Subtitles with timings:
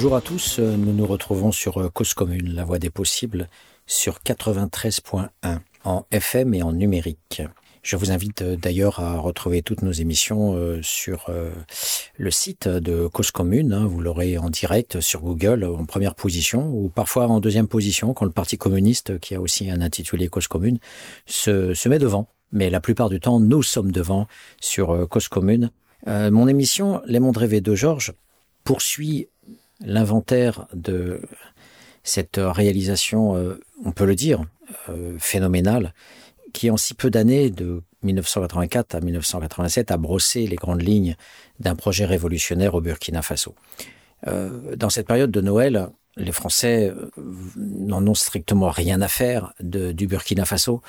[0.00, 3.50] Bonjour à tous, nous nous retrouvons sur Cause Commune, la voie des possibles,
[3.86, 5.28] sur 93.1
[5.84, 7.42] en FM et en numérique.
[7.82, 11.50] Je vous invite euh, d'ailleurs à retrouver toutes nos émissions euh, sur euh,
[12.16, 13.74] le site de Cause Commune.
[13.74, 13.84] Hein.
[13.84, 18.24] Vous l'aurez en direct sur Google en première position ou parfois en deuxième position quand
[18.24, 20.78] le Parti communiste, qui a aussi un intitulé Cause Commune,
[21.26, 22.26] se, se met devant.
[22.52, 24.28] Mais la plupart du temps, nous sommes devant
[24.62, 25.70] sur Cause Commune.
[26.06, 28.14] mon émission Les mondes rêvés de Georges
[28.64, 29.28] poursuit
[29.84, 31.20] l'inventaire de
[32.02, 34.44] cette réalisation, on peut le dire,
[35.18, 35.92] phénoménale
[36.52, 41.16] qui en si peu d'années, de 1984 à 1987, a brossé les grandes lignes
[41.58, 43.54] d'un projet révolutionnaire au Burkina Faso.
[44.26, 47.10] Euh, dans cette période de Noël, les Français euh,
[47.56, 50.82] n'en ont strictement rien à faire de, du Burkina Faso.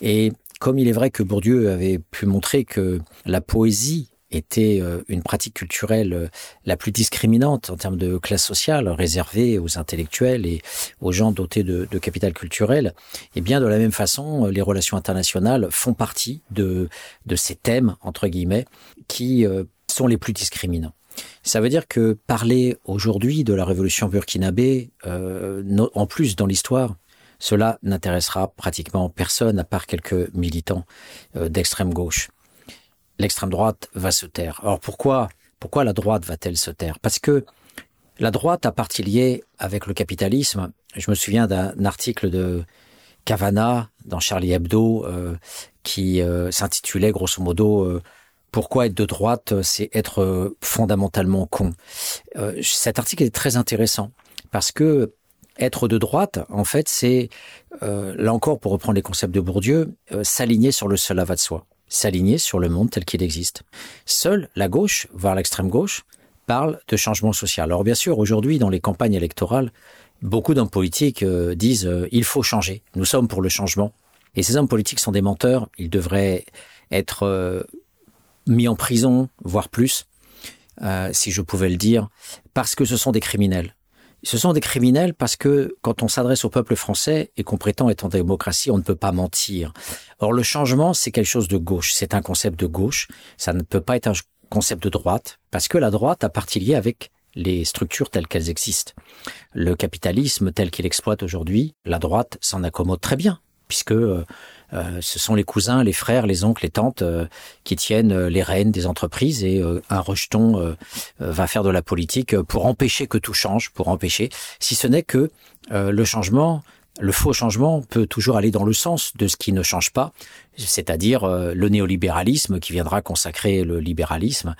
[0.00, 5.02] Et comme il est vrai que Bourdieu avait pu montrer que la poésie était euh,
[5.08, 6.28] une pratique culturelle euh,
[6.64, 10.62] la plus discriminante en termes de classe sociale, réservée aux intellectuels et
[11.00, 12.94] aux gens dotés de, capital culturel,
[13.34, 16.88] et bien de la même façon, euh, les relations internationales font partie de,
[17.26, 18.66] de ces thèmes, entre guillemets,
[19.08, 19.46] qui
[19.90, 20.92] sont les plus discriminants.
[21.42, 26.96] Ça veut dire que parler aujourd'hui de la révolution burkinabé, en plus dans l'histoire,
[27.38, 30.84] cela n'intéressera pratiquement personne à part quelques militants
[31.34, 32.28] d'extrême gauche
[33.18, 34.60] l'extrême droite va se taire.
[34.62, 35.28] Alors pourquoi,
[35.60, 36.98] pourquoi la droite va-t-elle se taire?
[37.00, 37.44] Parce que
[38.18, 40.72] la droite a partie liée avec le capitalisme.
[40.94, 42.64] Je me souviens d'un article de
[43.26, 45.36] Cavana dans Charlie Hebdo euh,
[45.82, 48.02] qui euh, s'intitulait grosso modo euh,
[48.52, 51.74] Pourquoi être de droite, c'est être fondamentalement con.
[52.62, 54.12] cet article est très intéressant
[54.50, 55.12] parce que
[55.58, 57.28] être de droite, en fait, c'est,
[57.80, 61.66] là encore, pour reprendre les concepts de Bourdieu, s'aligner sur le seul va de soi
[61.88, 63.62] s'aligner sur le monde tel qu'il existe.
[64.04, 66.04] Seule la gauche, voire l'extrême gauche,
[66.46, 67.64] parle de changement social.
[67.64, 69.72] Alors bien sûr, aujourd'hui, dans les campagnes électorales,
[70.22, 73.92] beaucoup d'hommes politiques euh, disent euh, il faut changer, nous sommes pour le changement.
[74.34, 76.44] Et ces hommes politiques sont des menteurs, ils devraient
[76.90, 77.62] être euh,
[78.46, 80.06] mis en prison, voire plus,
[81.12, 82.08] si je pouvais le dire,
[82.52, 83.75] parce que ce sont des criminels.
[84.26, 87.88] Ce sont des criminels parce que quand on s'adresse au peuple français et qu'on prétend
[87.90, 89.72] être en démocratie, on ne peut pas mentir.
[90.18, 91.92] Or, le changement, c'est quelque chose de gauche.
[91.92, 93.06] C'est un concept de gauche.
[93.36, 94.14] Ça ne peut pas être un
[94.50, 98.50] concept de droite parce que la droite a partie liée avec les structures telles qu'elles
[98.50, 98.94] existent.
[99.52, 103.38] Le capitalisme tel qu'il exploite aujourd'hui, la droite s'en accommode très bien
[103.68, 103.94] puisque
[104.72, 107.26] euh, euh, ce sont les cousins, les frères, les oncles, les tantes euh,
[107.64, 110.76] qui tiennent les rênes des entreprises et un rejeton
[111.18, 114.28] va faire de la politique pour empêcher que tout change, pour empêcher,
[114.60, 115.30] si ce n'est que
[115.70, 116.62] le changement
[116.98, 120.12] le faux changement peut toujours aller dans le sens de ce qui ne change pas,
[120.56, 124.54] c'est-à-dire le néolibéralisme qui viendra consacrer le libéralisme,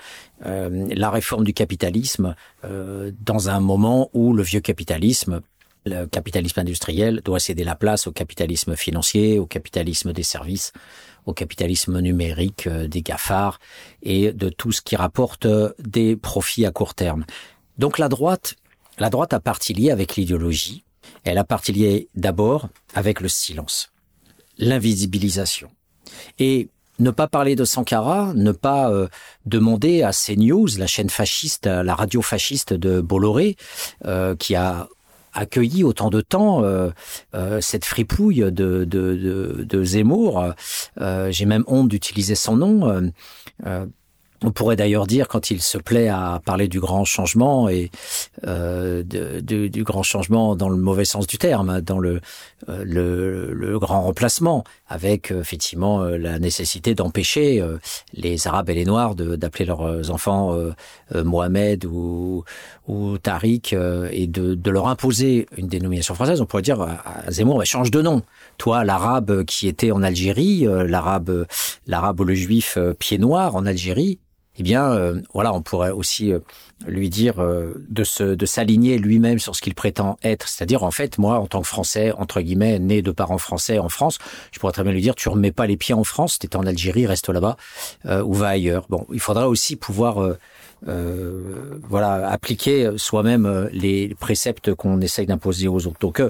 [0.45, 5.41] la réforme du capitalisme dans un moment où le vieux capitalisme
[5.87, 10.73] le capitalisme industriel doit céder la place au capitalisme financier, au capitalisme des services,
[11.25, 13.61] au capitalisme numérique euh, des GAFAR
[14.03, 17.25] et de tout ce qui rapporte euh, des profits à court terme.
[17.79, 18.57] Donc la droite,
[18.99, 20.85] la droite a partie liée avec l'idéologie.
[21.25, 23.93] Elle a partie liée d'abord avec le silence,
[24.59, 25.71] l'invisibilisation.
[26.39, 26.69] Et
[26.99, 29.07] ne pas parler de Sankara, ne pas euh,
[29.45, 33.57] demander à CNews, la chaîne fasciste, la radio fasciste de Bolloré,
[34.39, 34.89] qui a
[35.37, 36.91] accueilli autant de temps euh,
[37.35, 40.53] euh, cette fripouille de, de, de, Zemmour.
[41.01, 43.11] Euh, J'ai même honte d'utiliser son nom.
[43.67, 43.87] Euh,
[44.43, 47.91] on pourrait d'ailleurs dire, quand il se plaît à parler du grand changement et
[48.47, 52.21] euh, de, du grand changement dans le mauvais sens du terme, dans le,
[52.69, 57.63] euh, le, le, grand remplacement, avec euh, effectivement euh, la nécessité d'empêcher
[58.13, 60.57] les Arabes et les Noirs d'appeler leurs enfants
[61.15, 62.45] Mohamed ou,
[62.87, 63.75] ou Tariq
[64.11, 68.01] et de, de, leur imposer une dénomination française, on pourrait dire à Zemmour, change de
[68.01, 68.23] nom.
[68.59, 71.47] Toi, l'arabe qui était en Algérie, l'arabe,
[71.87, 74.19] l'arabe ou le juif pied noir en Algérie,
[74.59, 76.39] eh bien, euh, voilà, on pourrait aussi euh,
[76.87, 80.49] lui dire euh, de se, de s'aligner lui-même sur ce qu'il prétend être.
[80.49, 83.91] C'est-à-dire, en fait, moi, en tant que Français, entre guillemets, né de parents français en
[83.91, 84.19] France,
[84.53, 86.65] je pourrais très bien lui dire, tu remets pas les pieds en France, t'es en
[86.67, 87.57] Algérie, reste là-bas
[88.25, 88.87] ou va ailleurs.
[88.89, 90.37] Bon, il faudra aussi pouvoir
[90.83, 95.99] voilà, appliquer soi-même les préceptes qu'on essaye d'imposer aux autres.
[96.01, 96.23] Donc,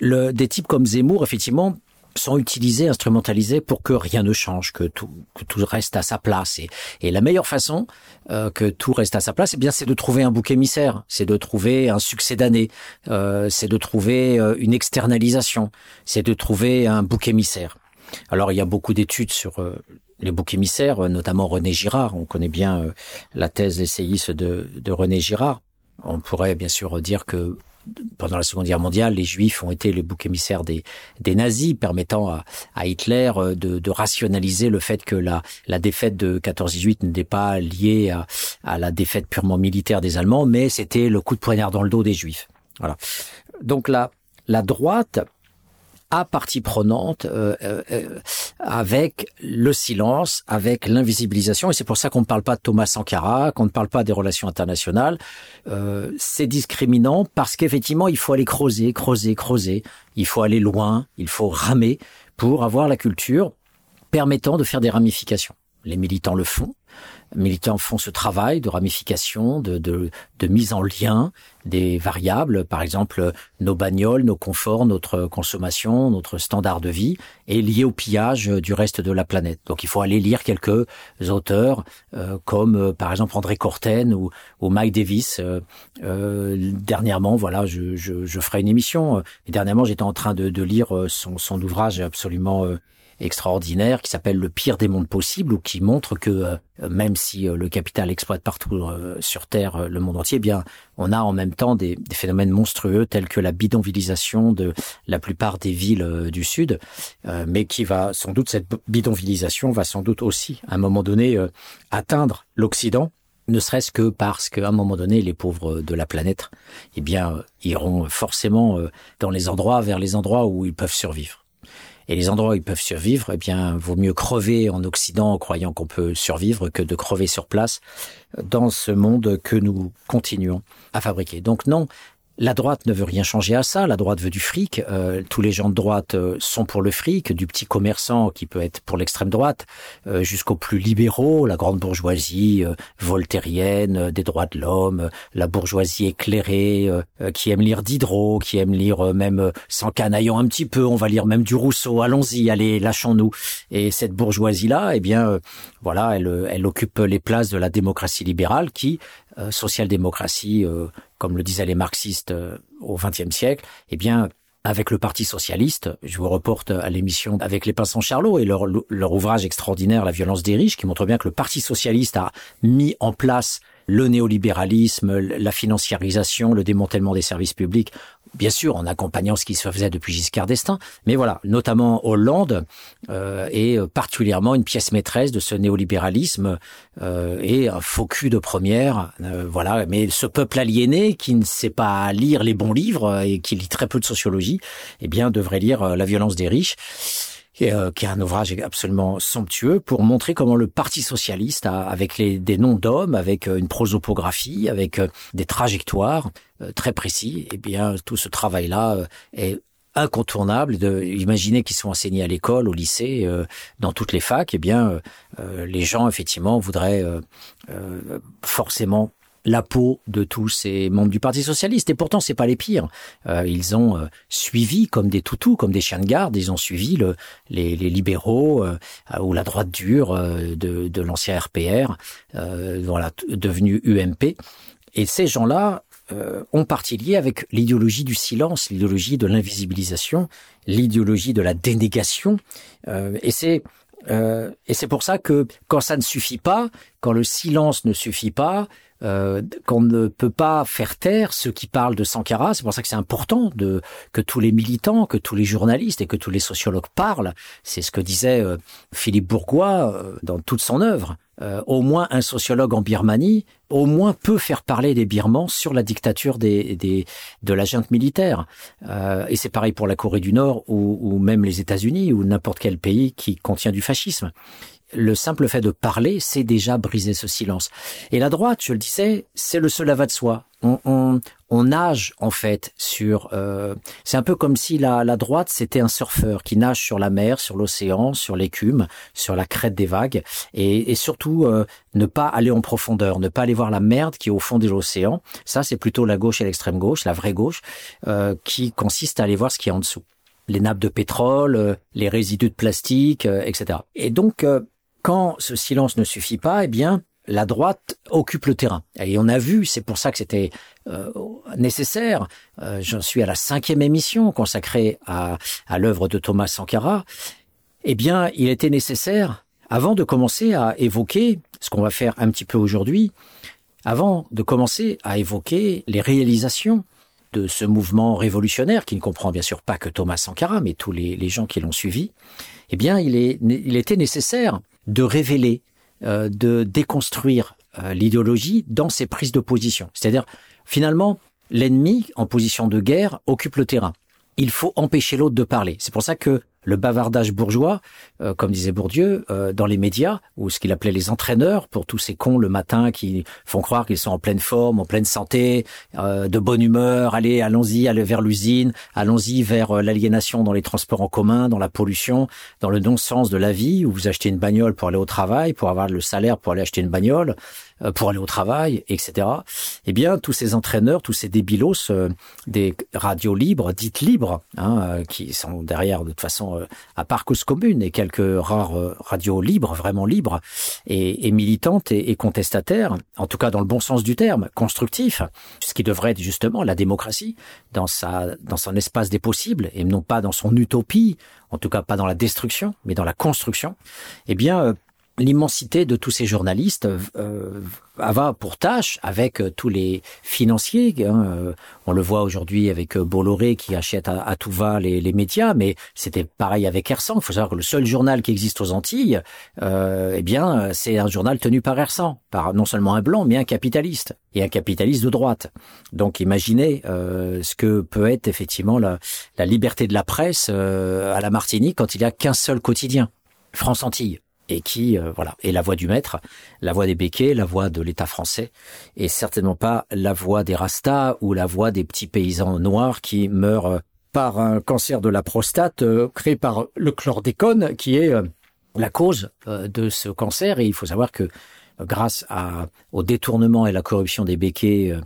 [0.00, 1.76] le, des types comme Zemmour, effectivement,
[2.16, 6.18] sont utilisés, instrumentalisés pour que rien ne change, que tout, que tout reste à sa
[6.18, 6.58] place.
[6.58, 6.68] Et,
[7.00, 7.86] et la meilleure façon
[8.30, 11.04] euh, que tout reste à sa place, eh bien, c'est de trouver un bouc émissaire,
[11.08, 12.68] c'est de trouver un succès d'année,
[13.08, 15.70] euh, c'est de trouver euh, une externalisation,
[16.04, 17.78] c'est de trouver un bouc émissaire.
[18.30, 19.76] Alors, il y a beaucoup d'études sur euh,
[20.20, 22.16] les boucs émissaires, notamment René Girard.
[22.16, 22.92] On connaît bien
[23.34, 25.62] la thèse essayiste de, de René Girard.
[26.04, 27.58] On pourrait bien sûr dire que
[28.16, 30.84] pendant la Seconde Guerre mondiale, les Juifs ont été le bouc émissaire des,
[31.34, 32.28] nazis, permettant
[32.74, 35.42] à, Hitler euh, de, rationaliser le fait que la,
[35.78, 38.26] défaite de 14-18 n'était pas liée à,
[38.64, 41.90] à, la défaite purement militaire des Allemands, mais c'était le coup de poignard dans le
[41.90, 42.48] dos des Juifs.
[42.78, 42.96] Voilà.
[43.62, 44.10] Donc la,
[44.46, 45.20] la droite
[46.10, 48.18] à partie prenante euh, euh,
[48.58, 51.70] avec le silence, avec l'invisibilisation.
[51.70, 54.04] Et c'est pour ça qu'on ne parle pas de Thomas Sankara, qu'on ne parle pas
[54.04, 55.18] des relations internationales.
[55.68, 59.82] Euh, c'est discriminant parce qu'effectivement, il faut aller creuser, creuser, creuser.
[60.16, 61.98] Il faut aller loin, il faut ramer
[62.36, 63.52] pour avoir la culture
[64.10, 65.54] permettant de faire des ramifications.
[65.84, 66.74] Les militants le font
[67.34, 71.32] militants font ce travail de ramification, de, de, de, mise en lien
[71.64, 77.16] des variables, par exemple nos bagnoles, nos conforts, notre consommation, notre standard de vie,
[77.46, 79.60] est lié au pillage du reste de la planète.
[79.66, 80.86] Donc il faut aller lire quelques
[81.28, 81.84] auteurs
[82.14, 85.40] euh, comme euh, par exemple André Corten ou, ou Mike Davis.
[85.40, 85.60] Euh,
[86.02, 89.22] euh dernièrement, voilà, je, je, je, ferai une émission.
[89.46, 92.64] Et dernièrement, j'étais en train de, de lire son, son ouvrage absolument
[93.20, 96.56] extraordinaire qui s'appelle Le pire des mondes possibles ou qui montre que euh,
[96.88, 100.64] même si euh, le capital exploite partout euh, sur Terre le monde entier, eh bien
[100.96, 104.72] on a en même temps des, des, phénomènes monstrueux tels que la bidonvillisation de
[105.06, 106.78] la plupart des villes du Sud,
[107.46, 111.38] mais qui va sans doute cette bidonvillisation va sans doute aussi à un moment donné
[111.90, 113.12] atteindre l'Occident
[113.46, 116.50] ne serait-ce que parce qu'à un moment donné, les pauvres de la planète,
[116.96, 118.78] eh bien, iront forcément
[119.20, 121.46] dans les endroits, vers les endroits où ils peuvent survivre.
[122.08, 125.38] Et les endroits où ils peuvent survivre, eh bien, vaut mieux crever en Occident en
[125.38, 127.80] croyant qu'on peut survivre que de crever sur place
[128.42, 130.62] dans ce monde que nous continuons
[130.94, 131.42] à fabriquer.
[131.42, 131.86] Donc non,
[132.38, 133.86] la droite ne veut rien changer à ça.
[133.86, 134.80] La droite veut du fric.
[134.88, 138.46] Euh, tous les gens de droite euh, sont pour le fric, du petit commerçant qui
[138.46, 139.66] peut être pour l'extrême droite,
[140.06, 145.48] euh, jusqu'aux plus libéraux, la grande bourgeoisie euh, voltairienne, euh, des droits de l'homme, la
[145.48, 146.88] bourgeoisie éclairée,
[147.34, 150.84] qui aime lire Diderot, qui aime lire même sans canaillon un petit peu.
[150.84, 152.02] On va lire même du Rousseau.
[152.02, 153.30] Allons-y, allez, lâchons-nous.
[153.70, 155.38] Et cette bourgeoisie-là, eh bien,
[155.82, 158.98] voilà, elle, elle occupe les places de la démocratie libérale qui,
[159.50, 160.66] social-démocratie
[161.18, 164.28] comme le disaient les marxistes euh, au XXe siècle, eh bien,
[164.64, 168.64] avec le Parti socialiste, je vous reporte à l'émission avec les Pinsons Charlot et leur,
[168.66, 172.32] leur ouvrage extraordinaire La violence des riches, qui montre bien que le Parti socialiste a
[172.62, 177.90] mis en place le néolibéralisme, la financiarisation, le démantèlement des services publics,
[178.38, 182.64] bien sûr en accompagnant ce qui se faisait depuis Giscard d'Estaing, mais voilà, notamment Hollande
[183.10, 186.58] euh, est particulièrement une pièce maîtresse de ce néolibéralisme
[187.02, 189.86] euh, et un faux cul de première, euh, voilà.
[189.86, 193.68] Mais ce peuple aliéné qui ne sait pas lire les bons livres et qui lit
[193.68, 194.60] très peu de sociologie,
[195.00, 196.76] eh bien devrait lire euh, La violence des riches
[197.62, 202.16] euh, qui est un ouvrage absolument somptueux pour montrer comment le Parti socialiste, a, avec
[202.16, 206.30] les, des noms d'hommes, avec euh, une prosopographie, avec euh, des trajectoires
[206.74, 208.98] très précis, eh bien tout ce travail-là
[209.32, 209.60] est
[209.94, 213.44] incontournable de imaginer qu'ils sont enseignés à l'école, au lycée, euh,
[213.80, 215.00] dans toutes les facs, eh bien,
[215.40, 217.20] euh, les gens effectivement voudraient euh,
[218.42, 219.10] forcément
[219.44, 221.90] la peau de tous ces membres du Parti socialiste.
[221.90, 222.88] Et pourtant, c'est pas les pires.
[223.26, 226.36] Euh, ils ont euh, suivi comme des toutous, comme des chiens de garde.
[226.36, 227.16] Ils ont suivi le,
[227.48, 228.78] les, les, libéraux euh,
[229.20, 231.96] ou la droite dure euh, de, de l'ancien RPR,
[232.34, 234.36] euh, voilà, devenu UMP.
[234.94, 235.84] Et ces gens-là
[236.52, 240.28] ont partie lié avec l'idéologie du silence, l'idéologie de l'invisibilisation,
[240.66, 242.38] l'idéologie de la dénégation.
[242.86, 243.62] et c'est
[244.08, 248.30] et c'est pour ça que quand ça ne suffit pas, quand le silence ne suffit
[248.30, 248.68] pas,
[249.02, 252.54] euh, qu'on ne peut pas faire taire ceux qui parlent de Sankara.
[252.54, 253.80] C'est pour ça que c'est important de
[254.12, 257.32] que tous les militants, que tous les journalistes et que tous les sociologues parlent.
[257.62, 258.56] C'est ce que disait euh,
[258.92, 261.16] Philippe Bourgois euh, dans toute son œuvre.
[261.40, 265.72] Euh, au moins un sociologue en Birmanie, au moins peut faire parler des Birmans sur
[265.72, 267.04] la dictature des, des
[267.44, 268.46] de la junte militaire.
[269.28, 272.58] et c'est pareil pour la Corée du Nord ou, ou même les États-Unis ou n'importe
[272.58, 274.32] quel pays qui contient du fascisme
[274.94, 277.70] le simple fait de parler, c'est déjà briser ce silence.
[278.10, 280.44] Et la droite, je le disais, c'est le seul avat de soi.
[280.62, 283.28] On, on, on nage en fait sur.
[283.32, 286.98] Euh, c'est un peu comme si la, la droite c'était un surfeur qui nage sur
[286.98, 291.64] la mer, sur l'océan, sur l'écume, sur la crête des vagues, et, et surtout euh,
[291.94, 294.58] ne pas aller en profondeur, ne pas aller voir la merde qui est au fond
[294.58, 295.22] de l'océan.
[295.44, 297.62] Ça, c'est plutôt la gauche et l'extrême gauche, la vraie gauche,
[298.08, 300.02] euh, qui consiste à aller voir ce qui est en dessous
[300.48, 303.80] les nappes de pétrole, euh, les résidus de plastique, euh, etc.
[303.94, 304.44] Et donc,
[305.02, 308.82] quand ce silence ne suffit pas, eh bien, la droite occupe le terrain.
[308.98, 310.50] Et on a vu, c'est pour ça que c'était
[310.88, 311.12] euh,
[311.56, 312.26] nécessaire.
[312.62, 317.04] Euh, J'en suis à la cinquième émission consacrée à, à l'œuvre de Thomas Sankara.
[317.84, 322.30] Eh bien, il était nécessaire, avant de commencer à évoquer ce qu'on va faire un
[322.30, 323.12] petit peu aujourd'hui,
[323.84, 326.84] avant de commencer à évoquer les réalisations
[327.32, 330.92] de ce mouvement révolutionnaire, qui ne comprend bien sûr pas que Thomas Sankara, mais tous
[330.92, 332.10] les, gens qui l'ont suivi,
[332.70, 335.62] eh bien, il, est, il était nécessaire de révéler,
[336.02, 339.88] euh, de déconstruire euh, l'idéologie dans ses prises de position.
[339.94, 340.24] C'est-à-dire,
[340.64, 343.92] finalement, l'ennemi en position de guerre occupe le terrain.
[344.36, 345.76] Il faut empêcher l'autre de parler.
[345.78, 347.80] C'est pour ça que le bavardage bourgeois,
[348.20, 351.86] euh, comme disait Bourdieu, euh, dans les médias, ou ce qu'il appelait les entraîneurs, pour
[351.86, 355.04] tous ces cons le matin qui font croire qu'ils sont en pleine forme, en pleine
[355.04, 355.64] santé,
[355.96, 361.00] euh, de bonne humeur, allez, allons-y, allez vers l'usine, allons-y vers l'aliénation dans les transports
[361.00, 362.28] en commun, dans la pollution,
[362.60, 365.52] dans le non-sens de la vie, où vous achetez une bagnole pour aller au travail,
[365.52, 367.34] pour avoir le salaire pour aller acheter une bagnole, euh,
[367.94, 369.26] pour aller au travail, etc.
[369.86, 372.08] Eh bien, tous ces entraîneurs, tous ces débilos euh,
[372.46, 376.66] des radios libres, dites libres, hein, euh, qui sont derrière de toute façon
[376.96, 380.40] à part cause commune et quelques rares radios libres, vraiment libres
[380.86, 384.48] et, et militantes et, et, contestataires, en tout cas dans le bon sens du terme,
[384.54, 385.22] constructif,
[385.60, 387.36] ce qui devrait être justement la démocratie
[387.72, 391.16] dans sa dans son espace des possibles et non pas dans son utopie,
[391.50, 393.76] en tout cas pas dans la destruction, mais dans la construction.
[394.26, 394.74] Eh bien
[395.18, 397.60] l'immensité de tous ces journalistes euh,
[397.96, 400.94] va pour tâche avec euh, tous les financiers.
[401.00, 401.52] Hein, euh,
[401.86, 405.54] on le voit aujourd'hui avec euh, Bolloré qui achète à, tout va les, les médias,
[405.54, 407.16] mais c'était pareil avec Ersan.
[407.16, 409.20] Il faut savoir que le seul journal qui existe aux Antilles,
[409.62, 413.36] euh, eh bien, c'est un journal tenu par Ersan, par non seulement un blanc, mais
[413.36, 415.52] un capitaliste et un capitaliste de droite.
[415.92, 418.98] Donc, imaginez euh, ce que peut être effectivement la,
[419.36, 423.10] la liberté de la presse à la Martinique quand il y a qu'un seul quotidien,
[423.52, 426.18] France Antilles et qui euh, voilà est la voix du maître,
[426.60, 428.50] la voix des béquets, la voix de l'État français,
[428.96, 433.28] et certainement pas la voix des rastas ou la voix des petits paysans noirs qui
[433.28, 433.78] meurent euh,
[434.12, 438.10] par un cancer de la prostate euh, créé par le chlordécone, qui est
[438.74, 440.60] la cause de ce cancer.
[440.60, 441.28] Et il faut savoir que
[441.78, 444.96] grâce à, au détournement et la corruption des béquets,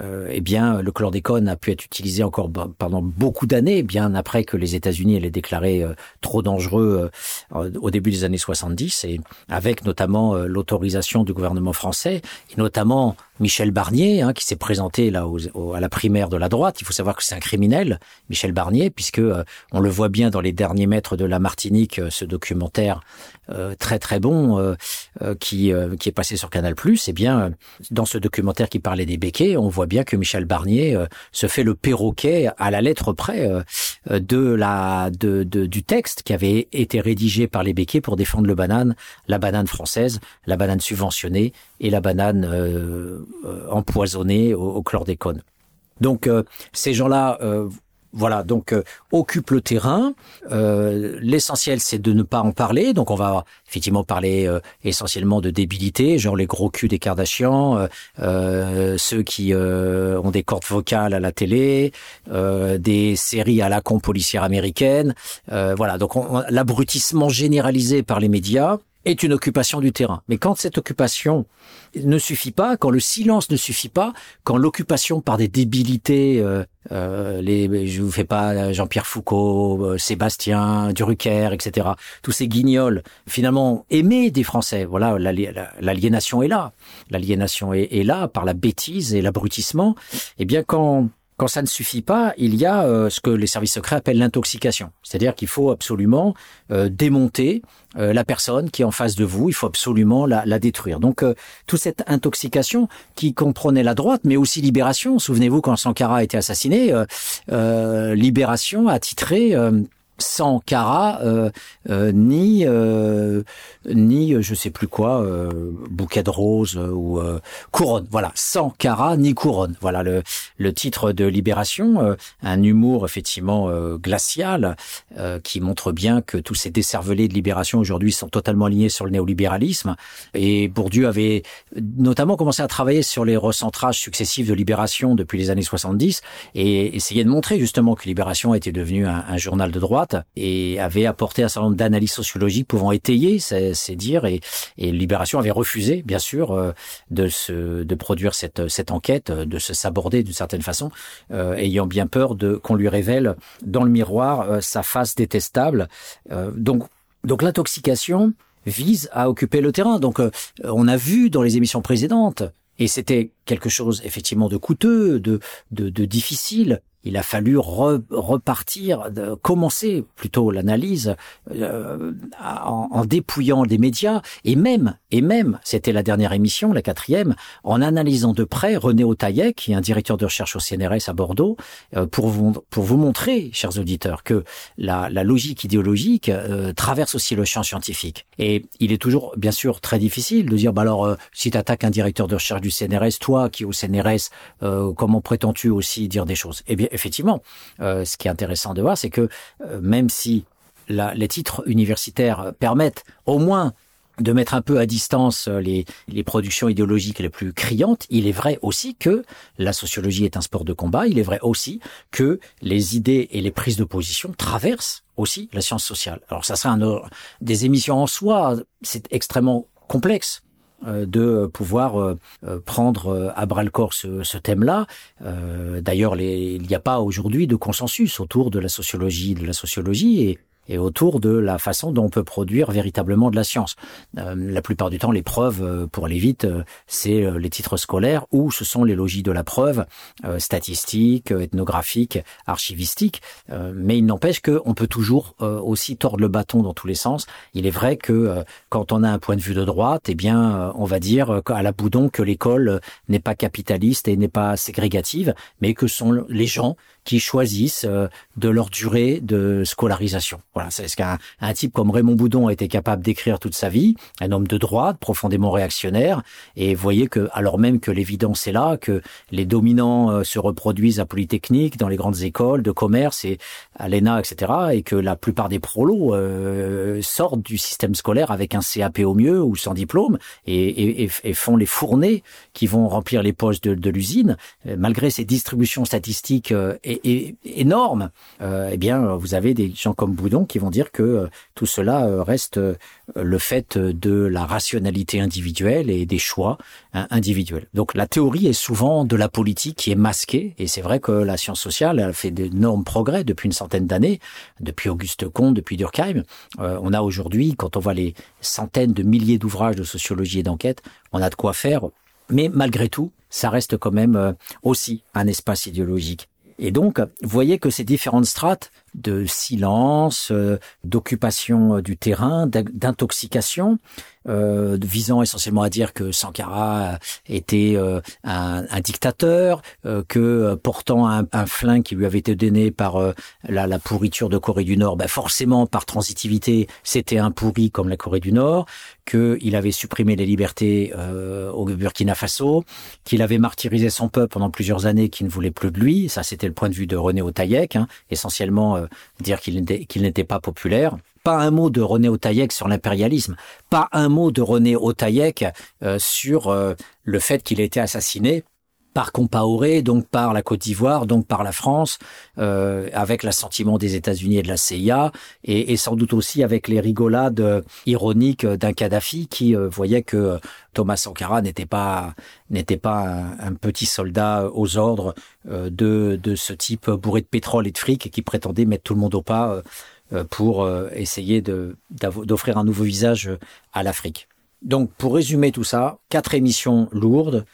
[0.00, 4.44] euh, eh bien, le chlordécone a pu être utilisé encore pendant beaucoup d'années, bien après
[4.44, 7.10] que les États-Unis l'aient déclaré euh, trop dangereux
[7.54, 12.56] euh, au début des années 70, et avec notamment euh, l'autorisation du gouvernement français, et
[12.56, 15.26] notamment Michel Barnier, hein, qui s'est présenté là
[15.74, 16.80] à la primaire de la droite.
[16.80, 17.98] Il faut savoir que c'est un criminel,
[18.30, 19.22] Michel Barnier, puisque
[19.72, 23.00] on le voit bien dans les derniers mètres de la Martinique, ce documentaire
[23.78, 24.76] très très bon
[25.40, 26.74] qui, qui est passé sur Canal+.
[27.08, 27.52] Eh bien,
[27.90, 31.06] dans ce documentaire qui parlait des béquets, on voit voit bien que Michel Barnier euh,
[31.32, 36.32] se fait le perroquet à la lettre près euh, de la de, du texte qui
[36.32, 38.94] avait été rédigé par les béquets pour défendre le banane,
[39.26, 43.24] la banane française, la banane subventionnée et la banane euh,
[43.70, 45.42] empoisonnée au, au chlordécone.
[46.00, 46.28] Donc
[46.72, 47.38] ces gens-là
[48.12, 50.14] voilà, donc euh, occupe le terrain.
[50.50, 52.92] Euh, L'essentiel, c'est de ne pas en parler.
[52.92, 57.88] Donc, on va effectivement parler euh, essentiellement de débilité, genre les gros culs des Kardashians,
[58.20, 61.92] euh, ceux qui ont des cordes vocales à la télé,
[62.30, 65.14] des séries à la con policière américaine.
[65.48, 66.12] voilà, donc
[66.48, 70.22] l'abrutissement généralisé par les médias est une occupation du terrain.
[70.28, 71.46] Mais quand cette occupation
[71.96, 74.12] ne suffit pas, quand le silence ne suffit pas,
[74.44, 79.98] quand l'occupation par des débilités, euh, euh, les, je vous fais pas Jean-Pierre Foucault, euh,
[79.98, 81.90] Sébastien, Drucker, etc.
[82.22, 84.84] Tous ces guignols, finalement aimés des Français.
[84.84, 86.72] Voilà, l'aliénation est là.
[87.10, 89.94] L'aliénation est, est, là par la bêtise et l'abrutissement.
[90.38, 91.08] Eh bien, quand
[91.42, 94.18] quand ça ne suffit pas, il y a euh, ce que les services secrets appellent
[94.18, 94.92] l'intoxication.
[95.02, 96.36] C'est-à-dire qu'il faut absolument
[96.70, 97.62] euh, démonter
[97.98, 101.00] euh, la personne qui est en face de vous, il faut absolument la, la détruire.
[101.00, 101.24] Donc
[101.66, 106.36] toute cette intoxication qui comprenait la droite, mais aussi Libération, souvenez-vous quand Sankara a été
[106.36, 106.94] assassiné,
[107.48, 109.56] Libération a titré
[110.22, 111.50] sans Cara euh,
[111.90, 113.42] euh, ni euh,
[113.86, 115.26] ni je sais plus quoi
[115.90, 117.20] bouquet de roses ou
[117.70, 118.06] couronne.
[118.10, 119.76] Voilà sans Cara ni couronne.
[119.80, 120.22] Voilà le
[120.56, 124.76] le titre de Libération un humour effectivement glacial
[125.42, 129.10] qui montre bien que tous ces décervelés de Libération aujourd'hui sont totalement alignés sur le
[129.10, 129.96] néolibéralisme.
[130.34, 131.42] Et Bourdieu avait
[131.76, 136.22] notamment commencé à travailler sur les recentrages successifs de Libération depuis les années 70
[136.54, 141.06] et essayer de montrer justement que Libération était devenu un journal de droite et avait
[141.06, 144.40] apporté un certain nombre d'analyses sociologiques pouvant étayer ces, ces dires et,
[144.78, 146.72] Libération avait refusé, bien sûr, euh,
[147.10, 150.90] de se de produire cette cette enquête, euh, de se saborder d'une certaine façon,
[151.32, 155.88] euh, ayant bien peur de qu'on lui révèle dans le miroir sa face détestable.
[156.56, 156.84] Donc
[157.24, 158.32] donc l'intoxication
[158.66, 159.98] vise à occuper le terrain.
[159.98, 160.20] Donc
[160.64, 162.42] on a vu dans les émissions précédentes
[162.78, 165.40] et c'était quelque chose effectivement de coûteux, de,
[165.70, 171.16] de difficile, il a fallu repartir, de, commencer plutôt l'analyse
[171.50, 176.82] euh, en, en, dépouillant les médias et même, et même, c'était la dernière émission, la
[176.82, 181.08] quatrième, en analysant de près René Otaillet, qui est un directeur de recherche au CNRS
[181.08, 181.56] à Bordeaux,
[181.96, 184.44] euh, pour, vous, pour vous montrer, chers auditeurs, que
[184.78, 188.26] la, la logique idéologique euh, traverse aussi le champ scientifique.
[188.38, 191.58] Et il est toujours, bien sûr, très difficile de dire, bah alors, euh, si tu
[191.58, 194.30] attaques un directeur de recherche du CNRS, toi qui au CNRS,
[194.96, 196.62] comment prétends-tu aussi dire des choses?
[196.66, 197.42] Eh bien, effectivement,
[197.80, 199.28] euh, ce qui est intéressant de voir, c'est que
[199.62, 200.44] euh, même si
[200.88, 203.72] la, les titres universitaires permettent au moins
[204.20, 208.26] de mettre un peu à distance euh, les, les, productions idéologiques les plus criantes, il
[208.26, 209.24] est vrai aussi que
[209.58, 211.80] la sociologie est un sport de combat, il est vrai aussi
[212.10, 216.20] que les idées et les prises de position traversent aussi la science sociale.
[216.28, 217.00] Alors ça sera un,
[217.40, 220.42] des émissions en soi, c'est extrêmement complexe.
[220.86, 224.86] Euh, de pouvoir euh, euh, prendre à bras le corps ce, ce thème-là.
[225.80, 230.22] D'ailleurs, il n'y a pas aujourd'hui de consensus autour de la sociologie de la sociologie
[230.22, 230.38] et
[230.68, 233.76] et autour de la façon dont on peut produire véritablement de la science.
[234.18, 237.76] Euh, la plupart du temps, les preuves, euh, pour aller vite, euh, c'est les titres
[237.76, 239.84] scolaires ou ce sont les logis de la preuve,
[240.38, 243.22] statistiques, ethnographiques, archivistiques.
[243.74, 247.26] mais il n'empêche qu'on peut toujours aussi tordre le bâton dans tous les sens.
[247.54, 250.72] Il est vrai que quand on a un point de vue de droite, eh bien,
[250.74, 255.34] on va dire à la boudon que l'école n'est pas capitaliste et n'est pas ségrégative,
[255.60, 260.40] mais que sont les gens qui choisissent euh, de leur durée de scolarisation.
[260.54, 263.68] Voilà, c'est ce qu'un un type comme Raymond Boudon a été capable d'écrire toute sa
[263.68, 266.22] vie, un homme de droite, profondément réactionnaire,
[266.56, 271.00] et voyez que, alors même que l'évidence est là, que les dominants euh, se reproduisent
[271.00, 273.38] à Polytechnique, dans les grandes écoles de commerce et
[273.76, 278.54] à l'ENA, etc., et que la plupart des prolos euh, sortent du système scolaire avec
[278.54, 282.88] un CAP au mieux ou sans diplôme et, et, et font les fournées qui vont
[282.88, 286.52] remplir les postes de, de l'usine, malgré ces distributions statistiques
[287.44, 291.26] énorme, euh, eh bien, vous avez des gens comme Boudon qui vont dire que euh,
[291.54, 292.74] tout cela euh, reste euh,
[293.14, 296.58] le fait de la rationalité individuelle et des choix
[296.94, 297.66] hein, individuels.
[297.74, 301.12] Donc la théorie est souvent de la politique qui est masquée, et c'est vrai que
[301.12, 304.20] la science sociale a fait d'énormes progrès depuis une centaine d'années,
[304.60, 306.22] depuis Auguste Comte, depuis Durkheim.
[306.58, 310.82] on a aujourd'hui, quand on voit les centaines de milliers d'ouvrages de sociologie et d'enquête,
[311.12, 311.82] on a de quoi faire
[312.30, 316.28] mais malgré tout, ça reste quand même aussi un espace idéologique.
[316.64, 322.46] Et donc, vous voyez que ces différentes strates de silence, euh, d'occupation euh, du terrain,
[322.46, 323.78] d'intoxication,
[324.28, 329.62] euh, visant essentiellement à dire que Sankara était euh, un, un, dictateur,
[330.08, 332.98] que portant un, un, flingue qui lui avait été donné par
[333.48, 337.88] la, la, pourriture de Corée du Nord, ben forcément par transitivité, c'était un pourri comme
[337.88, 338.66] la Corée du Nord,
[339.04, 340.92] qu'il avait supprimé les libertés
[341.52, 342.64] au Burkina Faso,
[343.04, 346.08] qu'il avait martyrisé son peuple pendant plusieurs années, qui ne voulait plus de lui.
[346.08, 348.81] Ça, c'était le point de vue de René Otaïek, hein, essentiellement
[349.20, 350.96] dire qu'il n'était pas populaire.
[351.24, 353.36] Pas un mot de René Otaïek sur l'impérialisme,
[353.70, 355.44] pas un mot de René Otaïek
[355.84, 358.42] euh, sur euh, le fait qu'il ait été assassiné
[358.94, 361.98] par Compaoré, donc par la Côte d'Ivoire, donc par la France,
[362.38, 365.12] euh, avec l'assentiment des États-Unis et de la CIA,
[365.44, 370.38] et, et, sans doute aussi avec les rigolades ironiques d'un Kadhafi qui euh, voyait que
[370.74, 372.14] Thomas Sankara n'était pas
[372.50, 375.14] n'était pas un, petit soldat aux ordres
[375.48, 378.84] euh, de de ce type bourré de pétrole et de fric et qui prétendait mettre
[378.84, 379.62] tout le monde au pas
[380.12, 381.42] euh, pour euh, essayer
[381.90, 383.30] d'offrir un nouveau visage
[383.72, 384.28] à l'Afrique.
[384.60, 387.46] Donc pour résumer tout ça, quatre émissions lourdes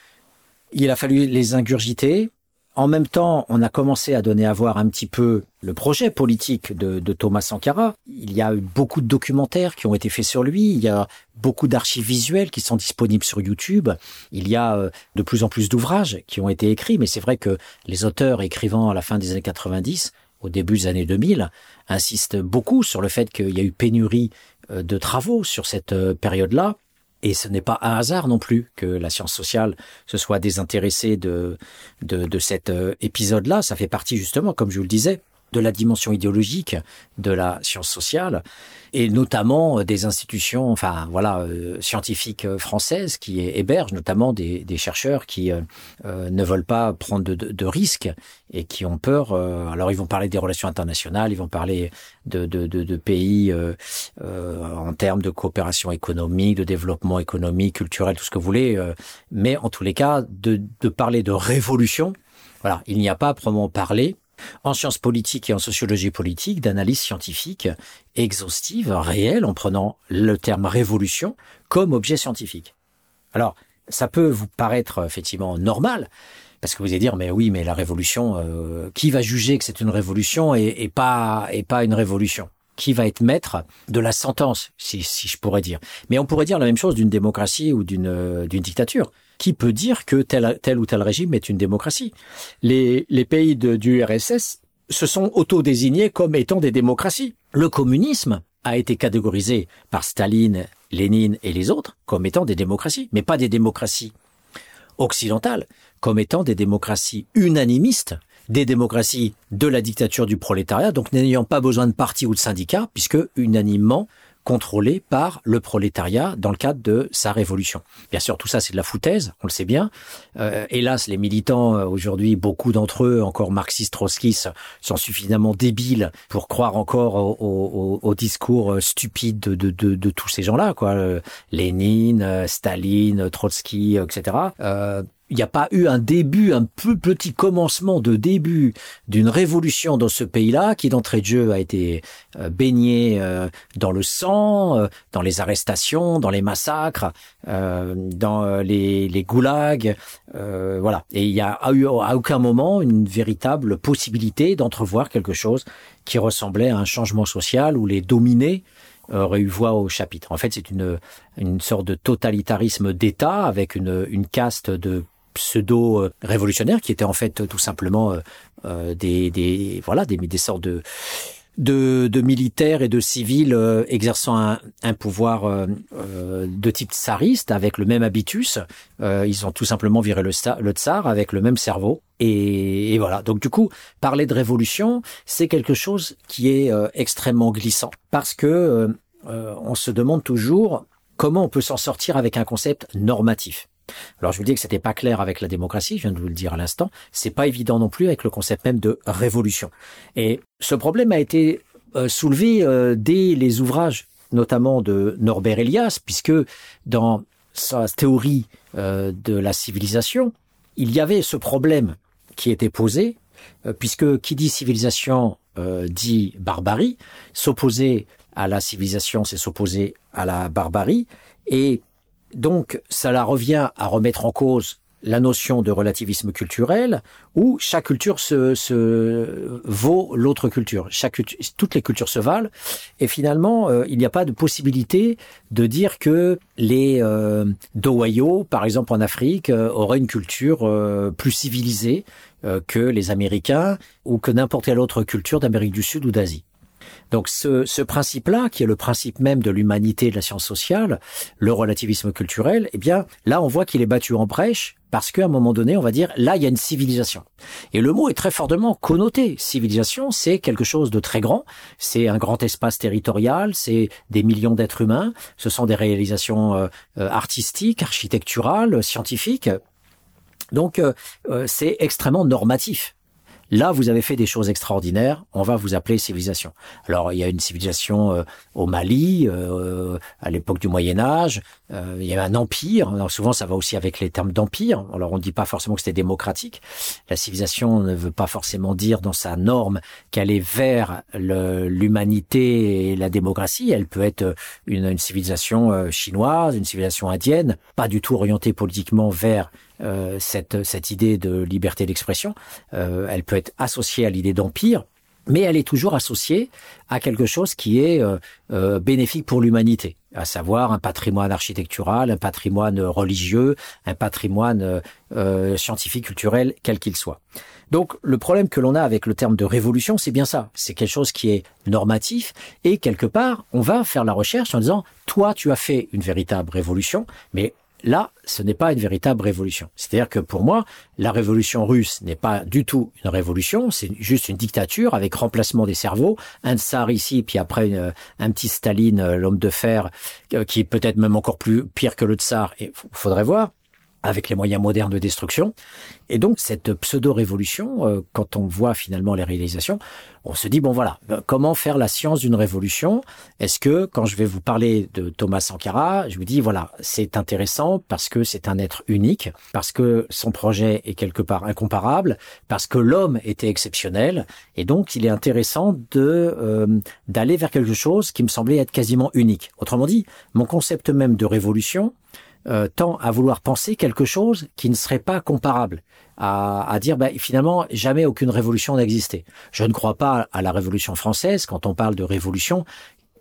[0.72, 2.30] il a fallu les ingurgiter.
[2.78, 6.12] En même temps, on a commencé à donner à voir un petit peu le projet
[6.12, 7.96] politique de, Thomas Sankara.
[8.06, 10.74] Il y a eu beaucoup de documentaires qui ont été faits sur lui.
[10.74, 13.88] Il y a beaucoup d'archives visuelles qui sont disponibles sur YouTube.
[14.30, 17.18] Il y a euh, de plus en plus d'ouvrages qui ont été écrits, mais c'est
[17.18, 21.06] vrai que les auteurs écrivant à la fin des années 90, au début des années
[21.06, 21.50] 2000,
[21.88, 24.30] insistent beaucoup sur le fait qu'il y a eu pénurie
[24.70, 26.76] euh, de travaux sur cette euh, période-là.
[27.22, 29.76] Et ce n'est pas un hasard non plus que la science sociale
[30.06, 31.58] se soit désintéressée de,
[32.02, 33.62] de, de cet euh, épisode-là.
[33.62, 35.20] Ça fait partie justement, comme je vous le disais,
[35.52, 36.76] de la dimension idéologique
[37.18, 38.42] de la science sociale
[38.92, 44.76] et notamment des institutions, enfin voilà, euh, scientifiques euh, françaises qui hébergent notamment des, des
[44.76, 45.60] chercheurs qui euh,
[46.04, 48.10] euh ne veulent pas prendre de, de, de, risques
[48.52, 49.32] et qui ont peur.
[49.32, 51.90] Euh, alors ils vont parler des relations internationales, ils vont parler
[52.26, 53.54] de, de, de pays
[54.20, 58.92] en termes de coopération économique, de développement économique, culturel, tout ce que vous voulez.
[59.30, 62.12] mais en tous les cas, de, de parler de révolution,
[62.62, 64.16] voilà, il n'y a pas à proprement parler
[64.64, 67.68] en sciences politiques et en sociologie politique d'analyse scientifique
[68.16, 71.36] exhaustive, réelle, en prenant le terme révolution
[71.68, 72.74] comme objet scientifique.
[73.32, 73.54] Alors,
[73.88, 76.08] ça peut vous paraître effectivement normal,
[76.60, 79.64] Parce que vous allez dire, mais oui, mais la révolution, euh, qui va juger que
[79.64, 82.48] c'est une révolution et, pas et pas une révolution?
[82.74, 85.78] Qui va être maître de la sentence, si, si je pourrais dire?
[86.10, 89.10] Mais on pourrait dire la même chose d'une démocratie ou d'une euh, d'une dictature.
[89.38, 92.12] Qui peut dire que tel, ou tel régime est une démocratie
[92.62, 97.34] les, pays du RSS se sont auto-désignés comme étant des démocraties.
[97.52, 103.08] Le communisme a été catégorisé par Staline, Lénine et les autres comme étant des démocraties,
[103.12, 104.12] mais pas des démocraties
[104.98, 105.66] occidentales,
[106.00, 108.16] comme étant des démocraties unanimistes,
[108.48, 112.38] des démocraties de la dictature du prolétariat, donc n'ayant pas besoin de parti ou de
[112.38, 114.08] syndicat, puisque unanimement
[114.48, 117.82] contrôlé par le prolétariat dans le cadre de sa révolution.
[118.10, 119.90] Bien sûr, tout ça, c'est de la foutaise, on le sait bien.
[120.38, 124.48] Euh, hélas, les militants, euh, aujourd'hui, beaucoup d'entre eux, encore marxistes, trotskistes,
[124.80, 129.94] sont suffisamment débiles pour croire encore au, au, au discours euh, stupide de, de, de,
[129.94, 130.96] de tous ces gens-là, quoi.
[131.52, 134.34] Lénine, Staline, Trotsky, etc.
[134.60, 138.72] Euh, il n'y a pas eu un début, un peu petit commencement de début
[139.08, 142.02] d'une révolution dans ce pays-là qui d'entrée de jeu a été
[142.38, 147.12] euh, baigné euh, dans le sang, euh, dans les arrestations, dans les massacres,
[147.46, 149.96] dans les, goulags,
[150.32, 151.04] voilà.
[151.12, 155.64] Et il n'y a eu à aucun moment une véritable possibilité d'entrevoir quelque chose
[156.04, 158.64] qui ressemblait à un changement social où les dominés
[159.12, 160.32] auraient eu voix au chapitre.
[160.32, 160.98] En fait, c'est une,
[161.36, 165.04] une sorte de totalitarisme d'État avec une caste de
[165.38, 168.20] pseudo-révolutionnaires qui étaient en fait tout simplement euh,
[168.64, 170.82] euh, des, des, voilà des, des sortes de
[171.56, 177.84] de, militaires et de civils euh, exerçant un, un pouvoir de type tsariste avec le
[177.84, 178.60] même habitus.
[179.00, 182.00] Ils ont tout simplement viré le, tsar avec le même cerveau.
[182.20, 183.22] Et, voilà.
[183.22, 183.70] Donc du coup,
[184.00, 190.22] parler de révolution, c'est quelque chose qui est extrêmement glissant parce que on se demande
[190.22, 193.68] toujours comment on peut s'en sortir avec un concept normatif.
[194.20, 196.28] Alors je vous dis que c'était pas clair avec la démocratie, je viens de vous
[196.28, 199.70] le dire à l'instant, c'est pas évident non plus avec le concept même de révolution.
[200.16, 201.60] Et ce problème a été
[201.96, 206.32] euh, soulevé euh, dès les ouvrages notamment de Norbert Elias, puisque
[206.84, 207.22] dans
[207.54, 208.46] sa théorie
[208.76, 210.34] euh, de la civilisation,
[210.76, 211.96] il y avait ce problème
[212.36, 213.16] qui était posé,
[213.78, 215.38] puisque qui dit civilisation
[215.88, 216.98] dit barbarie,
[217.32, 221.08] s'opposer à la civilisation, c'est s'opposer à la barbarie,
[221.48, 221.80] et
[222.34, 227.02] donc, cela revient à remettre en cause la notion de relativisme culturel
[227.34, 230.88] où chaque culture se, vaut l'autre culture.
[231.56, 232.48] Toutes les cultures se valent
[232.98, 235.16] et finalement euh, il n'y a pas de possibilité
[235.50, 237.44] de dire que les euh,
[238.50, 242.04] par exemple en Afrique, euh, auraient une culture euh, plus civilisée
[242.68, 246.44] que les Américains ou que n'importe quelle autre culture d'Amérique du Sud ou d'Asie.
[247.10, 251.00] Donc ce, ce principe-là, qui est le principe même de l'humanité de la science sociale,
[251.38, 255.24] le relativisme culturel, eh bien là on voit qu'il est battu en brèche parce qu'à
[255.24, 257.24] un moment donné, on va dire, là, il y a une civilisation.
[257.72, 259.36] Et le mot est très fortement connoté.
[259.38, 261.44] Civilisation, c'est quelque chose de très grand.
[261.78, 266.68] C'est un grand espace territorial, c'est des millions d'êtres humains, ce sont des réalisations euh,
[266.98, 269.50] euh, artistiques, architecturales, scientifiques.
[270.52, 270.94] Donc, euh,
[271.46, 272.94] c'est extrêmement normatif.
[273.50, 275.24] Là, vous avez fait des choses extraordinaires.
[275.32, 276.52] On va vous appeler civilisation.
[276.86, 278.22] Alors, il y a une civilisation euh,
[278.54, 281.40] au Mali, euh, à l'époque du Moyen Âge.
[281.72, 282.88] Euh, il y a un empire.
[282.90, 284.84] Alors, souvent, ça va aussi avec les termes d'empire.
[284.92, 286.62] Alors, on ne dit pas forcément que c'était démocratique.
[287.10, 292.96] La civilisation ne veut pas forcément dire dans sa norme qu'elle est vers l'humanité et
[292.96, 293.70] la démocratie.
[293.70, 294.34] Elle peut être
[294.66, 299.50] une, une civilisation chinoise, une civilisation indienne, pas du tout orientée politiquement vers
[299.80, 302.34] euh, cette, cette idée de liberté d'expression.
[302.74, 304.84] Euh, elle peut être associée à l'idée d'empire,
[305.28, 306.50] mais elle est toujours associée
[306.88, 308.18] à quelque chose qui est euh,
[308.50, 313.54] euh, bénéfique pour l'humanité, à savoir un patrimoine architectural, un patrimoine religieux,
[313.86, 314.82] un patrimoine
[315.16, 317.20] euh, scientifique, culturel, quel qu'il soit.
[317.70, 320.74] Donc le problème que l'on a avec le terme de révolution, c'est bien ça, c'est
[320.74, 322.32] quelque chose qui est normatif,
[322.64, 326.00] et quelque part, on va faire la recherche en disant, toi, tu as fait une
[326.00, 327.54] véritable révolution, mais
[327.84, 329.70] Là, ce n'est pas une véritable révolution.
[329.76, 330.64] C'est-à-dire que pour moi,
[330.98, 335.66] la révolution russe n'est pas du tout une révolution, c'est juste une dictature avec remplacement
[335.66, 337.72] des cerveaux, un tsar ici, puis après
[338.18, 339.90] un petit Staline, euh, l'homme de fer,
[340.34, 343.52] euh, qui est peut-être même encore plus pire que le tsar, et faudrait voir
[344.02, 345.54] avec les moyens modernes de destruction.
[346.08, 349.78] Et donc cette pseudo-révolution, euh, quand on voit finalement les réalisations,
[350.24, 353.02] on se dit, bon voilà, euh, comment faire la science d'une révolution?
[353.40, 357.16] Est-ce que quand je vais vous parler de Thomas Sankara, je vous dis, voilà, c'est
[357.16, 362.18] intéressant parce que c'est un être unique, parce que son projet est quelque part incomparable,
[362.46, 366.66] parce que l'homme était exceptionnel, et donc il est intéressant de euh,
[367.08, 369.50] d'aller vers quelque chose qui me semblait être quasiment unique.
[369.58, 371.94] Autrement dit, mon concept même de révolution,
[372.48, 375.82] euh, tend à vouloir penser quelque chose qui ne serait pas comparable,
[376.16, 379.24] à, à dire bah, finalement jamais aucune révolution n'existait.
[379.52, 381.46] Je ne crois pas à la Révolution française.
[381.46, 382.64] Quand on parle de révolution,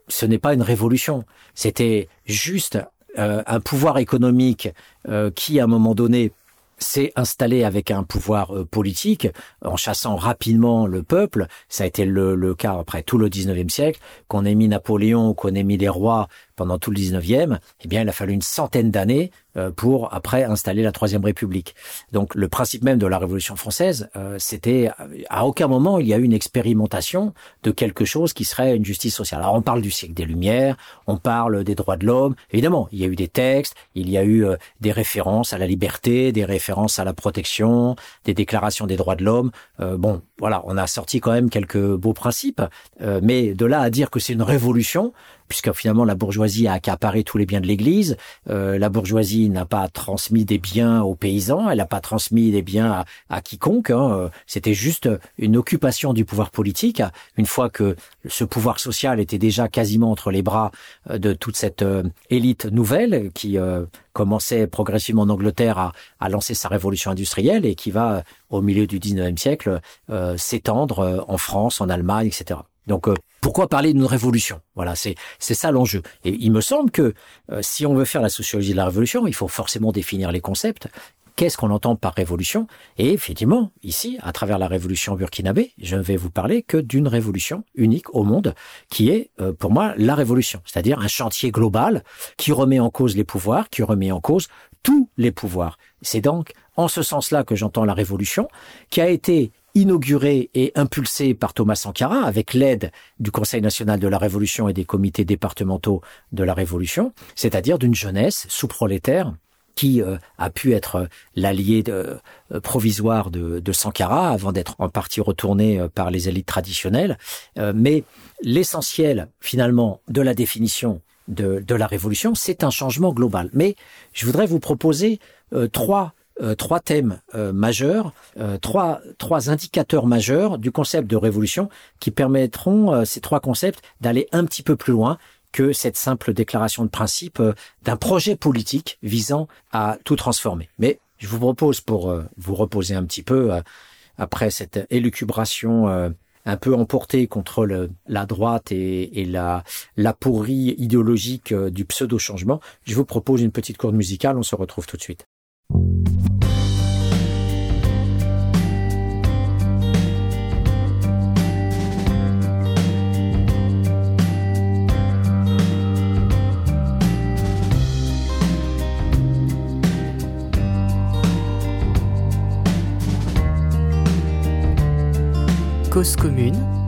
[0.07, 1.25] ce n'est pas une révolution.
[1.55, 2.79] C'était juste
[3.17, 4.69] euh, un pouvoir économique
[5.07, 6.31] euh, qui, à un moment donné,
[6.77, 9.27] s'est installé avec un pouvoir euh, politique
[9.63, 11.47] en chassant rapidement le peuple.
[11.69, 15.33] Ça a été le, le cas après tout le 19e siècle, qu'on ait mis Napoléon,
[15.33, 18.41] qu'on ait mis les rois pendant tout le 19e, eh bien, il a fallu une
[18.41, 21.75] centaine d'années euh, pour après installer la Troisième République.
[22.11, 24.89] Donc, le principe même de la Révolution française, euh, c'était
[25.29, 28.85] à aucun moment il y a eu une expérimentation de quelque chose qui serait une
[28.85, 29.41] justice sociale.
[29.41, 32.35] Alors, on parle du siècle des Lumières, on parle des droits de l'homme.
[32.51, 35.57] Évidemment, il y a eu des textes, il y a eu euh, des références à
[35.57, 39.51] la liberté, des références à la protection, des déclarations des droits de l'homme.
[39.79, 42.61] bon, voilà, on a sorti quand même quelques beaux principes,
[42.99, 45.13] mais de là à dire que c'est une révolution,
[45.47, 48.17] puisque finalement la bourgeoisie a accaparé tous les biens de l'Église.
[48.49, 52.61] Euh, la bourgeoisie n'a pas transmis des biens aux paysans, elle n'a pas transmis des
[52.61, 53.91] biens à, quiconque.
[53.91, 54.29] Hein.
[54.45, 57.01] C'était juste une occupation du pouvoir politique.
[57.37, 57.95] Une fois que
[58.27, 60.71] ce pouvoir social était déjà quasiment entre les bras
[61.09, 63.57] euh, de toute cette euh, élite nouvelle qui
[64.13, 68.87] commençait progressivement en Angleterre à, à, lancer sa révolution industrielle et qui va, au milieu
[68.87, 69.79] du 19e siècle,
[70.37, 72.59] s'étendre en France, en Allemagne, etc.
[72.87, 73.07] Donc
[73.41, 74.61] pourquoi parler d'une révolution?
[74.75, 76.01] Voilà, c'est c'est ça l'enjeu.
[76.23, 77.13] Et il me semble que
[77.51, 80.41] euh, si on veut faire la sociologie de la révolution, il faut forcément définir les
[80.41, 80.87] concepts.
[81.35, 82.65] Qu'est-ce qu'on entend par révolution?
[82.97, 87.07] Et effectivement, ici, à travers la révolution burkinabé, je ne vais vous parler que d'une
[87.07, 88.55] révolution unique au monde,
[88.89, 92.03] qui est euh, pour moi la révolution, c'est-à-dire un chantier global
[92.37, 94.47] qui remet en cause les pouvoirs, qui remet en cause
[94.81, 95.77] tous les pouvoirs.
[96.01, 98.47] C'est donc en ce sens-là que j'entends la révolution,
[98.89, 104.07] qui a été inauguré et impulsé par Thomas Sankara avec l'aide du Conseil national de
[104.07, 109.33] la Révolution et des comités départementaux de la Révolution, c'est-à-dire d'une jeunesse sous-prolétaire
[109.75, 112.17] qui euh, a pu être l'allié euh,
[112.63, 117.17] provisoire de, Sankara avant d'être en partie retourné euh, par les élites traditionnelles.
[117.75, 118.03] mais
[118.41, 123.49] l'essentiel finalement de la définition de la révolution, c'est un changement global.
[123.53, 123.75] Mais
[124.13, 125.19] je voudrais vous proposer
[125.73, 131.69] trois euh, trois thèmes euh, majeurs, euh, trois, trois indicateurs majeurs du concept de révolution
[131.99, 135.17] qui permettront, ces trois concepts, d'aller un petit peu plus loin
[135.51, 137.41] que cette simple déclaration de principe
[137.83, 140.69] d'un projet politique visant à tout transformer.
[140.77, 143.51] Mais je vous propose, pour vous reposer un petit peu,
[144.17, 145.87] après cette élucubration
[146.45, 149.63] un peu emportée contre le, la droite et, et la,
[149.95, 154.85] la pourrie idéologique du pseudo-changement, je vous propose une petite courte musicale, on se retrouve
[154.85, 155.27] tout de suite.
[176.03, 176.86] Commune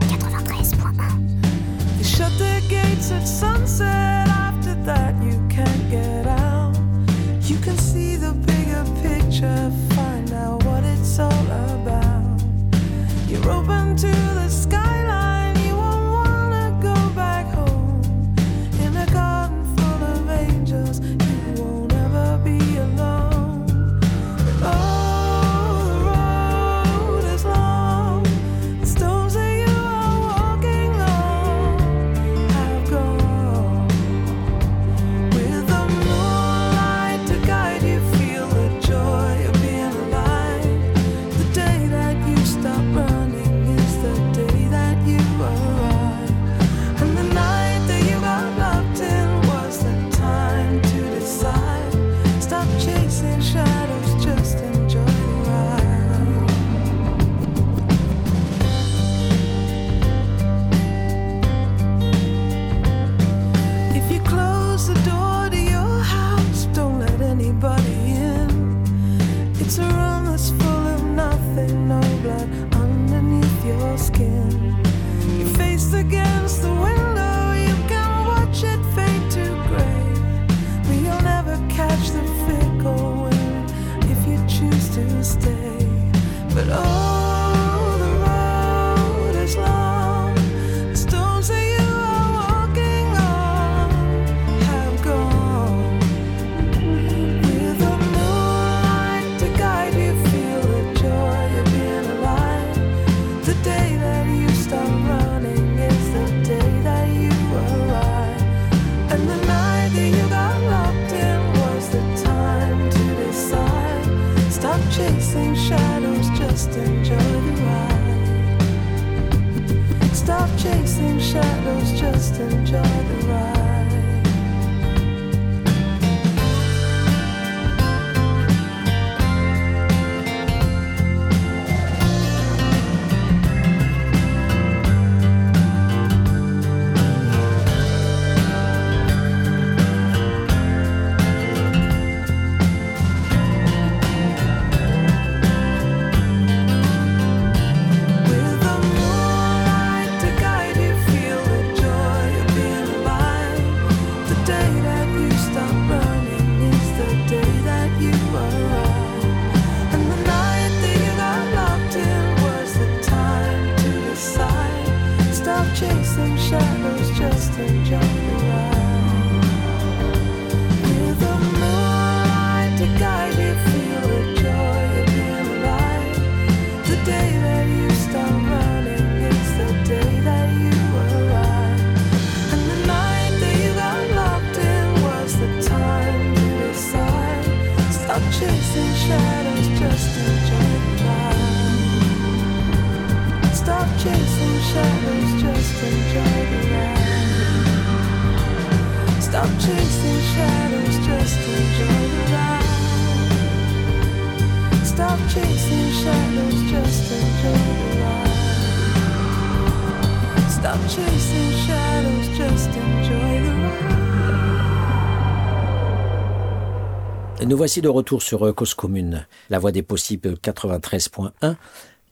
[217.50, 221.56] Nous voici de retour sur euh, Cause Commune, la voix des possibles 93.1.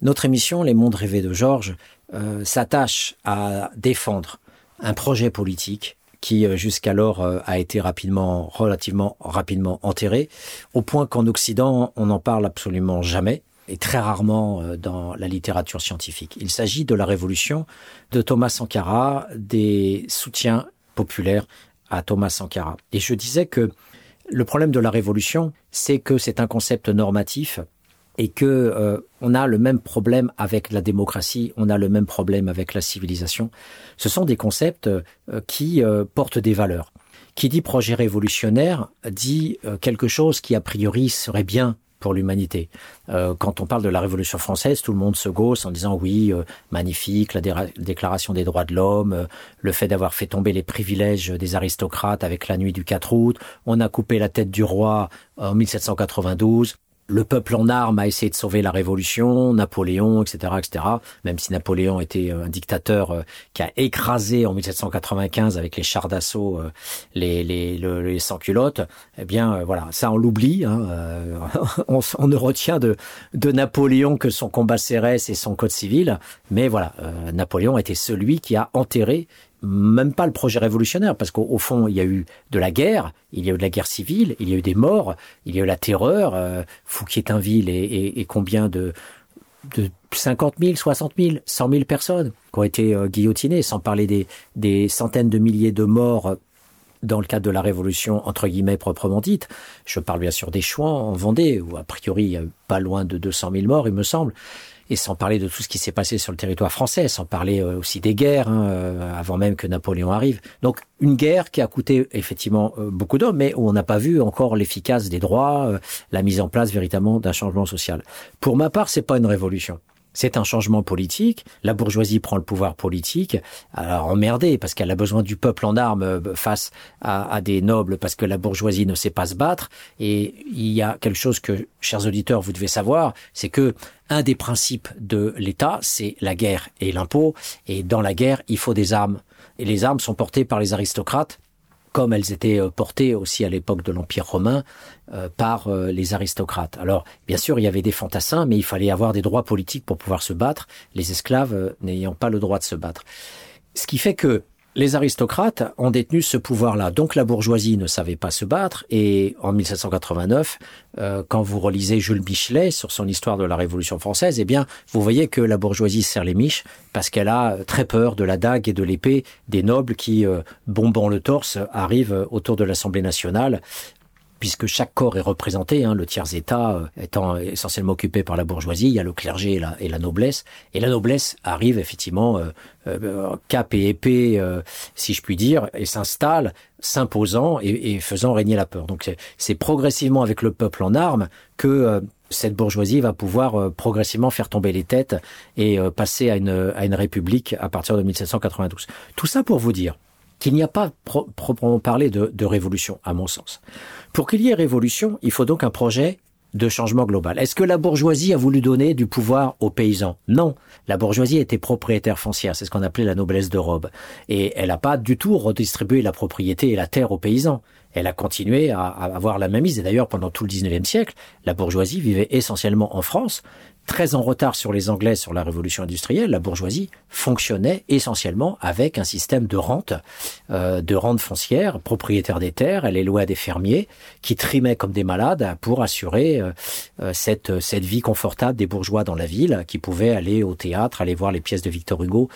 [0.02, 1.76] Notre émission, Les Mondes rêvés de Georges,
[2.12, 4.40] euh, s'attache à défendre
[4.80, 10.28] un projet politique qui euh, jusqu'alors a été rapidement, relativement rapidement enterré,
[10.74, 15.80] au point qu'en Occident, on n'en parle absolument jamais et très rarement dans la littérature
[15.80, 16.36] scientifique.
[16.40, 17.64] Il s'agit de la révolution
[18.10, 21.46] de Thomas Sankara, des soutiens populaires
[21.90, 22.76] à Thomas Sankara.
[22.92, 23.70] Et je disais que
[24.30, 27.60] le problème de la révolution, c'est que c'est un concept normatif
[28.18, 32.06] et que euh, on a le même problème avec la démocratie, on a le même
[32.06, 33.50] problème avec la civilisation.
[33.96, 35.02] Ce sont des concepts euh,
[35.46, 36.92] qui euh, portent des valeurs.
[37.36, 42.68] Qui dit projet révolutionnaire dit euh, quelque chose qui a priori serait bien pour l'humanité.
[43.08, 45.98] Euh, quand on parle de la Révolution française, tout le monde se gausse en disant
[46.00, 47.40] oui, euh, magnifique, la
[47.76, 49.26] déclaration des droits de l'homme, euh,
[49.60, 53.38] le fait d'avoir fait tomber les privilèges des aristocrates avec la nuit du 4 août,
[53.66, 56.76] on a coupé la tête du roi en 1792.
[57.10, 60.84] Le peuple en armes a essayé de sauver la Révolution, Napoléon, etc., etc.
[61.24, 63.22] Même si Napoléon était euh, un dictateur euh,
[63.54, 66.70] qui a écrasé en 1795 avec les chars d'assaut euh,
[67.14, 68.82] les, les, le- les sans-culottes,
[69.16, 70.66] eh bien voilà, ça on l'oublie.
[70.66, 70.86] Hein,
[71.88, 72.94] on, on ne retient de,
[73.32, 76.18] de Napoléon que son combat Cérès et son code civil.
[76.50, 76.92] Mais voilà,
[77.32, 79.28] Napoléon était celui qui a enterré
[79.62, 82.70] même pas le projet révolutionnaire, parce qu'au au fond, il y a eu de la
[82.70, 85.16] guerre, il y a eu de la guerre civile, il y a eu des morts,
[85.46, 88.92] il y a eu la terreur, euh, Fouquier-Tinville et, et, et combien de,
[89.76, 94.06] de 50 000, 60 000, 100 000 personnes qui ont été euh, guillotinées, sans parler
[94.06, 96.34] des, des centaines de milliers de morts euh,
[97.02, 99.48] dans le cadre de la révolution entre guillemets proprement dite.
[99.86, 102.80] Je parle bien sûr des Chouans en Vendée, où a priori il y a pas
[102.80, 104.34] loin de 200 000 morts, il me semble.
[104.90, 107.60] Et sans parler de tout ce qui s'est passé sur le territoire français, sans parler
[107.60, 110.40] euh, aussi des guerres, hein, euh, avant même que Napoléon arrive.
[110.62, 113.98] Donc une guerre qui a coûté effectivement euh, beaucoup d'hommes, mais où on n'a pas
[113.98, 115.78] vu encore l'efficace des droits,
[116.12, 118.02] la mise en place véritablement d'un changement social.
[118.40, 119.78] Pour ma part, c'est pas une révolution.
[120.12, 121.44] C'est un changement politique.
[121.62, 123.36] La bourgeoisie prend le pouvoir politique.
[123.72, 127.62] Alors emmerdée parce qu'elle a besoin du peuple en armes euh, face à, à des
[127.62, 129.70] nobles parce que la bourgeoisie ne sait pas se battre.
[130.00, 133.74] Et il y a quelque chose que, chers auditeurs, vous devez savoir, c'est que
[134.10, 137.34] un des principes de l'État, c'est la guerre et l'impôt.
[137.66, 139.20] Et dans la guerre, il faut des armes.
[139.58, 141.38] Et les armes sont portées par les aristocrates
[141.92, 144.64] comme elles étaient euh, portées aussi à l'époque de l'Empire romain
[145.14, 146.76] euh, par euh, les aristocrates.
[146.78, 149.86] Alors, bien sûr, il y avait des fantassins, mais il fallait avoir des droits politiques
[149.86, 153.04] pour pouvoir se battre, les esclaves euh, n'ayant pas le droit de se battre.
[153.72, 154.42] Ce qui fait que
[154.78, 156.92] les aristocrates ont détenu ce pouvoir-là.
[156.92, 158.86] Donc la bourgeoisie ne savait pas se battre.
[158.90, 160.58] Et en 1789,
[160.98, 164.66] euh, quand vous relisez Jules Michelet sur son histoire de la Révolution française, eh bien,
[164.92, 166.62] vous voyez que la bourgeoisie serre les miches
[166.92, 170.42] parce qu'elle a très peur de la dague et de l'épée des nobles qui, euh,
[170.68, 173.60] bombant le torse, arrivent autour de l'Assemblée nationale
[174.40, 178.88] puisque chaque corps est représenté, hein, le tiers-état euh, étant essentiellement occupé par la bourgeoisie,
[178.88, 182.38] il y a le clergé et la, et la noblesse, et la noblesse arrive effectivement
[182.38, 182.50] euh,
[182.86, 184.62] euh, cap et épée, euh,
[184.94, 188.86] si je puis dire, et s'installe, s'imposant et, et faisant régner la peur.
[188.86, 193.70] Donc c'est- progressivement avec le peuple en armes que euh, cette bourgeoisie va pouvoir euh,
[193.70, 195.16] progressivement faire tomber les têtes
[195.56, 198.86] et passer à une, à une république à partir de 1792.
[199.16, 199.98] Tout ça pour vous dire
[200.38, 203.60] qu'il n'y a pas proprement parlé de, de révolution, à mon sens.
[204.12, 206.18] Pour qu'il y ait révolution, il faut donc un projet
[206.54, 207.38] de changement global.
[207.38, 210.16] Est-ce que la bourgeoisie a voulu donner du pouvoir aux paysans?
[210.28, 210.54] Non.
[210.86, 213.90] La bourgeoisie était propriétaire foncière, c'est ce qu'on appelait la noblesse de robe.
[214.28, 218.06] Et elle n'a pas du tout redistribué la propriété et la terre aux paysans elle
[218.06, 219.78] a continué à, avoir la même mise.
[219.78, 223.42] Et d'ailleurs, pendant tout le 19e siècle, la bourgeoisie vivait essentiellement en France,
[223.88, 226.30] très en retard sur les Anglais sur la révolution industrielle.
[226.30, 229.94] La bourgeoisie fonctionnait essentiellement avec un système de rente,
[230.50, 232.84] euh, de rente foncière, propriétaire des terres.
[232.84, 233.88] Elle est louée à des fermiers
[234.20, 236.52] qui trimaient comme des malades pour assurer euh,
[237.00, 241.00] euh, cette, cette vie confortable des bourgeois dans la ville, qui pouvaient aller au théâtre,
[241.00, 242.28] aller voir les pièces de Victor Hugo,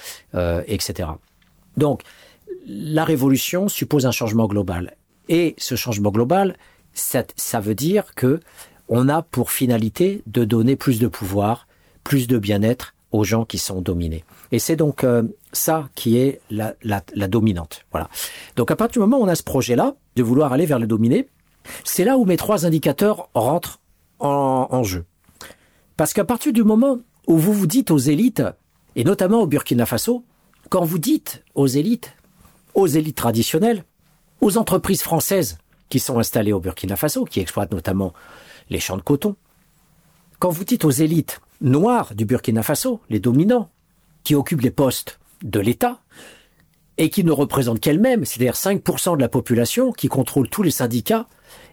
[0.66, 1.11] etc.
[1.76, 2.03] Donc,
[2.66, 4.96] la révolution suppose un changement global.
[5.28, 6.57] Et ce changement global,
[6.94, 8.40] ça, ça veut dire que
[8.95, 11.66] on a pour finalité de donner plus de pouvoir,
[12.05, 14.22] plus de bien-être aux gens qui sont dominés.
[14.53, 15.22] Et c'est donc euh,
[15.55, 16.74] ça qui est la,
[17.26, 17.86] dominante.
[17.90, 18.11] Voilà.
[18.57, 20.86] Donc à partir du moment où on a ce projet-là, de vouloir aller vers le
[20.86, 21.26] dominé,
[21.84, 23.80] c'est là où mes trois indicateurs rentrent
[24.18, 25.07] en, en jeu.
[25.97, 28.43] Parce qu'à partir du moment où vous vous dites aux élites,
[28.95, 30.22] et notamment au Burkina Faso,
[30.68, 32.12] quand vous dites aux élites,
[32.74, 33.84] aux élites traditionnelles,
[34.43, 35.57] aux entreprises françaises
[35.88, 38.12] qui sont installées au Burkina Faso, qui exploitent notamment
[38.71, 39.37] les champs de coton.
[40.39, 43.71] Quand vous dites aux élites noires du Burkina Faso, les dominants,
[44.25, 46.01] qui occupent les postes de l'État,
[46.99, 51.27] et qui ne représentent qu'elles-mêmes, c'est-à-dire 5% de la population, qui contrôlent tous les syndicats,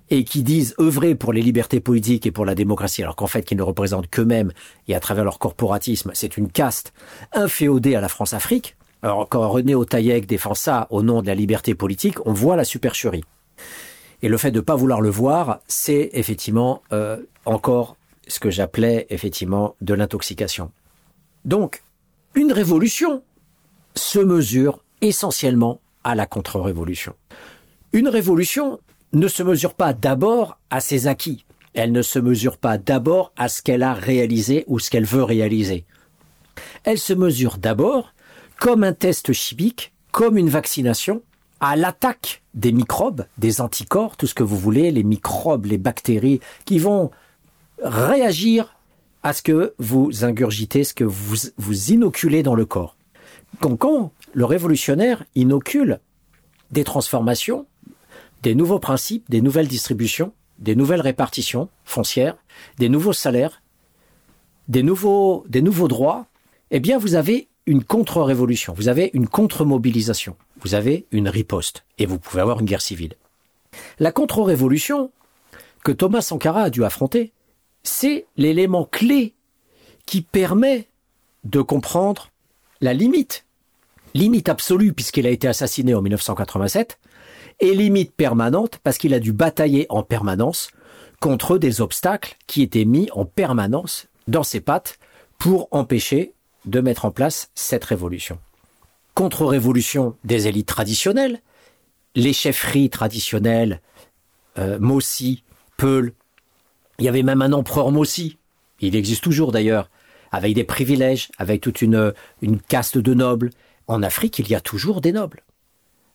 [0.09, 3.43] et qui disent œuvrer pour les libertés politiques et pour la démocratie, alors qu'en fait,
[3.43, 4.51] qu'ils ne représentent qu'eux-mêmes,
[4.87, 6.93] et à travers leur corporatisme, c'est une caste
[7.33, 11.73] inféodée à la France-Afrique, alors quand René Otaillec défend ça au nom de la liberté
[11.73, 13.23] politique, on voit la supercherie.
[14.21, 17.95] Et le fait de ne pas vouloir le voir, c'est effectivement euh, encore
[18.27, 20.71] ce que j'appelais effectivement de l'intoxication.
[21.45, 21.81] Donc,
[22.35, 23.23] une révolution
[23.95, 27.15] se mesure essentiellement à la contre-révolution.
[27.93, 28.79] Une révolution
[29.13, 31.45] ne se mesure pas d'abord à ses acquis.
[31.73, 35.23] Elle ne se mesure pas d'abord à ce qu'elle a réalisé ou ce qu'elle veut
[35.23, 35.85] réaliser.
[36.83, 38.13] Elle se mesure d'abord
[38.59, 41.21] comme un test chimique, comme une vaccination,
[41.59, 46.39] à l'attaque des microbes, des anticorps, tout ce que vous voulez, les microbes, les bactéries,
[46.65, 47.11] qui vont
[47.83, 48.75] réagir
[49.23, 52.95] à ce que vous ingurgitez, ce que vous, vous inoculez dans le corps.
[53.61, 55.99] Quand le révolutionnaire inocule
[56.71, 57.65] des transformations,
[58.43, 62.37] des nouveaux principes, des nouvelles distributions, des nouvelles répartitions foncières,
[62.77, 63.61] des nouveaux salaires,
[64.67, 66.27] des nouveaux, des nouveaux droits,
[66.71, 72.05] eh bien vous avez une contre-révolution, vous avez une contre-mobilisation, vous avez une riposte, et
[72.05, 73.13] vous pouvez avoir une guerre civile.
[73.99, 75.11] La contre-révolution
[75.83, 77.31] que Thomas Sankara a dû affronter,
[77.83, 79.33] c'est l'élément clé
[80.05, 80.87] qui permet
[81.43, 82.29] de comprendre
[82.81, 83.45] la limite,
[84.13, 86.99] limite absolue puisqu'il a été assassiné en 1987,
[87.59, 90.71] et limite permanente parce qu'il a dû batailler en permanence
[91.19, 94.97] contre des obstacles qui étaient mis en permanence dans ses pattes
[95.37, 96.33] pour empêcher
[96.65, 98.39] de mettre en place cette révolution.
[99.19, 101.41] Contre-révolution des élites traditionnelles,
[102.15, 103.81] les chefferies traditionnelles,
[104.57, 105.43] euh, Mossi,
[105.75, 106.13] Peul,
[106.99, 108.37] il y avait même un empereur Mossi,
[108.79, 109.89] il existe toujours d'ailleurs,
[110.31, 113.49] avec des privilèges, avec toute une, une caste de nobles.
[113.87, 115.43] En Afrique, il y a toujours des nobles.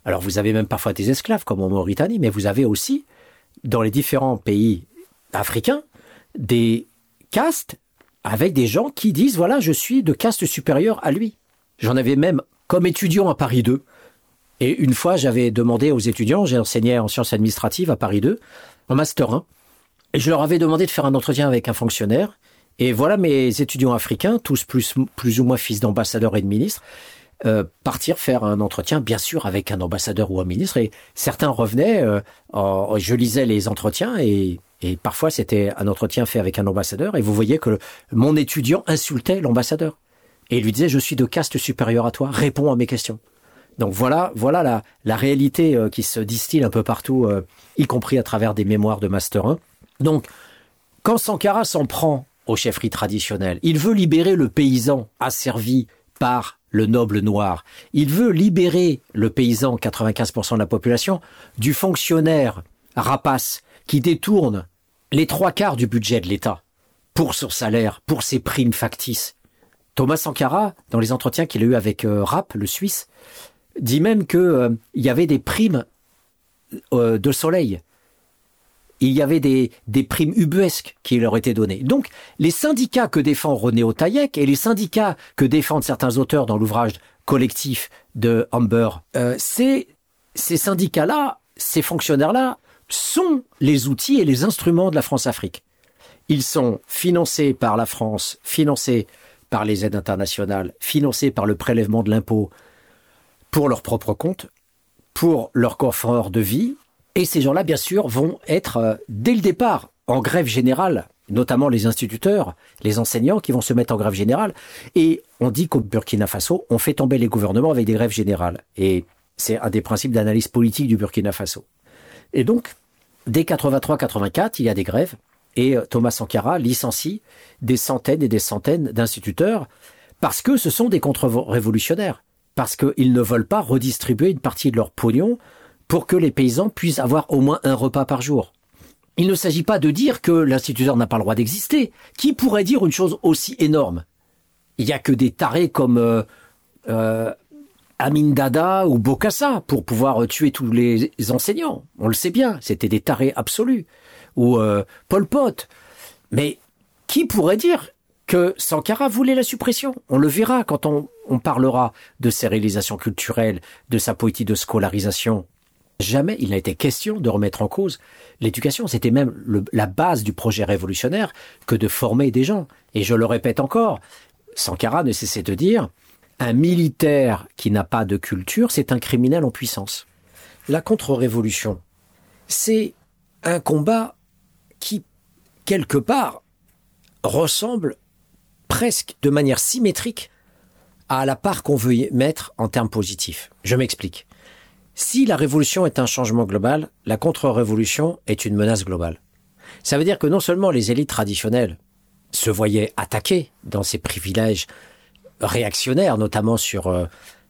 [0.06, 3.04] Alors vous avez même parfois des esclaves, comme en Mauritanie, mais vous avez aussi,
[3.64, 4.86] dans les différents pays
[5.34, 5.82] africains,
[6.38, 6.86] des
[7.30, 7.76] castes
[8.22, 11.36] avec des gens qui disent voilà, je suis de caste supérieure à lui.
[11.76, 13.82] J'en avais même comme étudiant à Paris 2.
[14.60, 18.38] Et une fois, j'avais demandé aux étudiants, j'ai enseigné en sciences administratives à Paris 2,
[18.88, 19.44] en master 1,
[20.14, 22.38] et je leur avais demandé de faire un entretien avec un fonctionnaire.
[22.78, 26.82] Et voilà mes étudiants africains, tous plus, ou moins fils d'ambassadeurs et de ministres,
[27.46, 30.76] euh, partir faire un entretien, bien sûr, avec un ambassadeur ou un ministre.
[30.76, 32.20] Et certains revenaient, euh,
[32.98, 37.22] je lisais les entretiens et et parfois, c'était un entretien fait avec un ambassadeur, et
[37.22, 37.78] vous voyez que
[38.12, 39.96] mon étudiant insultait l'ambassadeur.
[40.50, 43.18] Et il lui disait, je suis de caste supérieure à toi, réponds à mes questions.
[43.78, 47.86] Donc voilà, voilà la, la réalité euh, qui se distille un peu partout, euh, y
[47.86, 49.58] compris à travers des mémoires de Master 1.
[50.00, 50.26] Donc,
[51.02, 55.86] quand Sankara s'en prend aux chefferies traditionnelles, il veut libérer le paysan asservi
[56.18, 57.64] par le noble noir.
[57.92, 61.20] Il veut libérer le paysan, 95% de la population,
[61.58, 62.62] du fonctionnaire
[62.96, 64.66] rapace qui détourne
[65.12, 66.62] les trois quarts du budget de l'État
[67.12, 69.36] pour son salaire, pour ses primes factices.
[69.94, 73.08] Thomas Sankara, dans les entretiens qu'il a eu avec euh, Rapp, le Suisse,
[73.78, 75.84] dit même que euh, il y avait des primes
[76.92, 77.80] euh, de soleil.
[79.00, 81.82] il y avait des, des primes ubuesques qui leur étaient données.
[81.82, 86.56] Donc, les syndicats que défend René Otaïek et les syndicats que défendent certains auteurs dans
[86.56, 89.88] l'ouvrage collectif de Amber, euh, c'est
[90.34, 95.62] ces syndicats-là, ces fonctionnaires-là, sont les outils et les instruments de la France-Afrique.
[96.28, 99.06] Ils sont financés par la France, financés
[99.54, 102.50] par les aides internationales, financés par le prélèvement de l'impôt
[103.52, 104.48] pour leur propre compte,
[105.14, 106.74] pour leur confort de vie.
[107.14, 111.68] Et ces gens-là, bien sûr, vont être, euh, dès le départ, en grève générale, notamment
[111.68, 114.54] les instituteurs, les enseignants qui vont se mettre en grève générale.
[114.96, 118.64] Et on dit qu'au Burkina Faso, on fait tomber les gouvernements avec des grèves générales.
[118.76, 119.04] Et
[119.36, 121.64] c'est un des principes d'analyse politique du Burkina Faso.
[122.32, 122.74] Et donc,
[123.28, 125.14] dès 83-84, il y a des grèves
[125.56, 127.22] et euh, Thomas Sankara licencie
[127.62, 129.68] des centaines et des centaines d'instituteurs
[130.20, 132.24] parce que ce sont des contre-révolutionnaires,
[132.54, 135.38] parce qu'ils ne veulent pas redistribuer une partie de leur pognon
[135.88, 138.52] pour que les paysans puissent avoir au moins un repas par jour.
[139.16, 141.92] Il ne s'agit pas de dire que l'instituteur n'a pas le droit d'exister.
[142.16, 144.04] Qui pourrait dire une chose aussi énorme?
[144.78, 146.22] Il n'y a que des tarés comme euh,
[146.88, 147.30] euh,
[148.00, 151.84] Dada ou Bokassa pour pouvoir tuer tous les enseignants.
[151.98, 153.86] On le sait bien, c'était des tarés absolus.
[154.36, 155.68] Ou euh, Pol Pot.
[156.30, 156.58] Mais
[157.06, 157.90] qui pourrait dire
[158.26, 159.94] que Sankara voulait la suppression?
[160.08, 161.08] On le verra quand on,
[161.38, 165.46] parlera de ses réalisations culturelles, de sa politique de scolarisation.
[166.00, 168.00] Jamais il n'a été question de remettre en cause
[168.40, 168.86] l'éducation.
[168.86, 169.32] C'était même
[169.72, 171.32] la base du projet révolutionnaire
[171.66, 172.66] que de former des gens.
[172.94, 174.00] Et je le répète encore,
[174.54, 175.88] Sankara ne cessait de dire
[176.40, 180.06] un militaire qui n'a pas de culture, c'est un criminel en puissance.
[180.68, 181.80] La contre-révolution,
[182.48, 182.94] c'est
[183.44, 184.13] un combat
[184.84, 185.02] qui,
[185.64, 186.42] quelque part,
[187.22, 187.96] ressemble
[188.68, 190.30] presque de manière symétrique
[191.08, 193.50] à la part qu'on veut y mettre en termes positifs.
[193.62, 194.26] Je m'explique.
[194.94, 199.22] Si la révolution est un changement global, la contre-révolution est une menace globale.
[199.82, 201.78] Ça veut dire que non seulement les élites traditionnelles
[202.30, 204.66] se voyaient attaquées dans ces privilèges
[205.40, 207.06] réactionnaires, notamment sur euh,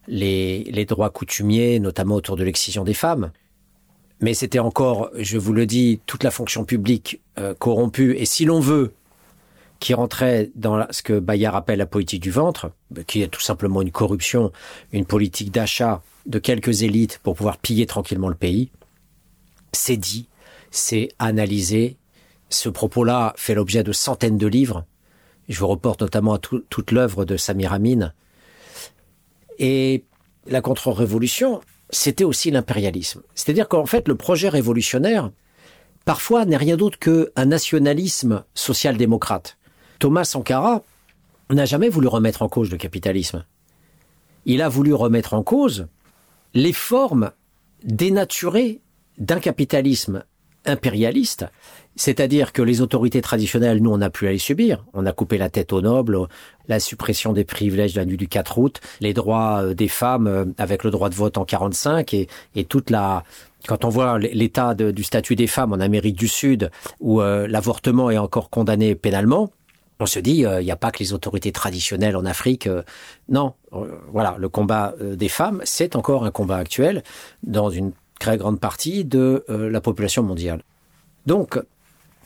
[0.06, 3.32] les, les droits coutumiers, notamment autour de l'excision des femmes.
[4.20, 8.14] Mais c'était encore, je vous le dis, toute la fonction publique euh, corrompue.
[8.16, 8.92] Et si l'on veut,
[9.80, 12.70] qui rentrait dans ce que Bayard appelle la politique du ventre,
[13.06, 14.52] qui est tout simplement une corruption,
[14.92, 18.70] une politique d'achat de quelques élites pour pouvoir piller tranquillement le pays,
[19.72, 20.28] c'est dit,
[20.70, 21.96] c'est analysé.
[22.48, 24.84] Ce propos-là fait l'objet de centaines de livres
[25.48, 28.12] je vous reporte notamment à tout, toute l'œuvre de Samir Amin.
[29.58, 30.04] Et
[30.46, 31.60] la contre-révolution,
[31.90, 33.22] c'était aussi l'impérialisme.
[33.34, 35.30] C'est-à-dire qu'en fait, le projet révolutionnaire,
[36.04, 39.58] parfois, n'est rien d'autre qu'un nationalisme social-démocrate.
[39.98, 40.82] Thomas Sankara
[41.50, 43.44] n'a jamais voulu remettre en cause le capitalisme.
[44.46, 45.86] Il a voulu remettre en cause
[46.52, 47.30] les formes
[47.82, 48.80] dénaturées
[49.18, 50.24] d'un capitalisme
[50.66, 51.46] impérialiste
[51.96, 54.84] c'est-à-dire que les autorités traditionnelles, nous, on n'a plus à les subir.
[54.94, 56.18] On a coupé la tête aux nobles,
[56.66, 60.26] la suppression des privilèges de la nuit du 4 août, les droits euh, des femmes
[60.26, 63.22] euh, avec le droit de vote en 45 et, et toute la...
[63.66, 68.10] Quand on voit l'état du statut des femmes en Amérique du Sud, où euh, l'avortement
[68.10, 69.50] est encore condamné pénalement,
[70.00, 72.68] on se dit, il n'y a pas que les autorités traditionnelles en Afrique.
[73.30, 73.54] non,
[74.12, 77.04] voilà, le combat des femmes, c'est encore un combat actuel
[77.42, 77.92] dans une
[78.24, 80.62] très grande partie de la population mondiale.
[81.26, 81.60] Donc,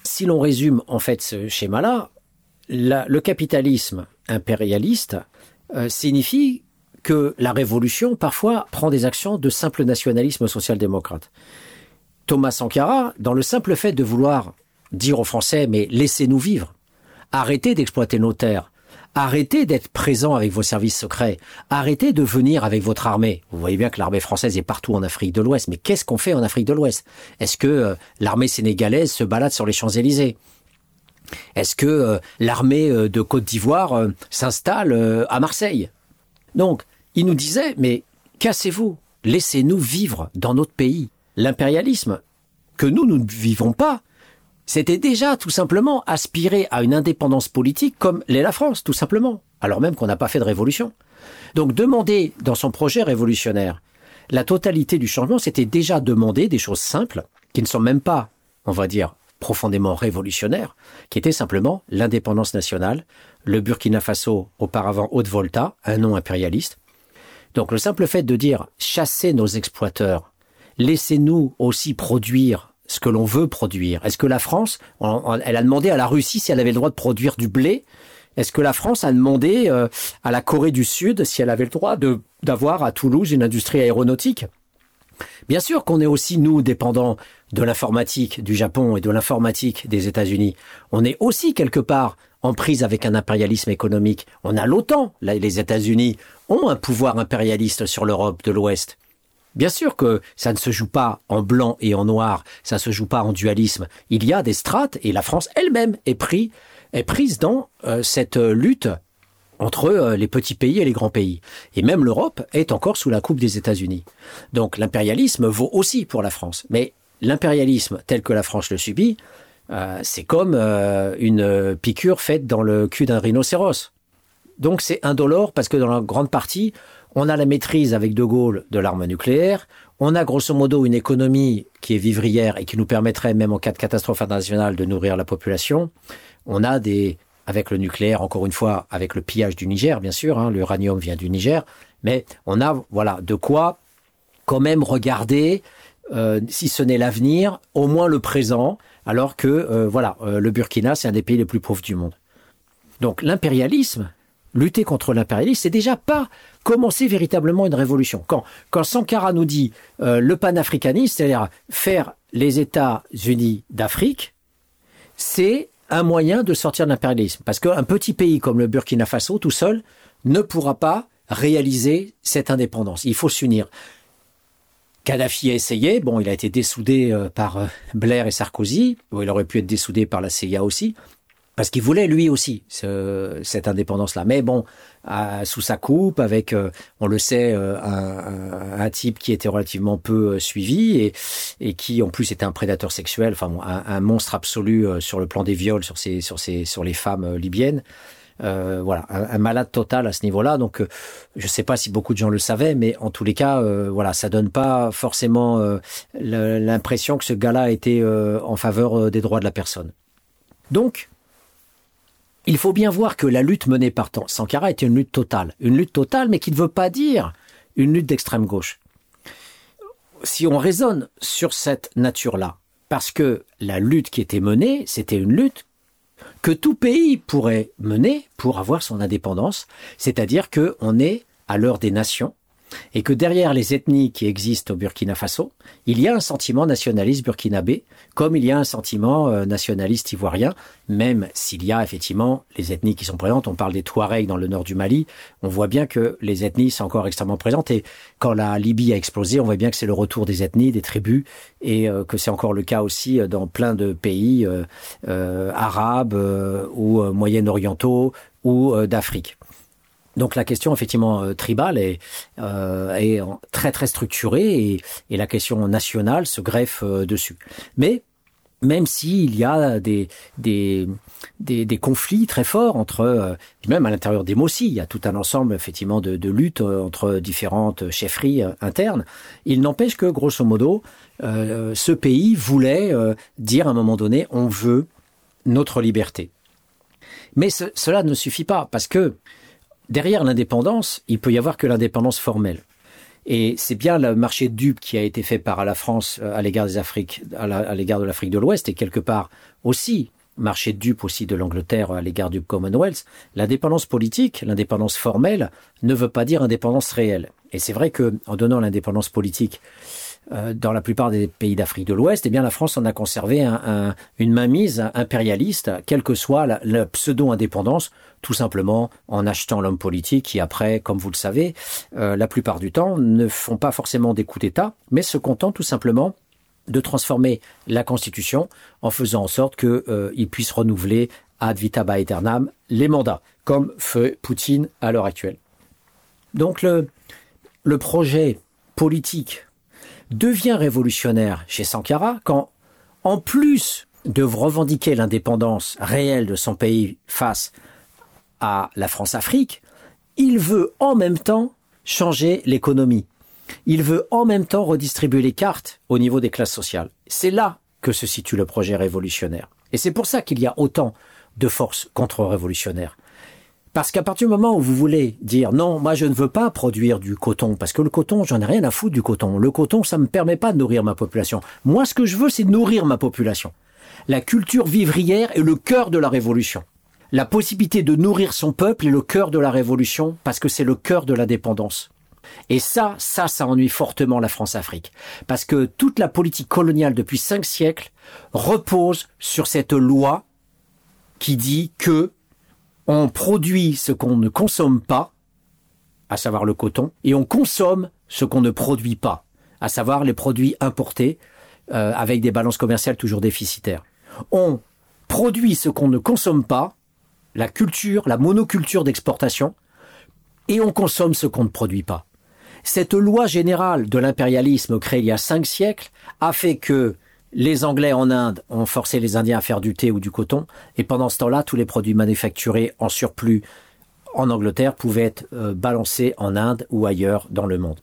[0.05, 2.11] si l'on résume en fait ce schéma-là,
[2.69, 5.17] le capitalisme impérialiste
[5.75, 6.63] euh, signifie
[7.03, 11.31] que la révolution parfois prend des actions de simple nationalisme social-démocrate.
[12.27, 14.55] Thomas Sankara, dans le simple fait de vouloir
[14.93, 16.75] dire aux Français mais laissez-nous vivre,
[17.33, 18.71] arrêtez d'exploiter nos terres,
[19.19, 21.39] Arrêtez d'être présent avec vos services secrets.
[21.71, 23.43] Arrêtez de venir avec votre armée.
[23.51, 25.67] Vous voyez bien que l'armée française est partout en Afrique de l'Ouest.
[25.67, 27.05] Mais qu'est-ce qu'on fait en Afrique de l'Ouest?
[27.41, 30.37] Est-ce que euh, l'armée sénégalaise se balade sur les Champs-Élysées?
[31.57, 35.91] Est-ce que euh, l'armée euh, de Côte d'Ivoire s'installe à Marseille?
[36.55, 36.85] Donc,
[37.17, 38.05] il nous disait, mais
[38.39, 38.99] cassez-vous.
[39.25, 41.09] Laissez-nous vivre dans notre pays.
[41.35, 42.21] L'impérialisme,
[42.77, 44.01] que nous, nous ne vivons pas,
[44.69, 49.43] c'était déjà tout simplement aspirer à une indépendance politique comme l'est la France, tout simplement,
[49.63, 50.93] alors même qu'on n'a pas fait de révolution.
[51.55, 53.81] Donc demander dans son projet révolutionnaire
[54.29, 58.29] la totalité du changement, c'était déjà demander des choses simples, qui ne sont même pas,
[58.67, 60.77] on va dire, profondément révolutionnaires,
[61.09, 63.07] qui étaient simplement l'indépendance nationale,
[63.45, 66.77] le Burkina Faso, auparavant Haute-Volta, un nom impérialiste.
[67.55, 70.31] Donc le simple fait de dire chassez nos exploiteurs,
[70.77, 74.05] laissez-nous aussi produire ce que l'on veut produire.
[74.05, 76.91] Est-ce que la France, elle a demandé à la Russie si elle avait le droit
[76.91, 77.85] de produire du blé?
[78.37, 79.89] Est-ce que la France a demandé euh,
[80.25, 81.97] à la Corée du Sud si elle avait le droit
[82.43, 84.47] d'avoir à Toulouse une industrie aéronautique?
[85.49, 87.17] Bien sûr qu'on est aussi, nous, dépendants
[87.53, 90.55] de l'informatique du Japon et de l'informatique des États-Unis.
[90.93, 94.27] On est aussi quelque part en prise avec un impérialisme économique.
[94.45, 95.15] On a l'OTAN.
[95.21, 96.17] Les États-Unis
[96.49, 98.99] ont un pouvoir impérialiste sur l'Europe de l'Ouest.
[99.55, 102.81] Bien sûr que ça ne se joue pas en blanc et en noir, ça ne
[102.81, 103.89] se joue pas en dualisme.
[104.11, 106.51] Il y a des strates et la France elle-même est, pris,
[106.93, 108.89] est prise dans euh, cette lutte
[109.59, 111.41] entre euh, les petits pays et les grands pays.
[111.75, 114.05] Et même l'Europe est encore sous la coupe des États-Unis.
[114.53, 116.67] Donc l'impérialisme vaut aussi pour la France.
[116.71, 119.17] Mais l'impérialisme tel que la France le subit,
[119.71, 123.93] euh, c'est comme euh, une piqûre faite dans le cul d'un rhinocéros.
[124.59, 126.73] Donc c'est indolore parce que dans la grande partie,
[127.19, 129.67] on a la maîtrise avec De Gaulle de l'arme nucléaire,
[129.99, 133.59] on a grosso modo une économie qui est vivrière et qui nous permettrait même en
[133.59, 135.91] cas de catastrophe internationale de nourrir la population.
[136.47, 140.11] On a des avec le nucléaire, encore une fois, avec le pillage du Niger, bien
[140.13, 141.65] sûr, hein, l'uranium vient du Niger,
[142.03, 143.79] mais on a voilà de quoi
[144.45, 145.63] quand même regarder,
[146.13, 150.51] euh, si ce n'est l'avenir, au moins le présent, alors que euh, voilà, euh, le
[150.51, 152.15] Burkina, c'est un des pays les plus pauvres du monde.
[153.01, 154.11] Donc l'impérialisme,
[154.55, 156.29] lutter contre l'impérialisme, c'est déjà pas
[156.69, 158.23] commencer véritablement une révolution.
[158.27, 164.35] Quand, quand Sankara nous dit le panafricanisme, c'est-à-dire faire les États-Unis d'Afrique,
[165.17, 167.43] c'est un moyen de sortir de l'impérialisme.
[167.45, 169.83] Parce qu'un petit pays comme le Burkina Faso, tout seul,
[170.27, 173.05] ne pourra pas réaliser cette indépendance.
[173.05, 173.69] Il faut s'unir.
[175.05, 179.31] Kadhafi a essayé, bon, il a été dessoudé euh, par euh, Blair et Sarkozy, il
[179.31, 180.95] aurait pu être dessoudé par la CIA aussi,
[181.59, 184.25] parce qu'il voulait lui aussi cette indépendance-là.
[184.25, 184.65] Mais bon,
[185.43, 190.35] sous sa coupe, avec, euh, on le sait, euh, un, type qui était relativement peu
[190.35, 191.13] euh, suivi
[191.59, 195.43] et, qui en plus était un prédateur sexuel, enfin un, monstre absolu sur le plan
[195.43, 197.83] des viols sur les femmes libyennes.
[198.39, 200.59] Voilà, un, malade total à ce niveau-là.
[200.59, 200.81] Donc,
[201.35, 203.61] je ne sais pas si beaucoup de gens le savaient, mais en tous les cas,
[203.61, 205.61] euh, voilà, ça donne pas forcément
[206.15, 209.91] l'impression que ce gars-là était en faveur des droits de la personne.
[210.71, 211.09] Donc,
[212.49, 215.55] il faut bien voir que la lutte menée par Sankara était une lutte totale.
[215.61, 217.35] Une lutte totale, mais qui ne veut pas dire
[217.77, 218.81] une lutte d'extrême gauche.
[220.23, 222.57] Si on raisonne sur cette nature-là,
[222.89, 225.67] parce que la lutte qui était menée, c'était une lutte
[226.41, 229.67] que tout pays pourrait mener pour avoir son indépendance,
[229.99, 232.35] c'est-à-dire qu'on est à l'heure des nations,
[232.95, 235.53] et que derrière les ethnies qui existent au Burkina Faso,
[235.87, 240.13] il y a un sentiment nationaliste burkinabé, comme il y a un sentiment euh, nationaliste
[240.13, 240.55] ivoirien,
[240.89, 243.49] même s'il y a effectivement les ethnies qui sont présentes.
[243.49, 245.07] On parle des Touaregs dans le nord du Mali,
[245.43, 247.85] on voit bien que les ethnies sont encore extrêmement présentes, et
[248.19, 250.83] quand la Libye a explosé, on voit bien que c'est le retour des ethnies, des
[250.83, 251.25] tribus,
[251.61, 254.47] et euh, que c'est encore le cas aussi euh, dans plein de pays
[255.55, 256.15] arabes
[256.75, 258.13] ou moyen-orientaux
[258.45, 259.38] ou d'Afrique.
[260.19, 262.01] Donc la question effectivement euh, tribale est,
[262.39, 263.21] euh, est
[263.53, 267.37] très très structurée et, et, la question nationale se greffe euh, dessus.
[267.77, 268.03] Mais
[268.61, 270.89] même s'il y a des, des,
[271.39, 273.35] des, des, conflits très forts entre, euh,
[273.69, 276.61] même à l'intérieur des Mossi, il y a tout un ensemble effectivement de, de luttes
[276.61, 279.05] entre différentes chefferies internes,
[279.45, 280.83] il n'empêche que grosso modo,
[281.23, 282.93] ce pays voulait
[283.39, 284.87] dire à un moment donné, on veut
[285.47, 286.31] notre liberté.
[287.37, 289.15] Mais ce, cela ne suffit pas parce que
[289.89, 292.63] derrière l'indépendance, il peut y avoir que l'indépendance formelle.
[293.27, 296.35] Et c'est bien le marché de dupes qui a été fait par la France euh,
[296.35, 299.29] à l'égard des Afriques, à l'égard de l'Afrique de l'Ouest et quelque part
[299.65, 303.05] aussi marché de dupes aussi de l'Angleterre à l'égard du Commonwealth.
[303.35, 305.51] L'indépendance politique, l'indépendance formelle,
[305.83, 307.31] ne veut pas dire indépendance réelle.
[307.53, 309.61] Et c'est vrai que en donnant l'indépendance politique
[310.31, 313.43] dans la plupart des pays d'Afrique de l'Ouest, eh bien la France en a conservé
[313.43, 319.61] un, un, une mainmise impérialiste, quelle que soit la, la pseudo-indépendance, tout simplement en achetant
[319.61, 321.55] l'homme politique qui après, comme vous le savez,
[321.97, 325.55] euh, la plupart du temps ne font pas forcément des coups d'État, mais se contentent
[325.55, 326.15] tout simplement
[326.67, 328.49] de transformer la Constitution
[328.83, 331.09] en faisant en sorte qu'ils euh, puissent renouveler
[331.41, 335.37] ad vitam aeternam les mandats, comme fait Poutine à l'heure actuelle.
[336.35, 336.89] Donc le,
[337.65, 338.39] le projet
[338.77, 339.47] politique
[340.11, 342.51] devient révolutionnaire chez Sankara quand,
[343.05, 347.53] en plus de revendiquer l'indépendance réelle de son pays face
[348.41, 349.63] à la France-Afrique,
[350.17, 351.53] il veut en même temps
[351.85, 353.07] changer l'économie.
[353.67, 356.91] Il veut en même temps redistribuer les cartes au niveau des classes sociales.
[357.07, 359.49] C'est là que se situe le projet révolutionnaire.
[359.73, 360.95] Et c'est pour ça qu'il y a autant
[361.37, 362.97] de forces contre-révolutionnaires.
[363.79, 366.51] Parce qu'à partir du moment où vous voulez dire non, moi je ne veux pas
[366.51, 369.39] produire du coton, parce que le coton, j'en ai rien à foutre du coton.
[369.39, 371.43] Le coton, ça me permet pas de nourrir ma population.
[371.65, 373.53] Moi, ce que je veux, c'est nourrir ma population.
[374.09, 376.65] La culture vivrière est le cœur de la révolution.
[377.13, 380.65] La possibilité de nourrir son peuple est le cœur de la révolution, parce que c'est
[380.65, 381.89] le cœur de la dépendance.
[382.49, 384.91] Et ça, ça, ça ennuie fortement la France-Afrique.
[385.29, 387.93] Parce que toute la politique coloniale depuis cinq siècles
[388.33, 390.25] repose sur cette loi
[391.21, 392.11] qui dit que
[392.89, 395.13] on produit ce qu'on ne consomme pas,
[396.09, 399.25] à savoir le coton, et on consomme ce qu'on ne produit pas,
[399.61, 401.19] à savoir les produits importés,
[401.71, 403.85] euh, avec des balances commerciales toujours déficitaires.
[404.33, 404.61] On
[405.07, 406.77] produit ce qu'on ne consomme pas,
[407.35, 409.55] la culture, la monoculture d'exportation,
[410.49, 412.07] et on consomme ce qu'on ne produit pas.
[412.65, 416.97] Cette loi générale de l'impérialisme créée il y a cinq siècles a fait que
[417.33, 420.47] les Anglais en Inde ont forcé les Indiens à faire du thé ou du coton,
[420.77, 423.43] et pendant ce temps-là, tous les produits manufacturés en surplus
[424.15, 427.79] en Angleterre pouvaient être euh, balancés en Inde ou ailleurs dans le monde.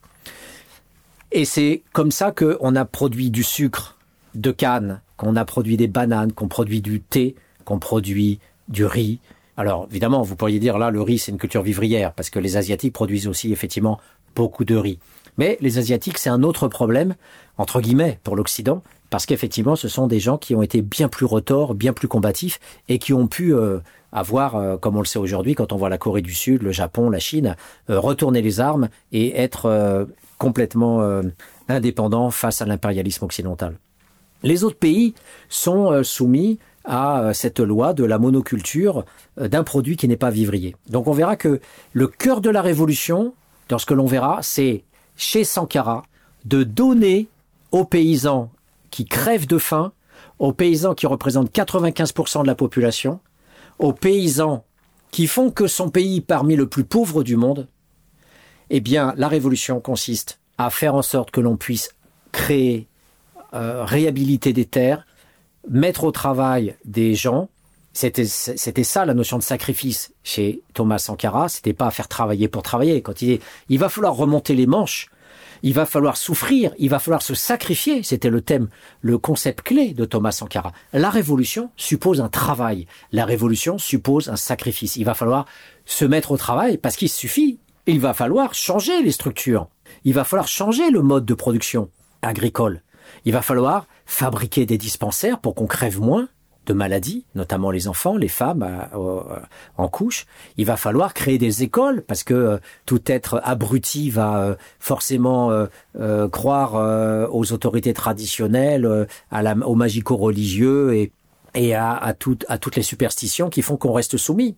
[1.31, 3.97] Et c'est comme ça qu'on a produit du sucre
[4.33, 9.19] de canne, qu'on a produit des bananes, qu'on produit du thé, qu'on produit du riz.
[9.57, 12.57] Alors évidemment, vous pourriez dire là, le riz c'est une culture vivrière, parce que les
[12.57, 13.99] Asiatiques produisent aussi effectivement
[14.35, 14.99] beaucoup de riz.
[15.37, 17.15] Mais les Asiatiques, c'est un autre problème,
[17.57, 21.25] entre guillemets, pour l'Occident, parce qu'effectivement, ce sont des gens qui ont été bien plus
[21.25, 22.59] retors, bien plus combatifs,
[22.89, 23.79] et qui ont pu euh,
[24.11, 26.71] avoir, euh, comme on le sait aujourd'hui, quand on voit la Corée du Sud, le
[26.71, 27.55] Japon, la Chine,
[27.89, 30.07] euh, retourner les armes et être
[30.37, 31.21] complètement
[31.69, 33.77] indépendants face à l'impérialisme occidental.
[34.43, 35.13] Les autres pays
[35.47, 39.05] sont soumis à cette loi de la monoculture
[39.37, 40.75] d'un produit qui n'est pas vivrier.
[40.89, 41.61] Donc on verra que
[41.93, 43.33] le cœur de la révolution,
[43.69, 44.83] dans ce que l'on verra, c'est
[45.15, 46.03] chez Sankara
[46.45, 47.27] de donner
[47.71, 48.51] aux paysans
[48.91, 49.91] qui crèvent de faim,
[50.39, 53.19] aux paysans qui représentent 95% de la population,
[53.79, 54.63] aux paysans
[55.11, 57.67] qui font que son pays parmi le plus pauvre du monde,
[58.69, 61.95] eh bien, la révolution consiste à faire en sorte que l'on puisse
[62.31, 62.87] créer,
[63.53, 65.05] euh, réhabiliter des terres,
[65.69, 67.49] mettre au travail des gens.
[67.95, 71.47] C'était, c'était ça la notion de sacrifice chez Thomas Sankara.
[71.47, 73.01] C'était pas faire travailler pour travailler.
[73.01, 73.39] Quand il
[73.69, 75.09] il va falloir remonter les manches
[75.63, 78.03] il va falloir souffrir, il va falloir se sacrifier.
[78.03, 78.67] C'était le thème,
[79.01, 80.73] le concept clé de Thomas Sankara.
[80.93, 82.85] La révolution suppose un travail.
[83.11, 84.95] La révolution suppose un sacrifice.
[84.95, 85.45] Il va falloir
[85.85, 87.59] se mettre au travail parce qu'il suffit.
[87.87, 89.67] Il va falloir changer les structures.
[90.03, 91.89] Il va falloir changer le mode de production
[92.21, 92.81] agricole.
[93.23, 96.27] Il va falloir fabriquer des dispensaires pour qu'on crève moins
[96.65, 99.39] de maladies, notamment les enfants, les femmes euh, euh,
[99.77, 100.25] en couche.
[100.57, 105.51] Il va falloir créer des écoles parce que euh, tout être abruti va forcément
[106.31, 111.11] croire aux autorités traditionnelles, à la, aux magico-religieux et,
[111.53, 112.09] et à, à,
[112.49, 114.55] à toutes les superstitions qui font qu'on reste soumis.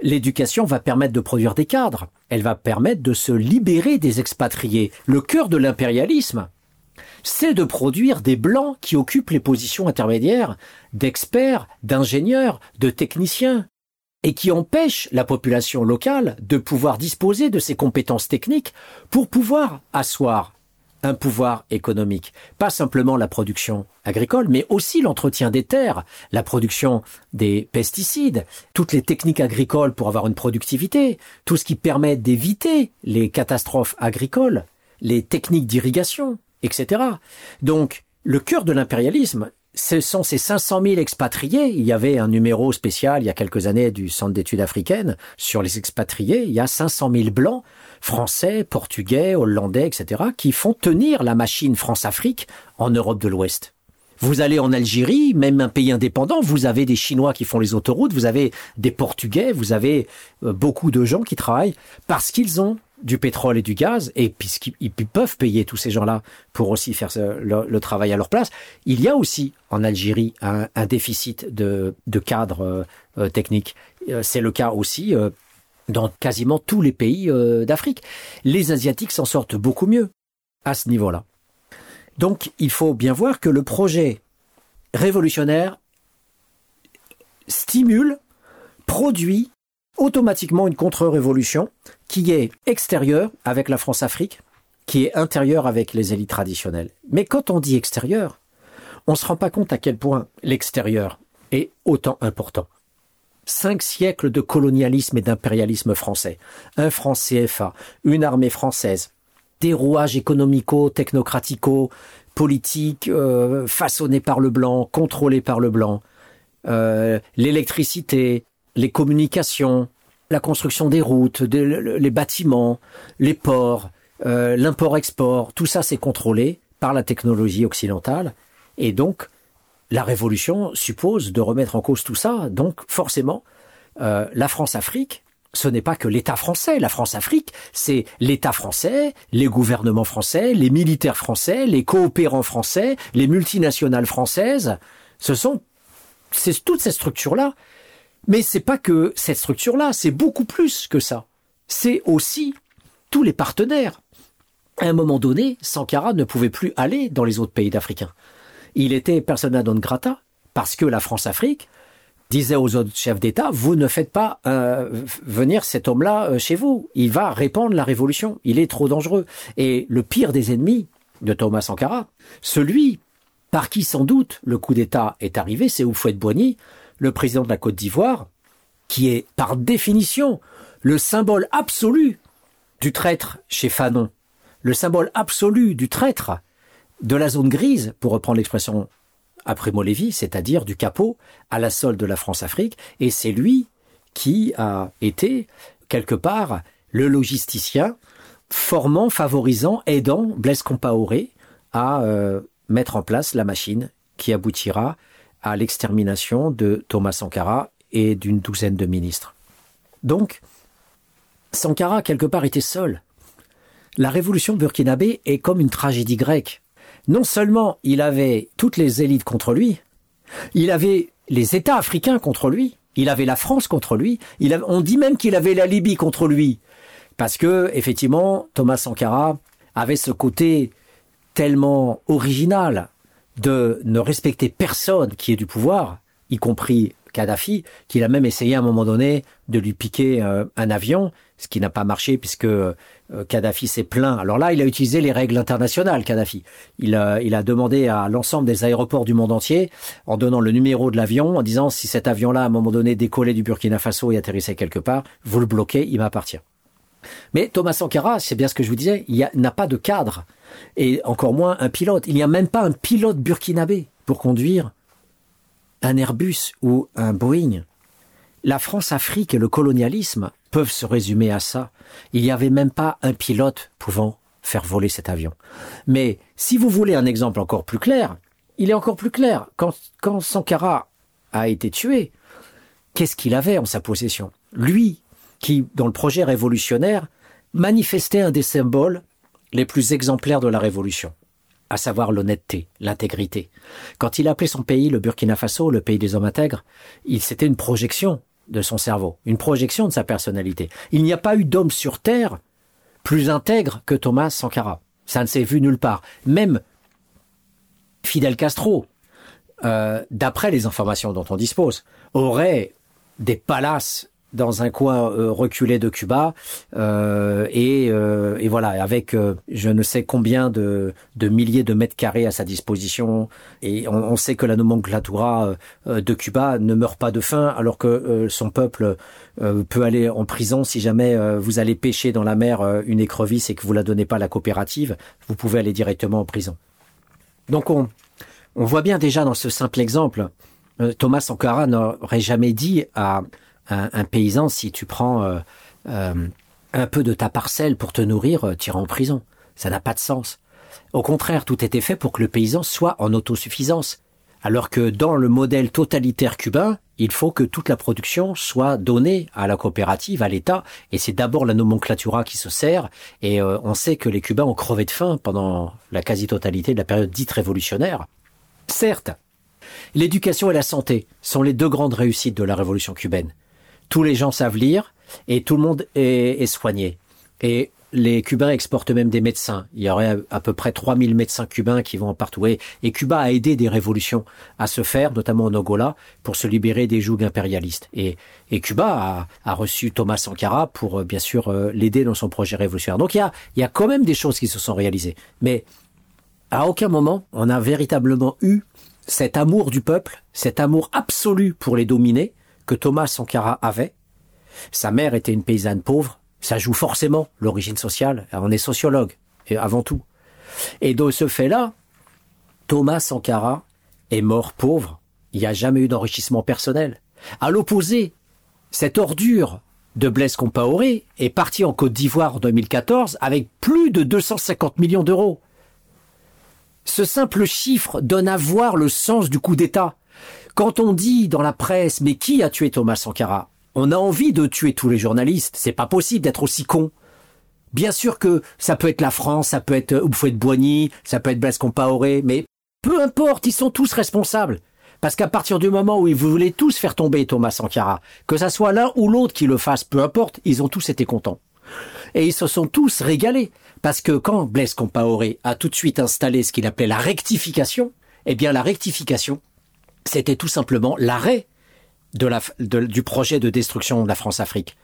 [0.00, 2.08] L'éducation va permettre de produire des cadres.
[2.28, 4.92] Elle va permettre de se libérer des expatriés.
[5.06, 6.48] Le cœur de l'impérialisme,
[7.22, 10.56] c'est de produire des blancs qui occupent les positions intermédiaires,
[10.92, 13.68] d'experts, d'ingénieurs, de techniciens,
[14.22, 18.74] et qui empêchent la population locale de pouvoir disposer de ces compétences techniques
[19.10, 20.54] pour pouvoir asseoir
[21.04, 22.32] un pouvoir économique.
[22.58, 27.02] Pas simplement la production agricole, mais aussi l'entretien des terres, la production
[27.32, 28.44] des pesticides,
[28.74, 33.94] toutes les techniques agricoles pour avoir une productivité, tout ce qui permet d'éviter les catastrophes
[33.98, 34.64] agricoles,
[35.00, 37.02] les techniques d'irrigation etc.
[37.62, 41.68] Donc, le cœur de l'impérialisme, ce sont ces 500 000 expatriés.
[41.68, 45.16] Il y avait un numéro spécial il y a quelques années du Centre d'études africaines
[45.36, 46.42] sur les expatriés.
[46.42, 47.62] Il y a 500 000 blancs,
[48.00, 53.74] français, portugais, hollandais, etc., qui font tenir la machine France-Afrique en Europe de l'Ouest.
[54.20, 57.74] Vous allez en Algérie, même un pays indépendant, vous avez des Chinois qui font les
[57.74, 60.08] autoroutes, vous avez des Portugais, vous avez
[60.42, 61.74] euh, beaucoup de gens qui travaillent
[62.08, 66.22] parce qu'ils ont du pétrole et du gaz, et puisqu'ils peuvent payer tous ces gens-là
[66.52, 68.50] pour aussi faire le, travail à leur place,
[68.86, 71.94] il y a aussi en Algérie un, déficit de,
[72.24, 72.84] cadres euh,
[73.18, 73.76] euh, techniques.
[74.08, 75.14] Euh, c'est le cas aussi
[75.88, 77.30] dans quasiment tous les pays
[77.66, 78.02] d'Afrique.
[78.44, 80.10] Les Asiatiques s'en sortent beaucoup mieux
[80.64, 81.24] à ce niveau-là.
[82.18, 84.20] Donc il faut bien voir que le projet
[84.92, 85.78] révolutionnaire
[87.46, 88.18] stimule,
[88.86, 89.50] produit
[89.98, 91.68] automatiquement une contre-révolution
[92.06, 94.40] qui est extérieure avec la France-Afrique,
[94.86, 96.90] qui est intérieure avec les élites traditionnelles.
[97.10, 98.40] Mais quand on dit extérieur,
[99.06, 101.18] on ne se rend pas compte à quel point l'extérieur
[101.52, 102.66] est autant important.
[103.44, 106.38] Cinq siècles de colonialisme et d'impérialisme français,
[106.76, 107.72] un franc CFA,
[108.04, 109.12] une armée française,
[109.60, 111.90] des rouages économico, technocratico,
[112.34, 116.02] politiques euh, façonnés par le blanc, contrôlés par le blanc,
[116.66, 118.44] euh, l'électricité,
[118.78, 119.88] les communications,
[120.30, 122.78] la construction des routes, les bâtiments,
[123.18, 123.90] les ports,
[124.24, 128.34] euh, l'import-export, tout ça c'est contrôlé par la technologie occidentale.
[128.76, 129.28] Et donc,
[129.90, 132.48] la révolution suppose de remettre en cause tout ça.
[132.50, 133.42] Donc, forcément,
[134.00, 135.24] euh, la France-Afrique
[135.54, 140.68] ce n'est pas que l'État français, la France-Afrique, c'est l'État français, les gouvernements français, les
[140.68, 144.78] militaires français, les coopérants français, les multinationales françaises.
[145.18, 145.62] Ce sont
[146.64, 147.54] toutes ces structures-là.
[148.26, 151.26] Mais c'est pas que cette structure-là, c'est beaucoup plus que ça.
[151.66, 152.54] C'est aussi
[153.10, 154.00] tous les partenaires.
[154.80, 158.12] À un moment donné, Sankara ne pouvait plus aller dans les autres pays d'Africains.
[158.74, 160.20] Il était persona non grata
[160.54, 161.68] parce que la France-Afrique
[162.30, 164.88] disait aux autres chefs d'État, vous ne faites pas euh,
[165.24, 166.88] venir cet homme-là euh, chez vous.
[166.94, 168.38] Il va répandre la révolution.
[168.44, 169.24] Il est trop dangereux.
[169.56, 170.86] Et le pire des ennemis
[171.22, 172.08] de Thomas Sankara,
[172.42, 173.00] celui
[173.50, 176.56] par qui sans doute le coup d'État est arrivé, c'est Houphouët-Boigny,
[176.98, 178.28] le président de la Côte d'Ivoire,
[178.88, 180.40] qui est par définition
[180.80, 182.18] le symbole absolu
[182.80, 184.10] du traître chez Fanon,
[184.62, 186.38] le symbole absolu du traître
[187.02, 188.88] de la zone grise, pour reprendre l'expression
[189.44, 191.16] après Lévy, c'est-à-dire du capot
[191.50, 193.66] à la solde de la France-Afrique, et c'est lui
[194.14, 195.46] qui a été,
[195.88, 197.96] quelque part, le logisticien,
[198.50, 201.30] formant, favorisant, aidant Blaise Compaoré
[201.72, 204.96] à euh, mettre en place la machine qui aboutira
[205.50, 209.34] à l'extermination de Thomas Sankara et d'une douzaine de ministres.
[210.02, 210.40] Donc,
[211.52, 213.02] Sankara, quelque part, était seul.
[213.96, 216.62] La révolution burkinabé est comme une tragédie grecque.
[217.08, 219.80] Non seulement il avait toutes les élites contre lui,
[220.54, 224.18] il avait les États africains contre lui, il avait la France contre lui,
[224.66, 226.58] on dit même qu'il avait la Libye contre lui.
[227.16, 229.38] Parce que, effectivement, Thomas Sankara
[229.74, 230.70] avait ce côté
[231.34, 232.88] tellement original
[233.40, 235.98] de ne respecter personne qui est du pouvoir,
[236.30, 240.44] y compris Kadhafi, qu'il a même essayé à un moment donné de lui piquer euh,
[240.56, 242.74] un avion, ce qui n'a pas marché puisque euh,
[243.28, 244.18] Kadhafi s'est plaint.
[244.18, 246.42] Alors là, il a utilisé les règles internationales, Kadhafi.
[246.78, 249.70] Il a, il a demandé à l'ensemble des aéroports du monde entier,
[250.06, 252.94] en donnant le numéro de l'avion, en disant si cet avion-là, à un moment donné,
[252.94, 256.40] décollait du Burkina Faso et atterrissait quelque part, vous le bloquez, il m'appartient.
[257.34, 260.24] Mais Thomas Sankara, c'est bien ce que je vous disais, il n'a pas de cadre
[260.76, 262.06] et encore moins un pilote.
[262.06, 264.72] Il n'y a même pas un pilote burkinabé pour conduire
[265.82, 267.64] un Airbus ou un Boeing.
[268.44, 271.70] La France-Afrique et le colonialisme peuvent se résumer à ça.
[272.12, 275.32] Il n'y avait même pas un pilote pouvant faire voler cet avion.
[275.86, 278.16] Mais si vous voulez un exemple encore plus clair,
[278.56, 279.48] il est encore plus clair.
[279.56, 280.88] Quand, quand Sankara
[281.32, 282.12] a été tué,
[282.94, 284.30] qu'est-ce qu'il avait en sa possession?
[284.52, 285.02] Lui,
[285.38, 287.06] qui, dans le projet révolutionnaire,
[287.52, 289.02] manifestait un des symboles
[289.52, 291.12] les plus exemplaires de la Révolution,
[291.70, 293.50] à savoir l'honnêteté, l'intégrité.
[293.98, 296.64] Quand il appelait son pays le Burkina Faso, le pays des hommes intègres,
[297.04, 300.70] il c'était une projection de son cerveau, une projection de sa personnalité.
[300.90, 302.38] Il n'y a pas eu d'homme sur Terre
[303.04, 304.80] plus intègre que Thomas Sankara.
[305.06, 306.02] Ça ne s'est vu nulle part.
[306.26, 306.60] Même
[308.04, 308.86] Fidel Castro,
[309.64, 311.84] euh, d'après les informations dont on dispose,
[312.14, 312.74] aurait
[313.18, 316.34] des palaces dans un coin euh, reculé de Cuba
[316.76, 319.16] euh, et, euh, et, voilà avec
[319.48, 323.28] je ne sais combien de, de, milliers de mètres carrés à sa disposition
[323.62, 325.54] et on, on sait que la nomenclatura
[325.86, 328.96] de Cuba ne meurt pas de faim alors que son peuple
[329.68, 333.54] peut aller en prison si jamais vous allez pêcher dans la mer une écrevisse et
[333.54, 334.96] que vous la donnez pas à la coopérative
[335.28, 336.56] vous pouvez aller directement en prison.
[337.48, 337.88] Donc on
[338.56, 340.28] on voit bien déjà dans ce simple exemple
[340.98, 343.22] Thomas Sankara n'aurait jamais dit à
[343.70, 345.38] un, paysan, si tu prends euh,
[345.88, 346.28] euh,
[346.72, 349.22] un peu de ta parcelle pour te nourrir, euh, tu iras en prison.
[349.56, 350.38] Ça n'a pas de sens.
[350.92, 354.00] Au contraire, tout était fait pour que le paysan soit en autosuffisance.
[354.42, 359.26] Alors que dans le modèle totalitaire cubain, il faut que toute la production soit donnée
[359.34, 360.62] à la coopérative, à l'État,
[360.92, 362.88] et c'est d'abord la nomenclatura qui se sert,
[363.20, 366.84] et on sait que les Cubains ont crevé de faim pendant la quasi-totalité de la
[366.84, 368.06] période dite révolutionnaire.
[368.68, 369.10] Certes,
[369.94, 373.32] l'éducation et la santé sont les deux grandes réussites de la révolution cubaine
[373.88, 374.94] tous les gens savent lire
[375.26, 376.98] et tout le monde est, soigné.
[377.40, 379.66] Et les Cubains exportent même des médecins.
[379.74, 382.46] Il y aurait à peu près 3000 médecins cubains qui vont partout.
[382.46, 382.58] Et,
[382.92, 384.24] Cuba a aidé des révolutions
[384.58, 387.88] à se faire, notamment en Angola, pour se libérer des jougs impérialistes.
[387.94, 388.16] Et,
[388.60, 392.98] Cuba a, reçu Thomas Sankara pour, euh, bien sûr, euh, l'aider dans son projet révolutionnaire.
[392.98, 393.24] Donc il
[393.56, 395.16] y a, quand même des choses qui se sont réalisées.
[395.40, 395.64] Mais
[396.50, 398.60] à aucun moment, on a véritablement eu
[399.06, 402.32] cet amour du peuple, cet amour absolu pour les dominés,
[402.68, 403.94] que Thomas Sankara avait.
[404.70, 406.20] Sa mère était une paysanne pauvre.
[406.40, 408.28] Ça joue forcément l'origine sociale.
[408.32, 409.16] On est sociologue,
[409.48, 410.02] et avant tout.
[410.80, 411.72] Et de ce fait-là,
[412.68, 413.64] Thomas Sankara
[414.10, 415.00] est mort pauvre.
[415.32, 417.00] Il n'y a jamais eu d'enrichissement personnel.
[417.40, 418.12] À l'opposé,
[418.70, 419.60] cette ordure
[419.96, 425.02] de Blaise Compaoré est parti en Côte d'Ivoire en 2014 avec plus de 250 millions
[425.02, 425.40] d'euros.
[426.84, 429.96] Ce simple chiffre donne à voir le sens du coup d'État.
[430.58, 433.48] Quand on dit dans la presse, mais qui a tué Thomas Sankara?
[433.76, 435.54] On a envie de tuer tous les journalistes.
[435.56, 436.90] C'est pas possible d'être aussi con.
[437.72, 441.38] Bien sûr que ça peut être la France, ça peut être Oufouet-Boigny, ça peut être
[441.38, 442.44] Blaise Compaoré, mais
[442.82, 444.58] peu importe, ils sont tous responsables.
[445.00, 448.50] Parce qu'à partir du moment où ils voulaient tous faire tomber Thomas Sankara, que ça
[448.50, 451.38] soit l'un ou l'autre qui le fasse, peu importe, ils ont tous été contents.
[452.14, 453.52] Et ils se sont tous régalés.
[453.80, 457.92] Parce que quand Blaise Compaoré a tout de suite installé ce qu'il appelait la rectification,
[458.26, 459.40] eh bien la rectification,
[460.06, 461.46] c'était tout simplement l'arrêt
[462.14, 464.76] du projet de destruction de la France-Afrique.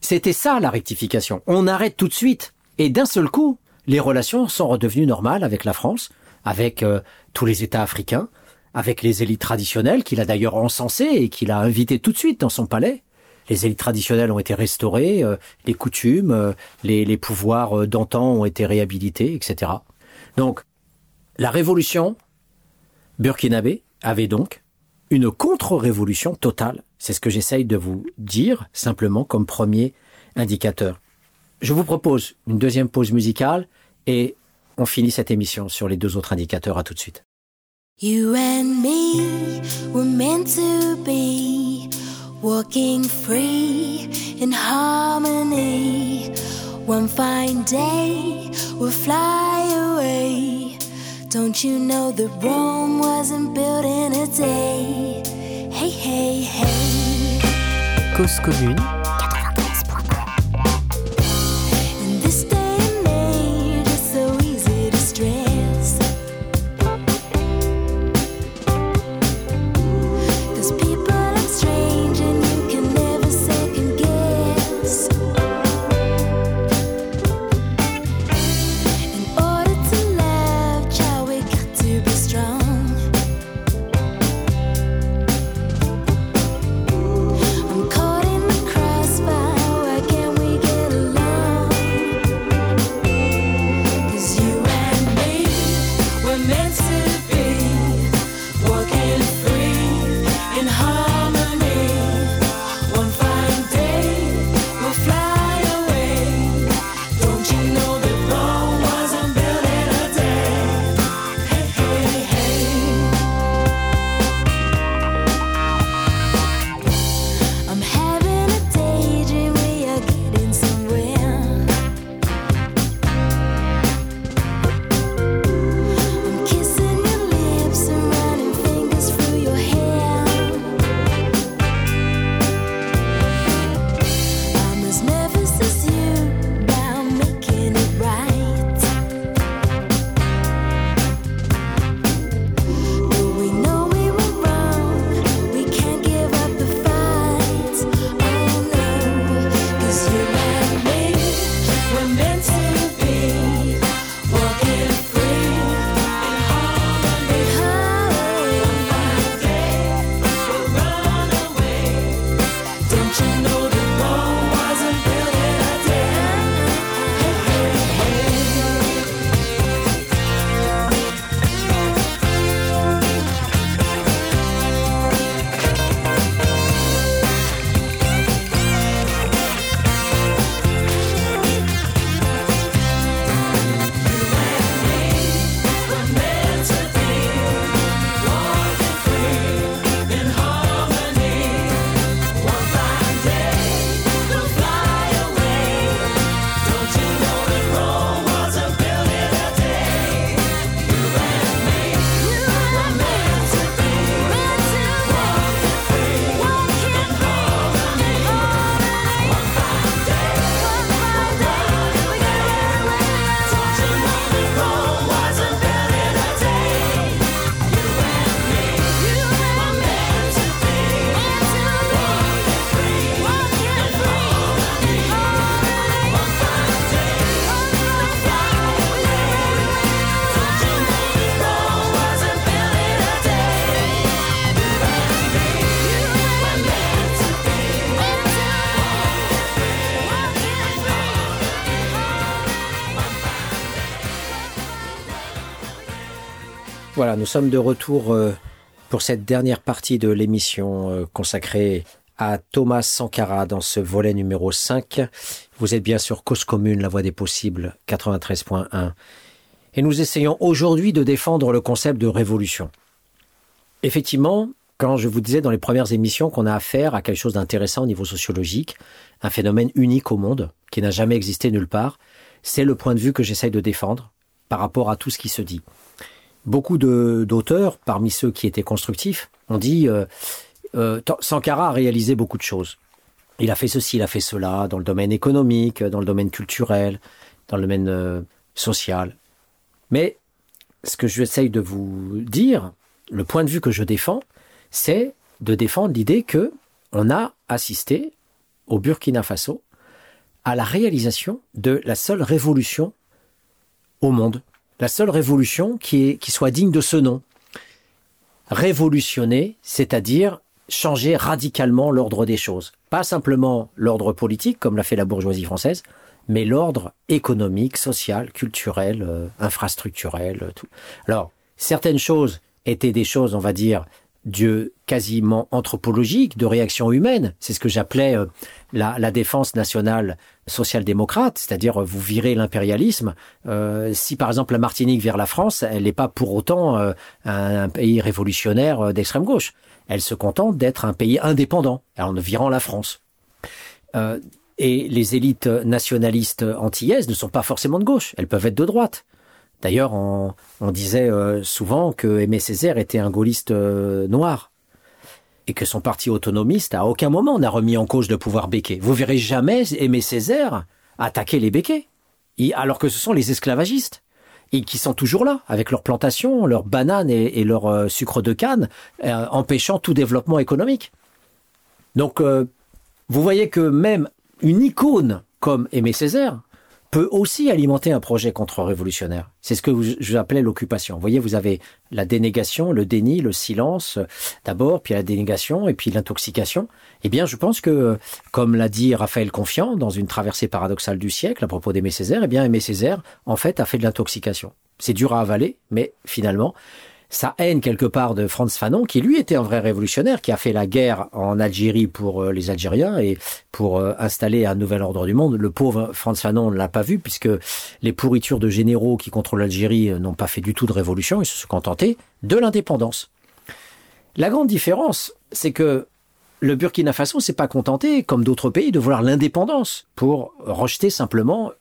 [0.00, 1.42] C'était ça la rectification.
[1.46, 2.54] On arrête tout de suite.
[2.78, 6.10] Et d'un seul coup, les relations sont redevenues normales avec la France,
[6.44, 7.00] avec euh,
[7.32, 8.28] tous les États africains,
[8.74, 12.40] avec les élites traditionnelles qu'il a d'ailleurs encensées et qu'il a invitées tout de suite
[12.40, 13.02] dans son palais.
[13.48, 16.52] Les élites traditionnelles ont été restaurées, euh, les coutumes, euh,
[16.84, 19.72] les, les, pouvoirs d'antan ont été réhabilités, etc.
[20.36, 20.60] Donc,
[21.38, 22.16] la révolution
[23.18, 24.62] burkinabé avait donc
[25.10, 26.82] une contre-révolution totale.
[26.98, 29.94] C'est ce que j'essaye de vous dire simplement comme premier
[30.36, 31.00] indicateur.
[31.60, 33.68] Je vous propose une deuxième pause musicale
[34.06, 34.36] et
[34.76, 36.78] on finit cette émission sur les deux autres indicateurs.
[36.78, 37.24] À tout de suite.
[38.00, 39.60] You and me
[39.92, 41.90] were meant to be
[42.40, 44.08] walking free
[44.40, 46.30] in harmony.
[46.86, 50.67] One fine day we'll fly away.
[51.30, 55.22] Don't you know that Rome wasn't built in a day?
[55.70, 58.14] Hey, hey, hey.
[58.16, 58.78] Cause commune
[246.98, 248.32] Voilà, nous sommes de retour euh,
[248.88, 251.84] pour cette dernière partie de l'émission euh, consacrée
[252.16, 255.02] à Thomas Sankara dans ce volet numéro 5.
[255.60, 258.94] Vous êtes bien sur Cause Commune, la voix des possibles, 93.1.
[259.74, 262.68] Et nous essayons aujourd'hui de défendre le concept de révolution.
[263.84, 267.34] Effectivement, quand je vous disais dans les premières émissions qu'on a affaire à quelque chose
[267.34, 268.76] d'intéressant au niveau sociologique,
[269.22, 272.00] un phénomène unique au monde, qui n'a jamais existé nulle part,
[272.42, 274.10] c'est le point de vue que j'essaye de défendre
[274.48, 275.62] par rapport à tout ce qui se dit.
[276.48, 280.06] Beaucoup d'auteurs, parmi ceux qui étaient constructifs, ont dit euh,
[280.74, 282.78] euh, Sankara a réalisé beaucoup de choses.
[283.38, 286.30] Il a fait ceci, il a fait cela, dans le domaine économique, dans le domaine
[286.30, 287.00] culturel,
[287.48, 288.22] dans le domaine euh,
[288.54, 289.14] social.
[289.90, 290.16] Mais
[290.84, 292.72] ce que j'essaye de vous dire,
[293.10, 294.22] le point de vue que je défends,
[294.70, 296.50] c'est de défendre l'idée que
[296.92, 298.14] on a assisté
[298.68, 299.60] au Burkina Faso
[300.46, 302.94] à la réalisation de la seule révolution
[304.00, 304.40] au monde,
[304.80, 307.22] la seule révolution qui, soit digne de ce nom.
[308.50, 312.72] Révolutionner, c'est-à-dire changer radicalement l'ordre des choses.
[312.90, 315.82] Pas simplement l'ordre politique, comme l'a fait la bourgeoisie française,
[316.28, 320.66] mais l'ordre économique, social, culturel, euh, infrastructurel, euh, tout.
[321.06, 323.86] Alors, certaines choses étaient des choses, on va dire,
[324.28, 327.34] Dieu quasiment anthropologique, de réaction humaine.
[327.40, 328.26] C'est ce que j'appelais euh,
[328.72, 330.16] la, défense nationale
[330.46, 333.14] social-démocrate, c'est-à-dire vous virez l'impérialisme.
[333.92, 337.68] si par exemple la Martinique vire la France, elle n'est pas pour autant un, un,
[337.68, 339.52] pays révolutionnaire d'extrême gauche.
[339.88, 343.02] Elle se contente d'être un pays indépendant, en virant la France.
[344.58, 348.64] Et les élites nationalistes antillaises ne sont pas forcément de gauche, elles peuvent être de
[348.64, 349.04] droite.
[349.62, 350.34] D'ailleurs, on,
[350.70, 354.52] disait euh, souvent que Aimé Césaire était un gaulliste euh, noir
[355.48, 358.78] et que son parti autonomiste à aucun moment n'a remis en cause le pouvoir béquet.
[358.80, 360.66] Vous verrez jamais Aimé Césaire
[360.98, 361.88] attaquer les béquets,
[362.54, 364.02] alors que ce sont les esclavagistes
[364.52, 368.32] et qui sont toujours là, avec leurs plantations, leurs bananes et, leur euh, sucre de
[368.32, 368.68] canne,
[369.02, 370.92] empêchant tout développement économique.
[371.96, 374.08] Donc, vous voyez que même
[374.40, 376.40] une icône comme Aimé Césaire
[376.90, 379.30] peut aussi alimenter un projet contre-révolutionnaire.
[379.42, 380.94] C'est ce que j'appelais l'occupation.
[380.94, 381.60] Vous voyez, vous avez
[381.90, 383.98] la dénégation, le déni, le silence,
[384.44, 386.68] d'abord, puis la dénégation, et puis l'intoxication.
[387.04, 387.98] Eh bien, je pense que,
[388.32, 392.22] comme l'a dit Raphaël Confiant dans une traversée paradoxale du siècle à propos d'Aimé Césaire,
[392.24, 394.52] eh bien, Aimé Césaire, en fait, a fait de l'intoxication.
[394.78, 396.54] C'est dur à avaler, mais finalement,
[397.10, 400.36] sa haine quelque part de Franz Fanon, qui lui était un vrai révolutionnaire, qui a
[400.36, 403.18] fait la guerre en Algérie pour euh, les Algériens et
[403.50, 405.36] pour euh, installer un nouvel ordre du monde.
[405.36, 407.28] Le pauvre Franz Fanon ne l'a pas vu, puisque
[407.80, 411.22] les pourritures de généraux qui contrôlent l'Algérie euh, n'ont pas fait du tout de révolution,
[411.22, 413.10] ils se sont contentés de l'indépendance.
[414.16, 415.86] La grande différence, c'est que
[416.40, 421.52] le Burkina Faso s'est pas contenté, comme d'autres pays, de vouloir l'indépendance pour rejeter simplement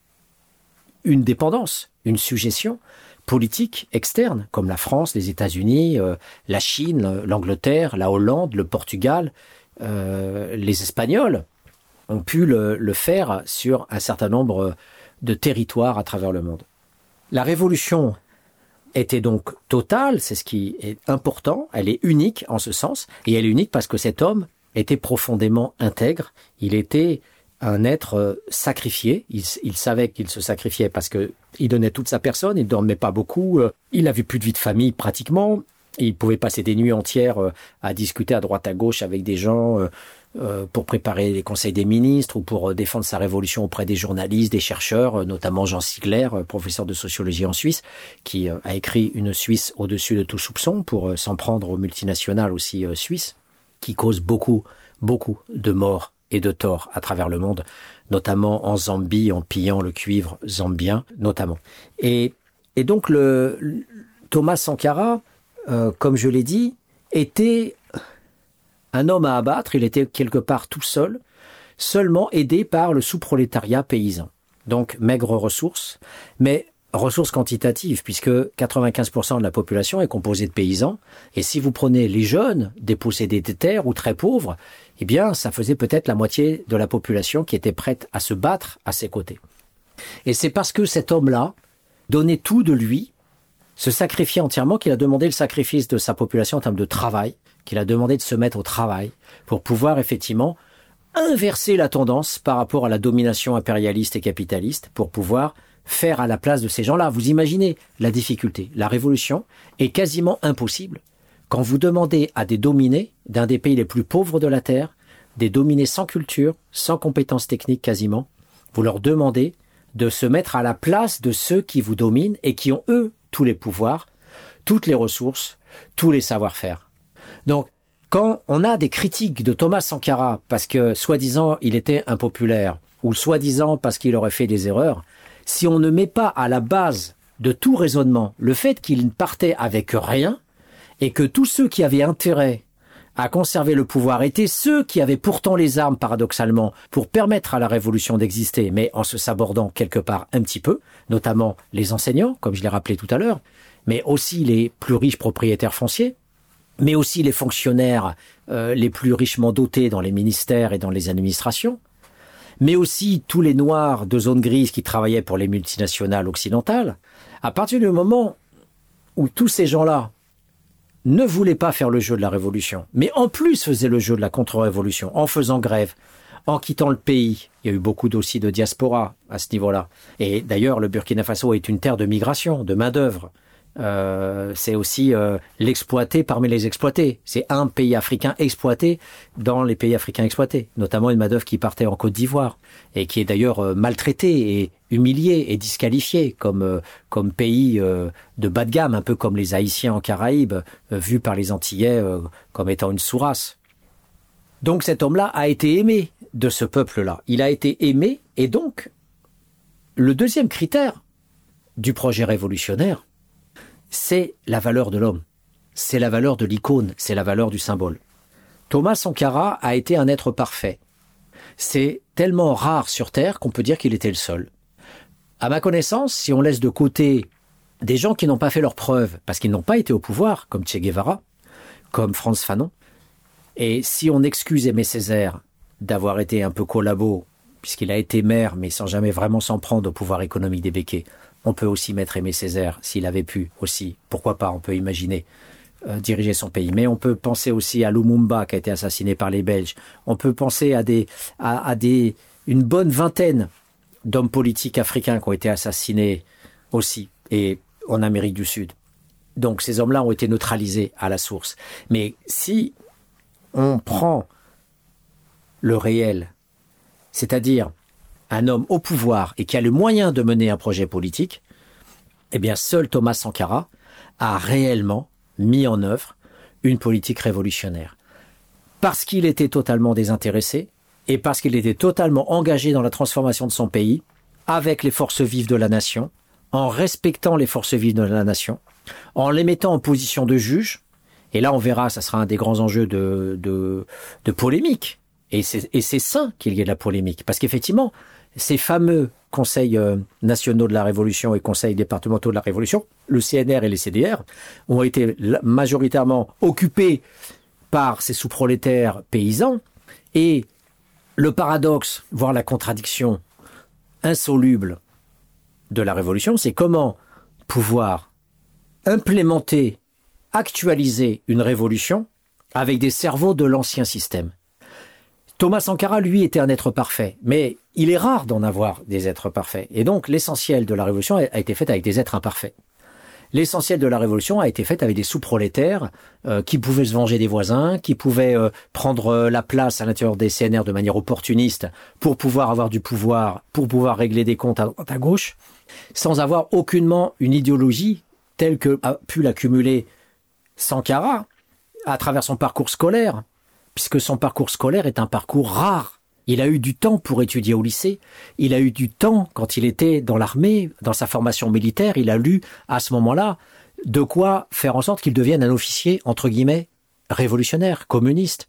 [1.04, 2.80] une dépendance, une suggestion
[3.28, 6.16] politiques externes, comme la France, les États-Unis, euh,
[6.48, 9.34] la Chine, l'Angleterre, la Hollande, le Portugal,
[9.82, 11.44] euh, les Espagnols,
[12.10, 14.76] ont pu le, faire sur un certain nombre
[15.22, 16.64] de territoires à travers le monde.
[17.34, 18.16] La révolution
[18.96, 23.34] était donc totale, c'est ce qui est important, elle est unique en ce sens, et
[23.34, 27.20] elle est unique parce que cet homme était profondément intègre, il était
[27.62, 29.26] un être euh, sacrifié.
[29.30, 33.12] Il, savait qu'il se sacrifiait parce que il donnait toute sa personne, il dormait pas
[33.12, 35.62] beaucoup, euh, il avait plus de vie de famille pratiquement.
[36.00, 37.52] Il pouvait passer des nuits entières euh,
[37.82, 39.80] à discuter à droite à gauche avec des gens
[40.72, 44.60] pour préparer les conseils des ministres ou pour défendre sa révolution auprès des journalistes, des
[44.60, 47.82] chercheurs, notamment Jean Sigler, professeur de sociologie en Suisse,
[48.24, 52.86] qui a écrit Une Suisse au-dessus de tout soupçon pour s'en prendre aux multinationales aussi
[52.94, 53.36] suisses,
[53.82, 54.64] qui causent beaucoup,
[55.02, 57.64] beaucoup de morts et de tort à travers le monde,
[58.12, 61.58] notamment en Zambie, en pillant le cuivre zambien, notamment.
[62.00, 62.34] Et,
[62.78, 63.86] donc le,
[64.30, 65.22] Thomas Sankara,
[65.70, 66.76] euh, comme je l'ai dit,
[67.12, 67.76] était
[68.94, 71.20] un homme à abattre, il était quelque part tout seul,
[71.78, 74.30] seulement aidé par le sous-prolétariat paysan.
[74.66, 76.00] Donc maigre ressources,
[76.40, 81.00] mais ressources quantitatives, puisque 95% de la population est composée de paysans,
[81.36, 84.58] et si vous prenez les jeunes, dépossédés des terres ou très pauvres,
[85.00, 88.34] eh bien, ça faisait peut-être la moitié de la population qui était prête à se
[88.34, 89.40] battre à ses côtés.
[90.26, 91.54] Et c'est parce que cet homme-là
[92.10, 93.12] donnait tout de lui,
[93.76, 97.36] se sacrifiait entièrement, qu'il a demandé le sacrifice de sa population en termes de travail,
[97.66, 99.12] qu'il a demandé de se mettre au travail
[99.46, 100.56] pour pouvoir effectivement
[101.14, 105.54] inverser la tendance par rapport à la domination impérialiste et capitaliste, pour pouvoir
[105.88, 107.10] faire à la place de ces gens-là.
[107.10, 108.70] Vous imaginez la difficulté.
[108.76, 109.46] La révolution
[109.80, 111.02] est quasiment impossible
[111.50, 114.96] quand vous demandez à des dominés d'un des pays les plus pauvres de la Terre,
[115.38, 118.28] des dominés sans culture, sans compétences techniques quasiment,
[118.74, 119.54] vous leur demandez
[119.96, 123.14] de se mettre à la place de ceux qui vous dominent et qui ont, eux,
[123.32, 124.08] tous les pouvoirs,
[124.66, 125.58] toutes les ressources,
[125.96, 126.90] tous les savoir-faire.
[127.46, 127.70] Donc,
[128.10, 133.14] quand on a des critiques de Thomas Sankara parce que, soi-disant, il était impopulaire, ou
[133.14, 135.04] soi-disant parce qu'il aurait fait des erreurs,
[135.48, 139.56] si on ne met pas à la base de tout raisonnement le fait qu'il partait
[139.58, 140.40] avec rien,
[141.00, 142.64] et que tous ceux qui avaient intérêt
[143.16, 147.60] à conserver le pouvoir étaient ceux qui avaient pourtant les armes, paradoxalement, pour permettre à
[147.60, 152.38] la révolution d'exister, mais en se sabordant quelque part un petit peu, notamment les enseignants,
[152.42, 153.40] comme je l'ai rappelé tout à l'heure,
[153.88, 156.16] mais aussi les plus riches propriétaires fonciers,
[156.80, 158.16] mais aussi les fonctionnaires
[158.50, 161.80] euh, les plus richement dotés dans les ministères et dans les administrations,
[162.60, 166.98] mais aussi tous les noirs de zone grise qui travaillaient pour les multinationales occidentales,
[167.42, 168.36] à partir du moment
[169.16, 170.12] où tous ces gens-là
[171.06, 174.16] ne voulaient pas faire le jeu de la révolution, mais en plus faisaient le jeu
[174.16, 175.94] de la contre-révolution, en faisant grève,
[176.48, 177.50] en quittant le pays.
[177.64, 179.90] Il y a eu beaucoup aussi de diaspora à ce niveau-là.
[180.20, 183.32] Et d'ailleurs, le Burkina Faso est une terre de migration, de main-d'œuvre.
[183.80, 187.20] Euh, c'est aussi euh, l'exploité parmi les exploités.
[187.26, 189.00] C'est un pays africain exploité
[189.38, 192.58] dans les pays africains exploités, notamment une main-d'œuvre qui partait en Côte d'Ivoire
[192.96, 198.64] et qui est d'ailleurs euh, maltraitée et humiliée et disqualifiée comme comme pays de bas
[198.64, 200.56] de gamme, un peu comme les Haïtiens en Caraïbes,
[200.92, 202.02] vus par les Antillais
[202.54, 203.58] comme étant une sous-race.
[204.64, 207.22] Donc cet homme-là a été aimé de ce peuple-là.
[207.28, 208.90] Il a été aimé et donc
[209.96, 211.04] le deuxième critère
[211.76, 213.06] du projet révolutionnaire,
[213.90, 215.24] c'est la valeur de l'homme,
[215.74, 218.00] c'est la valeur de l'icône, c'est la valeur du symbole.
[218.70, 220.80] Thomas Sankara a été un être parfait.
[221.56, 224.50] C'est tellement rare sur Terre qu'on peut dire qu'il était le seul.
[225.40, 227.26] À ma connaissance, si on laisse de côté
[227.82, 230.48] des gens qui n'ont pas fait leurs preuves parce qu'ils n'ont pas été au pouvoir,
[230.50, 231.22] comme Che Guevara,
[231.92, 232.72] comme Franz Fanon,
[233.56, 235.42] et si on excuse Aimé Césaire
[235.80, 237.26] d'avoir été un peu collabo,
[237.62, 241.06] puisqu'il a été maire mais sans jamais vraiment s'en prendre au pouvoir économique des béquets,
[241.48, 243.96] on peut aussi mettre Aimé Césaire s'il avait pu aussi.
[244.10, 245.26] Pourquoi pas On peut imaginer
[245.88, 246.72] euh, diriger son pays.
[246.74, 249.74] Mais on peut penser aussi à Lumumba qui a été assassiné par les Belges.
[250.08, 251.08] On peut penser à des
[251.40, 252.16] à, des
[252.48, 253.48] une bonne vingtaine
[254.04, 256.26] d'hommes politiques africains qui ont été assassinés
[256.74, 258.74] aussi et en Amérique du Sud.
[259.38, 261.56] Donc ces hommes-là ont été neutralisés à la source.
[261.90, 262.74] Mais si
[263.54, 264.28] on prend
[265.62, 266.34] le réel,
[267.14, 267.72] c'est-à-dire
[268.30, 271.42] un homme au pouvoir et qui a le moyen de mener un projet politique,
[272.32, 273.70] eh bien seul Thomas Sankara
[274.20, 276.16] a réellement mis en œuvre
[276.64, 277.98] une politique révolutionnaire.
[278.82, 280.70] Parce qu'il était totalement désintéressé
[281.08, 284.04] et parce qu'il était totalement engagé dans la transformation de son pays,
[284.46, 286.12] avec les forces vives de la nation,
[286.52, 288.60] en respectant les forces vives de la nation,
[289.16, 290.84] en les mettant en position de juge,
[291.34, 293.86] et là on verra, ça sera un des grands enjeux de, de,
[294.26, 295.00] de polémique,
[295.32, 297.92] et c'est sain qu'il y ait de la polémique, parce qu'effectivement,
[298.38, 303.20] ces fameux conseils euh, nationaux de la Révolution et conseils départementaux de la Révolution, le
[303.20, 304.24] CNR et les CDR,
[304.70, 307.02] ont été majoritairement occupés
[307.72, 309.60] par ces sous-prolétaires paysans.
[310.14, 310.46] Et
[311.16, 313.20] le paradoxe, voire la contradiction
[314.04, 314.80] insoluble
[315.72, 316.98] de la Révolution, c'est comment
[317.48, 318.12] pouvoir
[318.86, 319.80] implémenter,
[320.32, 322.08] actualiser une révolution
[322.54, 324.32] avec des cerveaux de l'ancien système.
[325.38, 329.30] Thomas Sankara, lui, était un être parfait, mais il est rare d'en avoir des êtres
[329.30, 329.68] parfaits.
[329.70, 332.56] Et donc, l'essentiel de la révolution a été fait avec des êtres imparfaits.
[333.34, 335.92] L'essentiel de la révolution a été fait avec des sous-prolétaires
[336.26, 339.86] euh, qui pouvaient se venger des voisins, qui pouvaient euh, prendre euh, la place à
[339.86, 341.68] l'intérieur des CNR de manière opportuniste
[342.00, 345.36] pour pouvoir avoir du pouvoir, pour pouvoir régler des comptes à à gauche,
[345.94, 348.02] sans avoir aucunement une idéologie
[348.38, 349.86] telle que a pu l'accumuler
[350.56, 351.26] Sankara
[351.86, 353.24] à travers son parcours scolaire,
[353.78, 356.02] puisque son parcours scolaire est un parcours rare.
[356.26, 358.00] Il a eu du temps pour étudier au lycée,
[358.40, 362.10] il a eu du temps quand il était dans l'armée, dans sa formation militaire, il
[362.10, 363.38] a lu à ce moment-là
[363.86, 366.70] de quoi faire en sorte qu'il devienne un officier, entre guillemets,
[367.12, 368.48] révolutionnaire, communiste.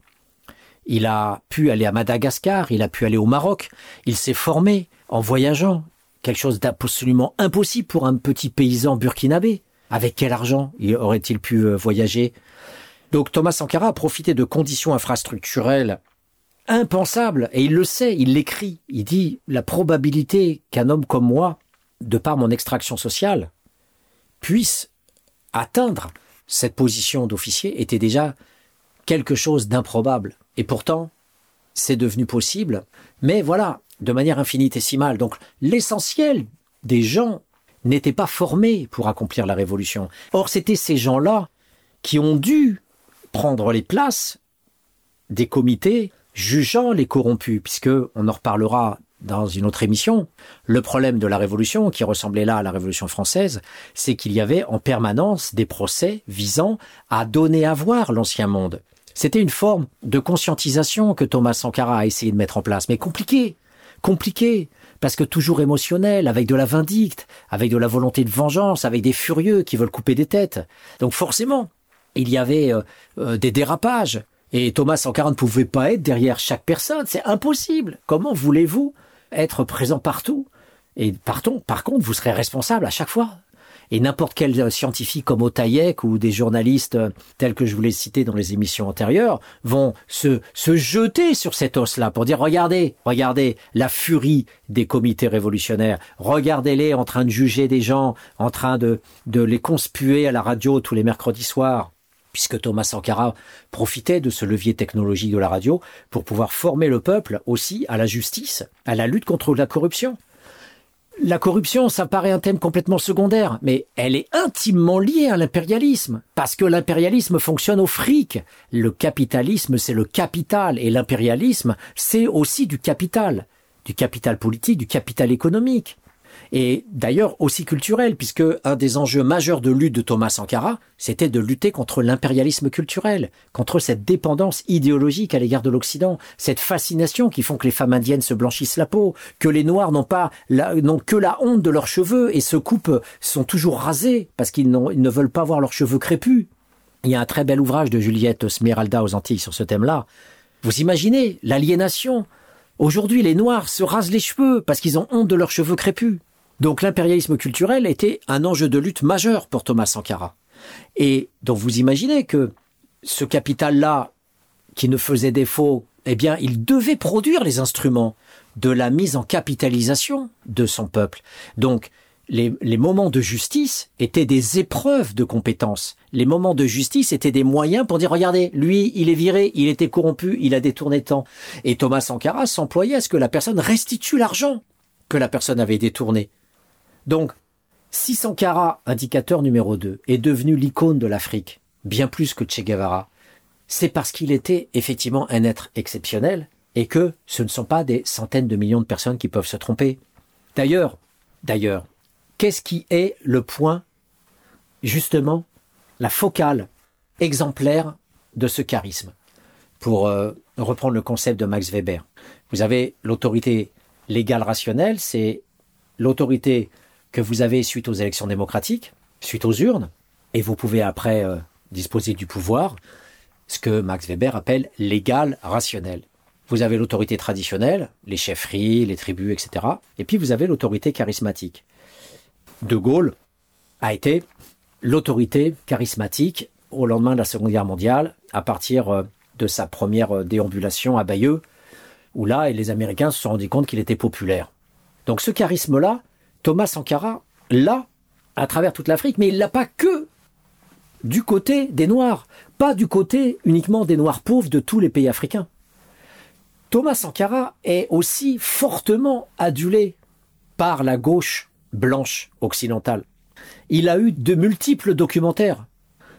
[0.86, 3.68] Il a pu aller à Madagascar, il a pu aller au Maroc,
[4.06, 5.84] il s'est formé en voyageant,
[6.22, 9.60] quelque chose d'absolument impossible pour un petit paysan burkinabé.
[9.90, 12.32] Avec quel argent aurait-il pu euh, voyager?
[13.12, 16.00] Donc Thomas Sankara a profité de conditions infrastructurelles
[16.66, 18.80] impensables, et il le sait, il l'écrit.
[18.88, 21.58] Il dit la probabilité qu'un homme comme moi,
[22.02, 23.50] de par mon extraction sociale,
[24.40, 24.90] puisse
[25.52, 26.08] atteindre
[26.46, 28.34] cette position d'officier était déjà
[29.06, 30.36] quelque chose d'improbable.
[30.56, 31.10] Et pourtant,
[31.74, 32.84] c'est devenu possible,
[33.22, 35.18] mais voilà, de manière infinitésimale.
[35.18, 36.46] Donc l'essentiel
[36.84, 37.42] des gens
[37.84, 40.08] n'étaient pas formés pour accomplir la révolution.
[40.32, 41.48] Or, c'était ces gens-là
[42.02, 42.82] qui ont dû
[43.32, 44.38] prendre les places
[45.30, 50.28] des comités jugeant les corrompus, puisque on en reparlera dans une autre émission.
[50.64, 53.60] Le problème de la Révolution, qui ressemblait là à la Révolution française,
[53.94, 56.78] c'est qu'il y avait en permanence des procès visant
[57.10, 58.80] à donner à voir l'ancien monde.
[59.14, 62.98] C'était une forme de conscientisation que Thomas Sankara a essayé de mettre en place, mais
[62.98, 63.56] compliqué,
[64.00, 64.68] compliqué,
[65.00, 69.02] parce que toujours émotionnel, avec de la vindicte, avec de la volonté de vengeance, avec
[69.02, 70.60] des furieux qui veulent couper des têtes.
[71.00, 71.68] Donc forcément,
[72.18, 72.82] il y avait euh,
[73.18, 74.22] euh, des dérapages,
[74.52, 77.98] Et Thomas Sankara ne pouvait pas être derrière chaque personne, c'est impossible.
[78.06, 78.94] Comment voulez-vous
[79.30, 80.46] être présent partout?
[80.96, 83.38] Et partons, par contre, vous serez responsable à chaque fois.
[83.90, 87.90] Et n'importe quel scientifique comme Otaïek ou des journalistes euh, tels que je vous l'ai
[87.90, 92.96] cité dans les émissions antérieures vont se, se jeter sur cet os-là pour dire regardez,
[93.04, 98.76] regardez la furie des comités révolutionnaires, regardez-les en train de juger des gens, en train
[98.76, 101.92] de, de les conspuer à la radio tous les mercredis soirs
[102.38, 103.34] puisque Thomas Sankara
[103.72, 107.96] profitait de ce levier technologique de la radio pour pouvoir former le peuple aussi à
[107.96, 110.16] la justice, à la lutte contre la corruption.
[111.20, 116.22] La corruption, ça paraît un thème complètement secondaire, mais elle est intimement liée à l'impérialisme,
[116.36, 118.38] parce que l'impérialisme fonctionne au fric.
[118.70, 123.48] Le capitalisme, c'est le capital, et l'impérialisme, c'est aussi du capital,
[123.84, 125.98] du capital politique, du capital économique
[126.52, 131.28] et d'ailleurs aussi culturel, puisque un des enjeux majeurs de lutte de Thomas Sankara, c'était
[131.28, 137.28] de lutter contre l'impérialisme culturel, contre cette dépendance idéologique à l'égard de l'Occident, cette fascination
[137.28, 140.30] qui font que les femmes indiennes se blanchissent la peau, que les Noirs n'ont pas
[140.50, 144.70] n'ont que la honte de leurs cheveux et se coupent, sont toujours rasés parce qu'ils
[144.70, 146.46] ne veulent pas voir leurs cheveux crépus.
[147.04, 150.06] Il y a un très bel ouvrage de Juliette Smeralda aux Antilles sur ce thème-là.
[150.62, 152.26] Vous imaginez l'aliénation
[152.78, 156.18] Aujourd'hui, les Noirs se rasent les cheveux parce qu'ils ont honte de leurs cheveux crépus.
[156.60, 160.36] Donc l'impérialisme culturel était un enjeu de lutte majeur pour Thomas Sankara.
[160.96, 162.52] Et donc vous imaginez que
[163.02, 164.12] ce capital-là,
[164.74, 168.16] qui ne faisait défaut, eh bien, il devait produire les instruments
[168.56, 171.20] de la mise en capitalisation de son peuple.
[171.56, 171.90] Donc,
[172.28, 175.96] les, moments de justice étaient des épreuves de compétences.
[176.12, 179.68] Les moments de justice étaient des moyens pour dire, regardez, lui, il est viré, il
[179.68, 181.24] était corrompu, il a détourné temps.
[181.64, 184.62] Et Thomas Sankara s'employait à ce que la personne restitue l'argent
[185.08, 186.28] que la personne avait détourné.
[187.08, 187.32] Donc,
[187.90, 193.08] si Sankara, indicateur numéro 2, est devenu l'icône de l'Afrique, bien plus que Che Guevara,
[193.66, 198.02] c'est parce qu'il était effectivement un être exceptionnel et que ce ne sont pas des
[198.04, 199.98] centaines de millions de personnes qui peuvent se tromper.
[200.54, 200.98] D'ailleurs,
[201.44, 201.86] d'ailleurs,
[202.36, 203.84] qu'est-ce qui est le point,
[204.82, 205.44] justement,
[206.00, 206.68] la focale
[207.20, 207.96] exemplaire
[208.36, 209.14] de ce charisme?
[209.80, 212.04] Pour euh, reprendre le concept de Max Weber,
[212.50, 213.70] vous avez l'autorité
[214.10, 215.40] légale rationnelle, c'est
[215.98, 216.68] l'autorité
[217.12, 219.90] que vous avez suite aux élections démocratiques, suite aux urnes,
[220.34, 221.36] et vous pouvez après euh,
[221.72, 222.76] disposer du pouvoir,
[223.46, 226.02] ce que Max Weber appelle l'égal rationnel.
[226.48, 229.66] Vous avez l'autorité traditionnelle, les chefferies, les tribus, etc.
[229.98, 231.64] Et puis vous avez l'autorité charismatique.
[232.62, 233.14] De Gaulle
[233.80, 234.22] a été
[234.82, 239.02] l'autorité charismatique au lendemain de la Seconde Guerre mondiale, à partir euh,
[239.38, 241.42] de sa première euh, déambulation à Bayeux,
[242.14, 244.50] où là, les Américains se sont rendus compte qu'il était populaire.
[245.06, 246.02] Donc ce charisme-là,
[246.48, 247.84] Thomas Sankara l'a
[248.34, 250.08] à travers toute l'Afrique, mais il l'a pas que
[251.04, 252.26] du côté des Noirs,
[252.56, 255.46] pas du côté uniquement des Noirs pauvres de tous les pays africains.
[256.70, 259.94] Thomas Sankara est aussi fortement adulé
[260.56, 263.04] par la gauche blanche occidentale.
[263.68, 265.66] Il a eu de multiples documentaires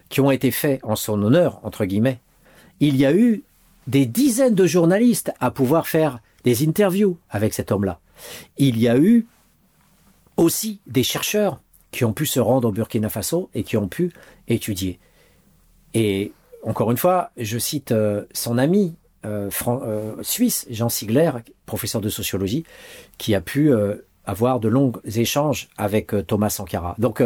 [0.09, 2.19] qui ont été faits en son honneur, entre guillemets.
[2.79, 3.41] Il y a eu
[3.87, 7.99] des dizaines de journalistes à pouvoir faire des interviews avec cet homme-là.
[8.59, 9.25] Il y a eu
[10.39, 11.59] aussi des chercheurs
[11.91, 14.13] qui ont pu se rendre au Burkina Faso et qui ont pu
[14.47, 14.99] étudier.
[15.93, 16.31] Et
[16.63, 18.95] encore une fois, je cite euh, son ami
[19.25, 21.31] euh, euh, suisse, Jean Sigler,
[21.65, 22.63] professeur de sociologie,
[23.17, 23.71] qui a pu
[24.25, 26.95] avoir de longs échanges avec Thomas Sankara.
[26.99, 27.21] Donc,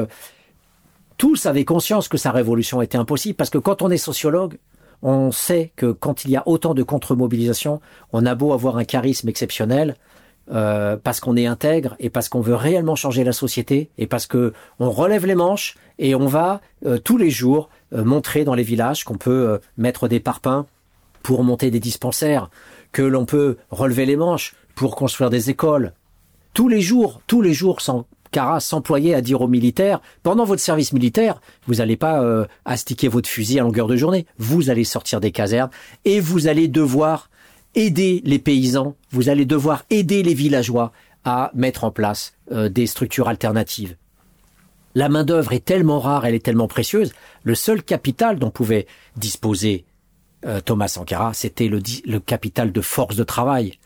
[1.18, 4.58] tous avaient conscience que sa révolution était impossible, parce que quand on est sociologue,
[5.02, 7.80] on sait que quand il y a autant de contre-mobilisation,
[8.12, 9.98] on a beau avoir un charisme exceptionnel,
[10.52, 14.28] euh, parce qu'on est intègre et parce qu'on veut réellement changer la société et parce
[14.28, 18.54] que on relève les manches et on va euh, tous les jours euh, montrer dans
[18.54, 20.66] les villages qu'on peut mettre des parpaings
[21.22, 22.50] pour monter des dispensaires,
[22.92, 25.94] que l'on peut relever les manches pour construire des écoles.
[26.54, 30.62] Tous les jours, tous les jours, sans Cara s'employer à dire aux militaires, pendant votre
[30.62, 35.22] service militaire, vous n'allez pas astiquer votre fusil à longueur de journée, vous allez sortir
[35.22, 35.70] des casernes
[36.04, 37.30] et vous allez devoir
[37.76, 40.92] aider les paysans, vous allez devoir aider les villageois
[41.26, 43.96] à mettre en place euh, des structures alternatives.
[44.96, 47.14] La main-d'œuvre est tellement rare, elle est tellement précieuse,
[47.44, 48.86] le seul capital dont pouvait
[49.16, 49.86] disposer
[50.46, 53.80] euh, Thomas Sankara, c'était le, le, capital de force de travail.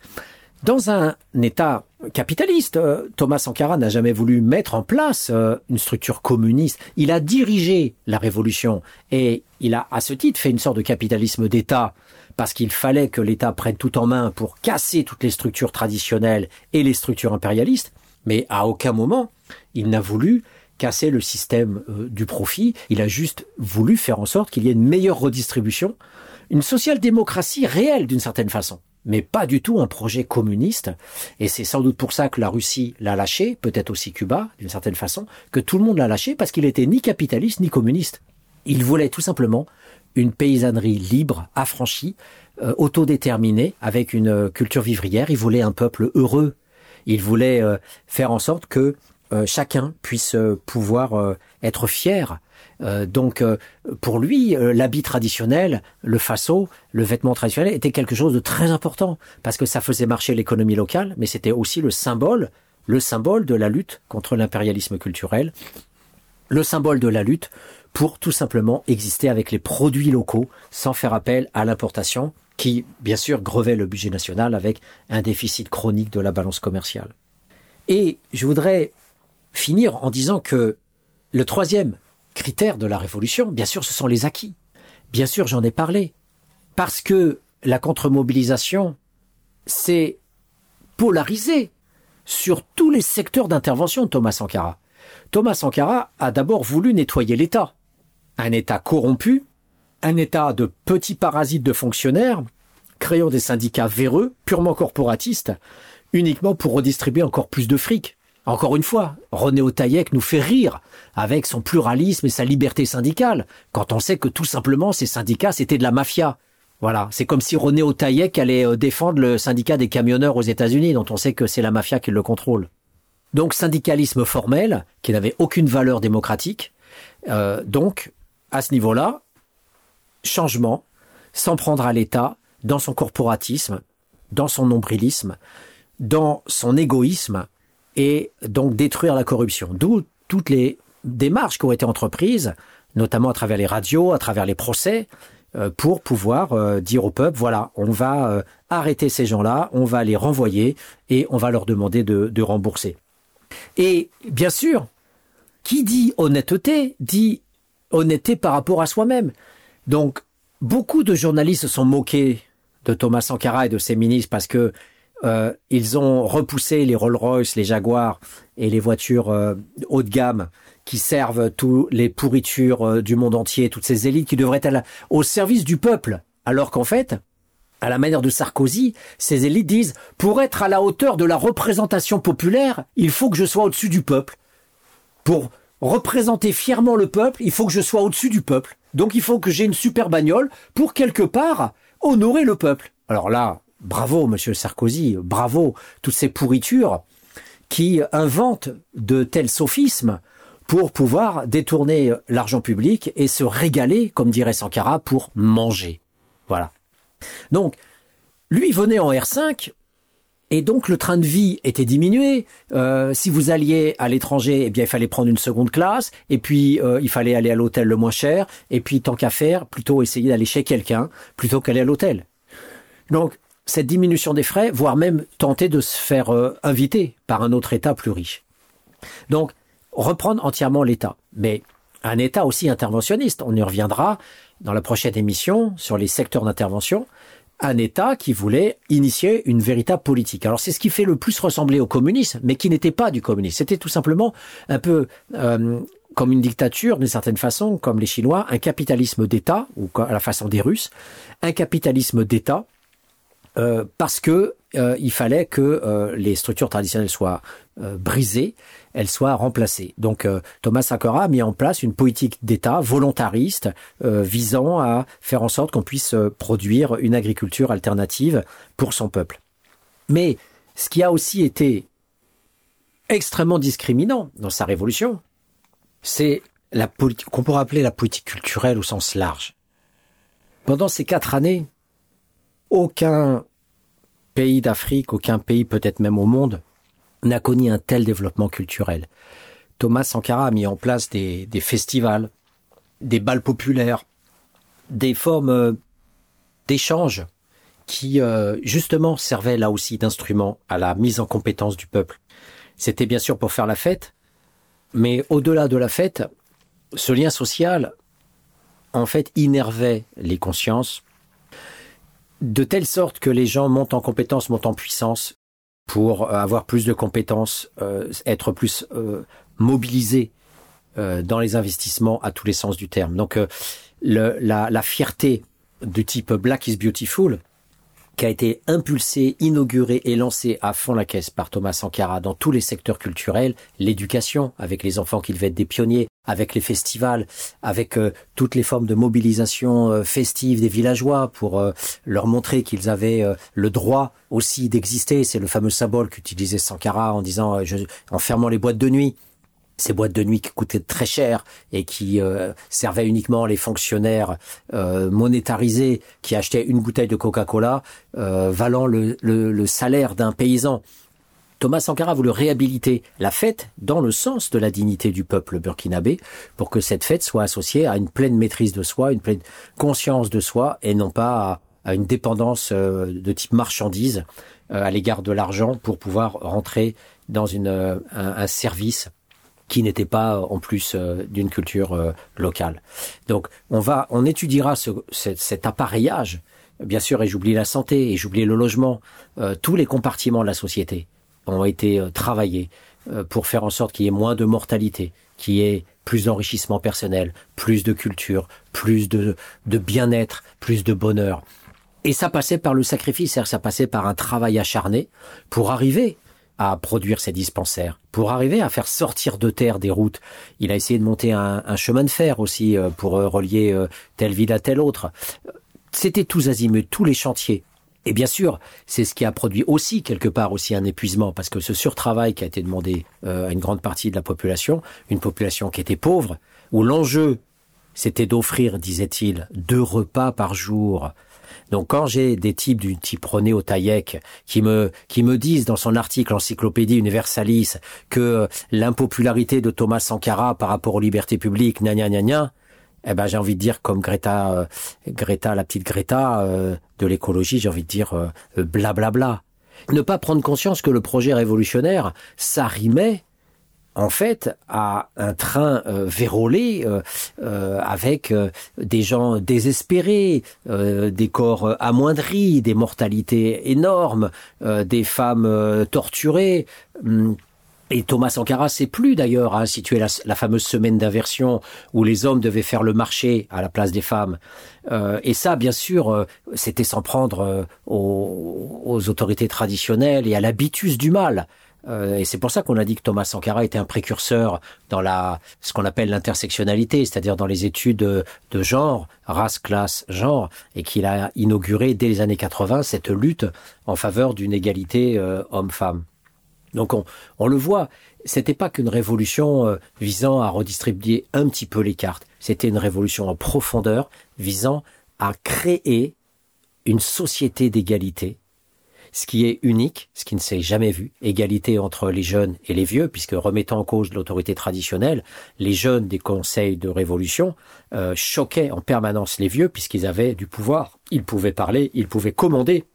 [0.63, 5.31] Dans un État capitaliste, euh, Thomas Sankara n'a jamais voulu mettre en place
[5.69, 6.79] une structure communiste.
[6.97, 8.81] Il a dirigé la révolution
[9.11, 11.93] et il a, à ce titre, fait une sorte de capitalisme d'État
[12.37, 16.47] parce qu'il fallait que l'État prenne tout en main pour casser toutes les structures traditionnelles
[16.71, 17.91] et les structures impérialistes,
[18.25, 19.31] mais à aucun moment
[19.73, 20.43] Il n'a voulu
[20.77, 24.69] casser le système euh, du profit, il a juste voulu faire en sorte qu'il y
[24.69, 25.95] ait une meilleure redistribution,
[26.49, 30.91] une social-démocratie réelle d'une certaine façon, mais pas du tout un projet communiste.
[31.39, 34.69] Et c'est sans doute pour ça que la Russie l'a lâché, peut-être aussi Cuba, d'une
[34.69, 38.21] certaine façon, que tout le monde l'a lâché parce qu'il était ni capitaliste ni communiste.
[38.65, 39.65] Il voulait tout simplement
[40.15, 42.15] une paysannerie libre, affranchie,
[42.61, 45.29] euh, autodéterminée, avec une euh, culture vivrière.
[45.29, 46.55] Il voulait un peuple heureux.
[47.05, 47.77] Il voulait euh,
[48.07, 48.95] faire en sorte que
[49.33, 52.39] euh, chacun puisse euh, pouvoir euh, être fier.
[52.79, 53.43] donc
[54.01, 59.17] pour lui, l'habit traditionnel, le faso, le vêtement traditionnel était quelque chose de très important
[59.41, 62.51] parce que ça faisait marcher l'économie locale, mais c'était aussi le symbole,
[62.85, 65.53] le symbole de la lutte contre l'impérialisme culturel,
[66.49, 67.49] le symbole de la lutte
[67.97, 73.15] pour tout simplement exister avec les produits locaux sans faire appel à l'importation qui, bien
[73.15, 77.15] sûr, grevait le budget national avec un déficit chronique de la balance commerciale.
[77.87, 78.91] Et je voudrais
[79.51, 80.77] finir en disant que
[81.31, 81.97] le troisième
[82.35, 84.53] critère de la révolution, bien sûr, ce sont les acquis.
[85.11, 86.13] Bien sûr, j'en ai parlé.
[86.75, 88.95] Parce que la contre-mobilisation
[89.65, 90.19] s'est
[90.97, 91.71] polarisée
[92.25, 94.77] sur tous les secteurs d'intervention de Thomas Sankara.
[95.31, 97.73] Thomas Sankara a d'abord voulu nettoyer l'État.
[98.37, 99.43] Un État corrompu,
[100.03, 102.43] un État de petits parasites de fonctionnaires,
[102.99, 105.53] créant des syndicats véreux, purement corporatistes,
[106.13, 108.17] uniquement pour redistribuer encore plus de fric.
[108.45, 110.81] Encore une fois, René Otaïek nous fait rire
[111.15, 115.51] avec son pluralisme et sa liberté syndicale, quand on sait que tout simplement ces syndicats
[115.51, 116.37] c'était de la mafia.
[116.79, 120.93] Voilà, c'est comme si René Otaïek allait euh, défendre le syndicat des camionneurs aux États-Unis,
[120.93, 122.69] dont on sait que c'est la mafia qui le contrôle.
[123.33, 126.71] Donc syndicalisme formel, qui n'avait aucune valeur démocratique.
[127.29, 128.13] Euh, donc,
[128.51, 129.21] à ce niveau-là,
[130.23, 130.83] changement,
[131.33, 133.81] s'en prendre à l'État, dans son corporatisme,
[134.31, 135.37] dans son nombrilisme,
[135.99, 137.45] dans son égoïsme,
[137.95, 139.69] et donc détruire la corruption.
[139.71, 142.53] D'où toutes les démarches qui ont été entreprises,
[142.95, 145.07] notamment à travers les radios, à travers les procès,
[145.55, 149.85] euh, pour pouvoir euh, dire au peuple, voilà, on va euh, arrêter ces gens-là, on
[149.85, 150.75] va les renvoyer
[151.09, 152.97] et on va leur demander de, de rembourser.
[153.77, 154.87] Et bien sûr,
[155.63, 157.41] qui dit honnêteté dit
[157.91, 159.31] honnêteté par rapport à soi-même.
[159.87, 160.19] Donc,
[160.61, 162.41] beaucoup de journalistes sont moqués
[162.85, 164.73] de Thomas Sankara et de ses ministres parce que
[165.23, 168.19] euh, ils ont repoussé les Rolls-Royce, les Jaguars
[168.55, 169.55] et les voitures euh,
[169.89, 170.49] haut de gamme
[170.85, 174.83] qui servent tous les pourritures euh, du monde entier, toutes ces élites qui devraient être
[175.09, 176.21] au service du peuple.
[176.45, 177.15] Alors qu'en fait,
[177.81, 181.35] à la manière de Sarkozy, ces élites disent pour être à la hauteur de la
[181.35, 184.37] représentation populaire, il faut que je sois au-dessus du peuple.
[185.23, 185.49] Pour
[185.81, 188.77] représenter fièrement le peuple, il faut que je sois au-dessus du peuple.
[188.93, 192.91] Donc il faut que j'ai une super bagnole pour quelque part honorer le peuple.
[193.07, 197.03] Alors là, bravo, monsieur Sarkozy, bravo, toutes ces pourritures
[197.69, 200.19] qui inventent de tels sophismes
[200.67, 206.01] pour pouvoir détourner l'argent public et se régaler, comme dirait Sankara, pour manger.
[206.47, 206.71] Voilà.
[207.51, 207.75] Donc,
[208.49, 209.71] lui venait en R5,
[210.49, 212.45] et donc le train de vie était diminué.
[212.71, 216.37] Euh, si vous alliez à l'étranger, eh bien il fallait prendre une seconde classe, et
[216.37, 219.65] puis euh, il fallait aller à l'hôtel le moins cher, et puis tant qu'à faire,
[219.65, 222.25] plutôt essayer d'aller chez quelqu'un plutôt qu'aller à l'hôtel.
[223.11, 227.51] Donc cette diminution des frais, voire même tenter de se faire euh, inviter par un
[227.51, 228.43] autre État plus riche.
[229.29, 229.51] Donc
[229.91, 231.61] reprendre entièrement l'État, mais
[232.03, 233.41] un État aussi interventionniste.
[233.45, 234.17] On y reviendra
[234.61, 237.05] dans la prochaine émission sur les secteurs d'intervention
[237.59, 240.45] un État qui voulait initier une véritable politique.
[240.45, 243.21] Alors c'est ce qui fait le plus ressembler au communisme, mais qui n'était pas du
[243.21, 243.57] communisme.
[243.57, 244.33] C'était tout simplement
[244.69, 245.79] un peu euh,
[246.13, 250.19] comme une dictature, d'une certaine façon, comme les Chinois, un capitalisme d'État, ou à la
[250.19, 250.89] façon des Russes,
[251.43, 252.65] un capitalisme d'État,
[253.57, 257.41] euh, parce que euh, il fallait que euh, les structures traditionnelles soient
[257.81, 258.55] euh, brisées,
[258.93, 259.93] elles soient remplacées.
[259.97, 263.69] Donc euh, Thomas Sankara a mis en place une politique d'État volontariste
[264.01, 268.43] visant à faire en sorte qu'on puisse produire une agriculture alternative
[268.75, 269.39] pour son peuple.
[270.09, 270.37] Mais
[270.75, 271.85] ce qui a aussi été
[273.09, 275.21] extrêmement discriminant dans sa révolution,
[276.01, 276.87] c'est la
[277.31, 279.55] qu'on pourrait appeler la politique culturelle au sens large.
[280.65, 281.65] Pendant ces quatre années,
[282.69, 283.45] aucun
[284.33, 286.61] pays d'Afrique, aucun pays peut-être même au monde,
[287.23, 289.07] n'a connu un tel développement culturel.
[289.79, 292.29] Thomas Sankara a mis en place des, festivals,
[293.01, 294.03] des balles populaires,
[294.89, 295.73] des formes euh,
[296.67, 297.25] d'échange
[297.85, 302.19] qui euh, justement servaient là aussi d'instrument à la mise en compétence du peuple.
[302.75, 304.13] C'était bien sûr pour faire la fête,
[304.93, 306.23] mais au-delà de la fête,
[306.93, 307.93] ce lien social,
[308.93, 311.03] en fait, innervait les consciences
[312.41, 315.35] de telle sorte que les gens montent en compétence, montent en puissance
[315.87, 319.23] pour euh, avoir plus de compétences, euh, être plus euh,
[319.57, 320.31] mobilisé
[320.97, 323.15] euh, dans les investissements à tous les sens du terme.
[323.15, 323.47] Donc euh,
[324.01, 325.43] le, la, la fierté
[325.81, 327.39] du type Black is Beautiful,
[328.17, 332.33] qui a été impulsé, inauguré et lancé à fond la caisse par Thomas Sankara dans
[332.33, 336.61] tous les secteurs culturels, l'éducation, avec les enfants qui devaient être des pionniers, avec les
[336.61, 337.27] festivals,
[337.61, 341.71] avec euh, toutes les formes de mobilisation euh, festive des villageois pour euh,
[342.05, 343.23] leur montrer qu'ils avaient
[343.53, 345.23] le droit aussi d'exister.
[345.23, 347.61] C'est le fameux symbole qu'utilisait Sankara en disant,
[348.11, 349.15] en fermant les boîtes de nuit,
[349.77, 354.37] ces boîtes de nuit qui coûtaient très cher et qui euh, servaient uniquement les fonctionnaires
[354.73, 357.83] euh, monétarisés qui achetaient une bouteille de Coca-Cola
[358.17, 360.81] euh, valant le, le, le salaire d'un paysan.
[361.59, 366.19] Thomas Sankara voulu réhabiliter la fête dans le sens de la dignité du peuple burkinabé
[366.55, 369.41] pour que cette fête soit associée à une pleine maîtrise de soi, une pleine
[369.77, 374.25] conscience de soi et non pas à, une dépendance de type marchandise
[374.69, 376.95] à l'égard de l'argent pour pouvoir rentrer
[377.29, 379.09] dans une, un, un service
[379.67, 382.81] qui n'était pas en plus euh, d'une culture euh, locale.
[383.27, 386.41] Donc on va, on étudiera ce, cet, cet appareillage,
[386.83, 389.01] bien sûr, et j'oublie la santé, et j'oublie le logement,
[389.37, 391.07] euh, tous les compartiments de la société
[391.47, 392.69] ont été travaillés
[393.29, 396.77] pour faire en sorte qu'il y ait moins de mortalité, qu'il y ait plus d'enrichissement
[396.77, 401.41] personnel, plus de culture, plus de, de bien-être, plus de bonheur.
[402.03, 405.07] Et ça passait par le sacrifice, ça passait par un travail acharné
[405.49, 406.17] pour arriver
[406.57, 407.99] à produire ces dispensaires.
[408.11, 410.19] Pour arriver à faire sortir de terre des routes,
[410.59, 413.71] il a essayé de monter un, un chemin de fer aussi euh, pour euh, relier
[413.71, 415.11] euh, telle ville à telle autre.
[415.91, 417.63] C'était tous azimuts, tous les chantiers.
[418.05, 421.49] Et bien sûr, c'est ce qui a produit aussi quelque part aussi un épuisement, parce
[421.49, 425.19] que ce surtravail qui a été demandé à une grande partie de la population, une
[425.19, 426.37] population qui était pauvre,
[426.71, 427.39] où l'enjeu
[427.97, 431.13] c'était d'offrir, disait-il, deux repas par jour
[431.71, 435.75] donc quand j'ai des types du type René Otaïek qui me qui me disent dans
[435.75, 437.73] son article Encyclopédie Universalis
[438.09, 442.53] que l'impopularité de Thomas Sankara par rapport aux libertés publiques, gna gna gna
[443.07, 444.65] eh ben j'ai envie de dire comme Greta, euh,
[445.07, 448.13] Greta la petite Greta euh, de l'écologie, j'ai envie de dire
[448.55, 448.57] blablabla.
[448.57, 449.41] Euh, bla bla bla.
[449.91, 453.23] Ne pas prendre conscience que le projet révolutionnaire, ça rimait
[453.97, 457.01] en fait à un train euh, vérolé euh,
[457.41, 464.29] euh, avec euh, des gens désespérés, euh, des corps amoindris, des mortalités énormes,
[464.61, 466.67] des femmes torturées.
[467.03, 467.35] Hum,
[467.89, 471.61] et Thomas Sankara s'est plus d'ailleurs à instituer la, la fameuse semaine d'inversion
[471.93, 474.37] où les hommes devaient faire le marché à la place des femmes.
[474.91, 480.35] Euh, et ça, bien sûr, euh, c'était s'en prendre euh, aux, aux, autorités traditionnelles et
[480.35, 481.47] à l'habitus du mal.
[481.87, 484.59] Euh, et c'est pour ça qu'on a dit que Thomas Sankara était un précurseur
[484.89, 488.23] dans la ce qu'on appelle l'intersectionnalité, c'est-à-dire dans les études de,
[488.53, 493.45] genre, race, classe, genre, et qu'il a inauguré dès les années 80 cette lutte
[493.85, 496.03] en faveur d'une égalité euh, homme-femme.
[496.73, 497.05] Donc on,
[497.39, 497.89] on le voit,
[498.25, 502.77] c'était pas qu'une révolution euh, visant à redistribuer un petit peu les cartes, c'était une
[502.77, 504.83] révolution en profondeur visant
[505.19, 506.15] à créer
[506.85, 508.37] une société d'égalité
[509.11, 512.73] ce qui est unique, ce qui ne s'est jamais vu, égalité entre les jeunes et
[512.73, 515.23] les vieux, puisque remettant en cause l'autorité traditionnelle,
[515.59, 517.55] les jeunes des conseils de révolution
[517.93, 520.97] euh, choquaient en permanence les vieux, puisqu'ils avaient du pouvoir.
[521.11, 522.85] Ils pouvaient parler, ils pouvaient commander,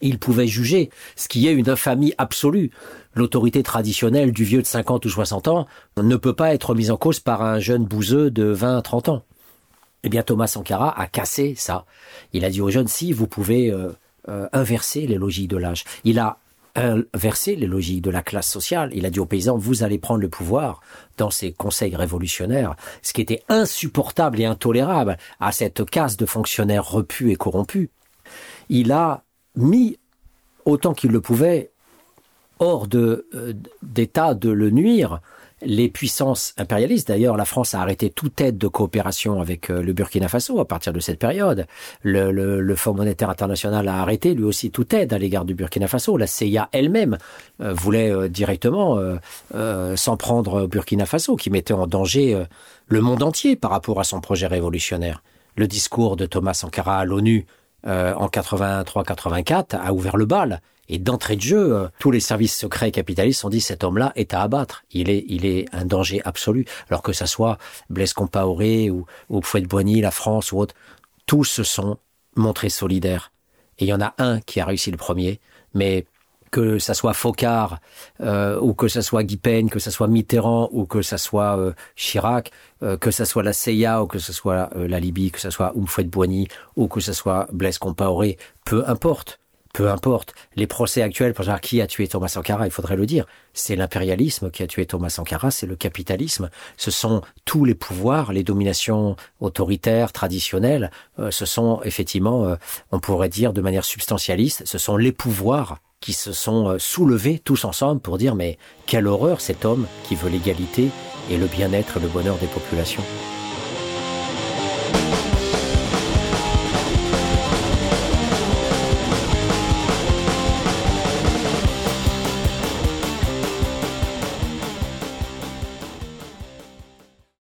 [0.00, 2.70] ils pouvaient juger, ce qui est une infamie absolue.
[3.14, 5.66] L'autorité traditionnelle du vieux de 50 ou 60 ans
[5.96, 9.08] ne peut pas être mise en cause par un jeune bouseux de 20 à 30
[9.08, 9.22] ans.
[10.02, 11.86] Eh bien, Thomas Sankara a cassé ça.
[12.32, 13.90] Il a dit aux jeunes, si vous pouvez euh,
[14.28, 15.84] euh, inversé les logiques de l'âge.
[16.04, 16.38] Il a
[16.76, 18.90] inversé les logiques de la classe sociale.
[18.92, 20.80] Il a dit aux paysans, vous allez prendre le pouvoir
[21.16, 26.86] dans ces conseils révolutionnaires, ce qui était insupportable et intolérable à cette caste de fonctionnaires
[26.86, 27.88] repus et corrompus.
[28.68, 29.22] Il a
[29.54, 29.98] mis,
[30.64, 31.70] autant qu'il le pouvait,
[32.58, 35.20] hors de, euh, d'état de le nuire,
[35.62, 37.08] les puissances impérialistes.
[37.08, 40.66] D'ailleurs, la France a arrêté toute aide de coopération avec euh, le Burkina Faso à
[40.66, 41.66] partir de cette période.
[42.02, 46.18] Le, Fonds monétaire international a arrêté lui aussi toute aide à l'égard du Burkina Faso.
[46.18, 47.16] La CIA elle-même
[47.62, 48.98] euh, voulait euh, directement
[49.96, 52.44] s'en prendre au Burkina Faso, qui mettait en danger
[52.88, 55.22] le monde entier par rapport à son projet révolutionnaire.
[55.56, 57.46] Le discours de Thomas Sankara à l'ONU
[57.84, 60.60] en 83-84 a ouvert le bal.
[60.88, 64.34] Et d'entrée de jeu, euh, tous les services secrets capitalistes ont dit cet homme-là est
[64.34, 64.84] à abattre.
[64.90, 66.66] Il est, il est un danger absolu.
[66.88, 67.58] Alors que ça soit
[67.90, 70.74] Blaise Compaoré ou, ou Fouette-Boigny, la France ou autre,
[71.26, 71.98] tous se sont
[72.36, 73.32] montrés solidaires.
[73.78, 75.40] Et il y en a un qui a réussi le premier,
[75.74, 76.06] mais
[76.50, 77.80] que ça soit Focard
[78.20, 81.58] euh, ou que ça soit Guy Peigne, que ça soit Mitterrand ou que ça soit
[81.58, 82.50] euh, Chirac,
[82.82, 85.50] euh, que ça soit la CIA ou que ce soit euh, la Libye, que ça
[85.50, 89.38] soit Oumfouette Boigny ou que ce soit Blaise Compaoré, peu importe
[89.76, 90.34] peu importe.
[90.56, 93.26] Les procès actuels pour savoir qui a tué Thomas Sankara, il faudrait le dire.
[93.52, 96.48] C'est l'impérialisme qui a tué Thomas Sankara, c'est le capitalisme.
[96.78, 100.90] Ce sont tous les pouvoirs, les dominations autoritaires, traditionnelles.
[101.18, 102.56] Euh, ce sont effectivement, euh,
[102.90, 107.38] on pourrait dire de manière substantialiste, ce sont les pouvoirs qui se sont euh, soulevés
[107.38, 110.88] tous ensemble pour dire mais quelle horreur cet homme qui veut l'égalité
[111.30, 113.04] et le bien-être et le bonheur des populations.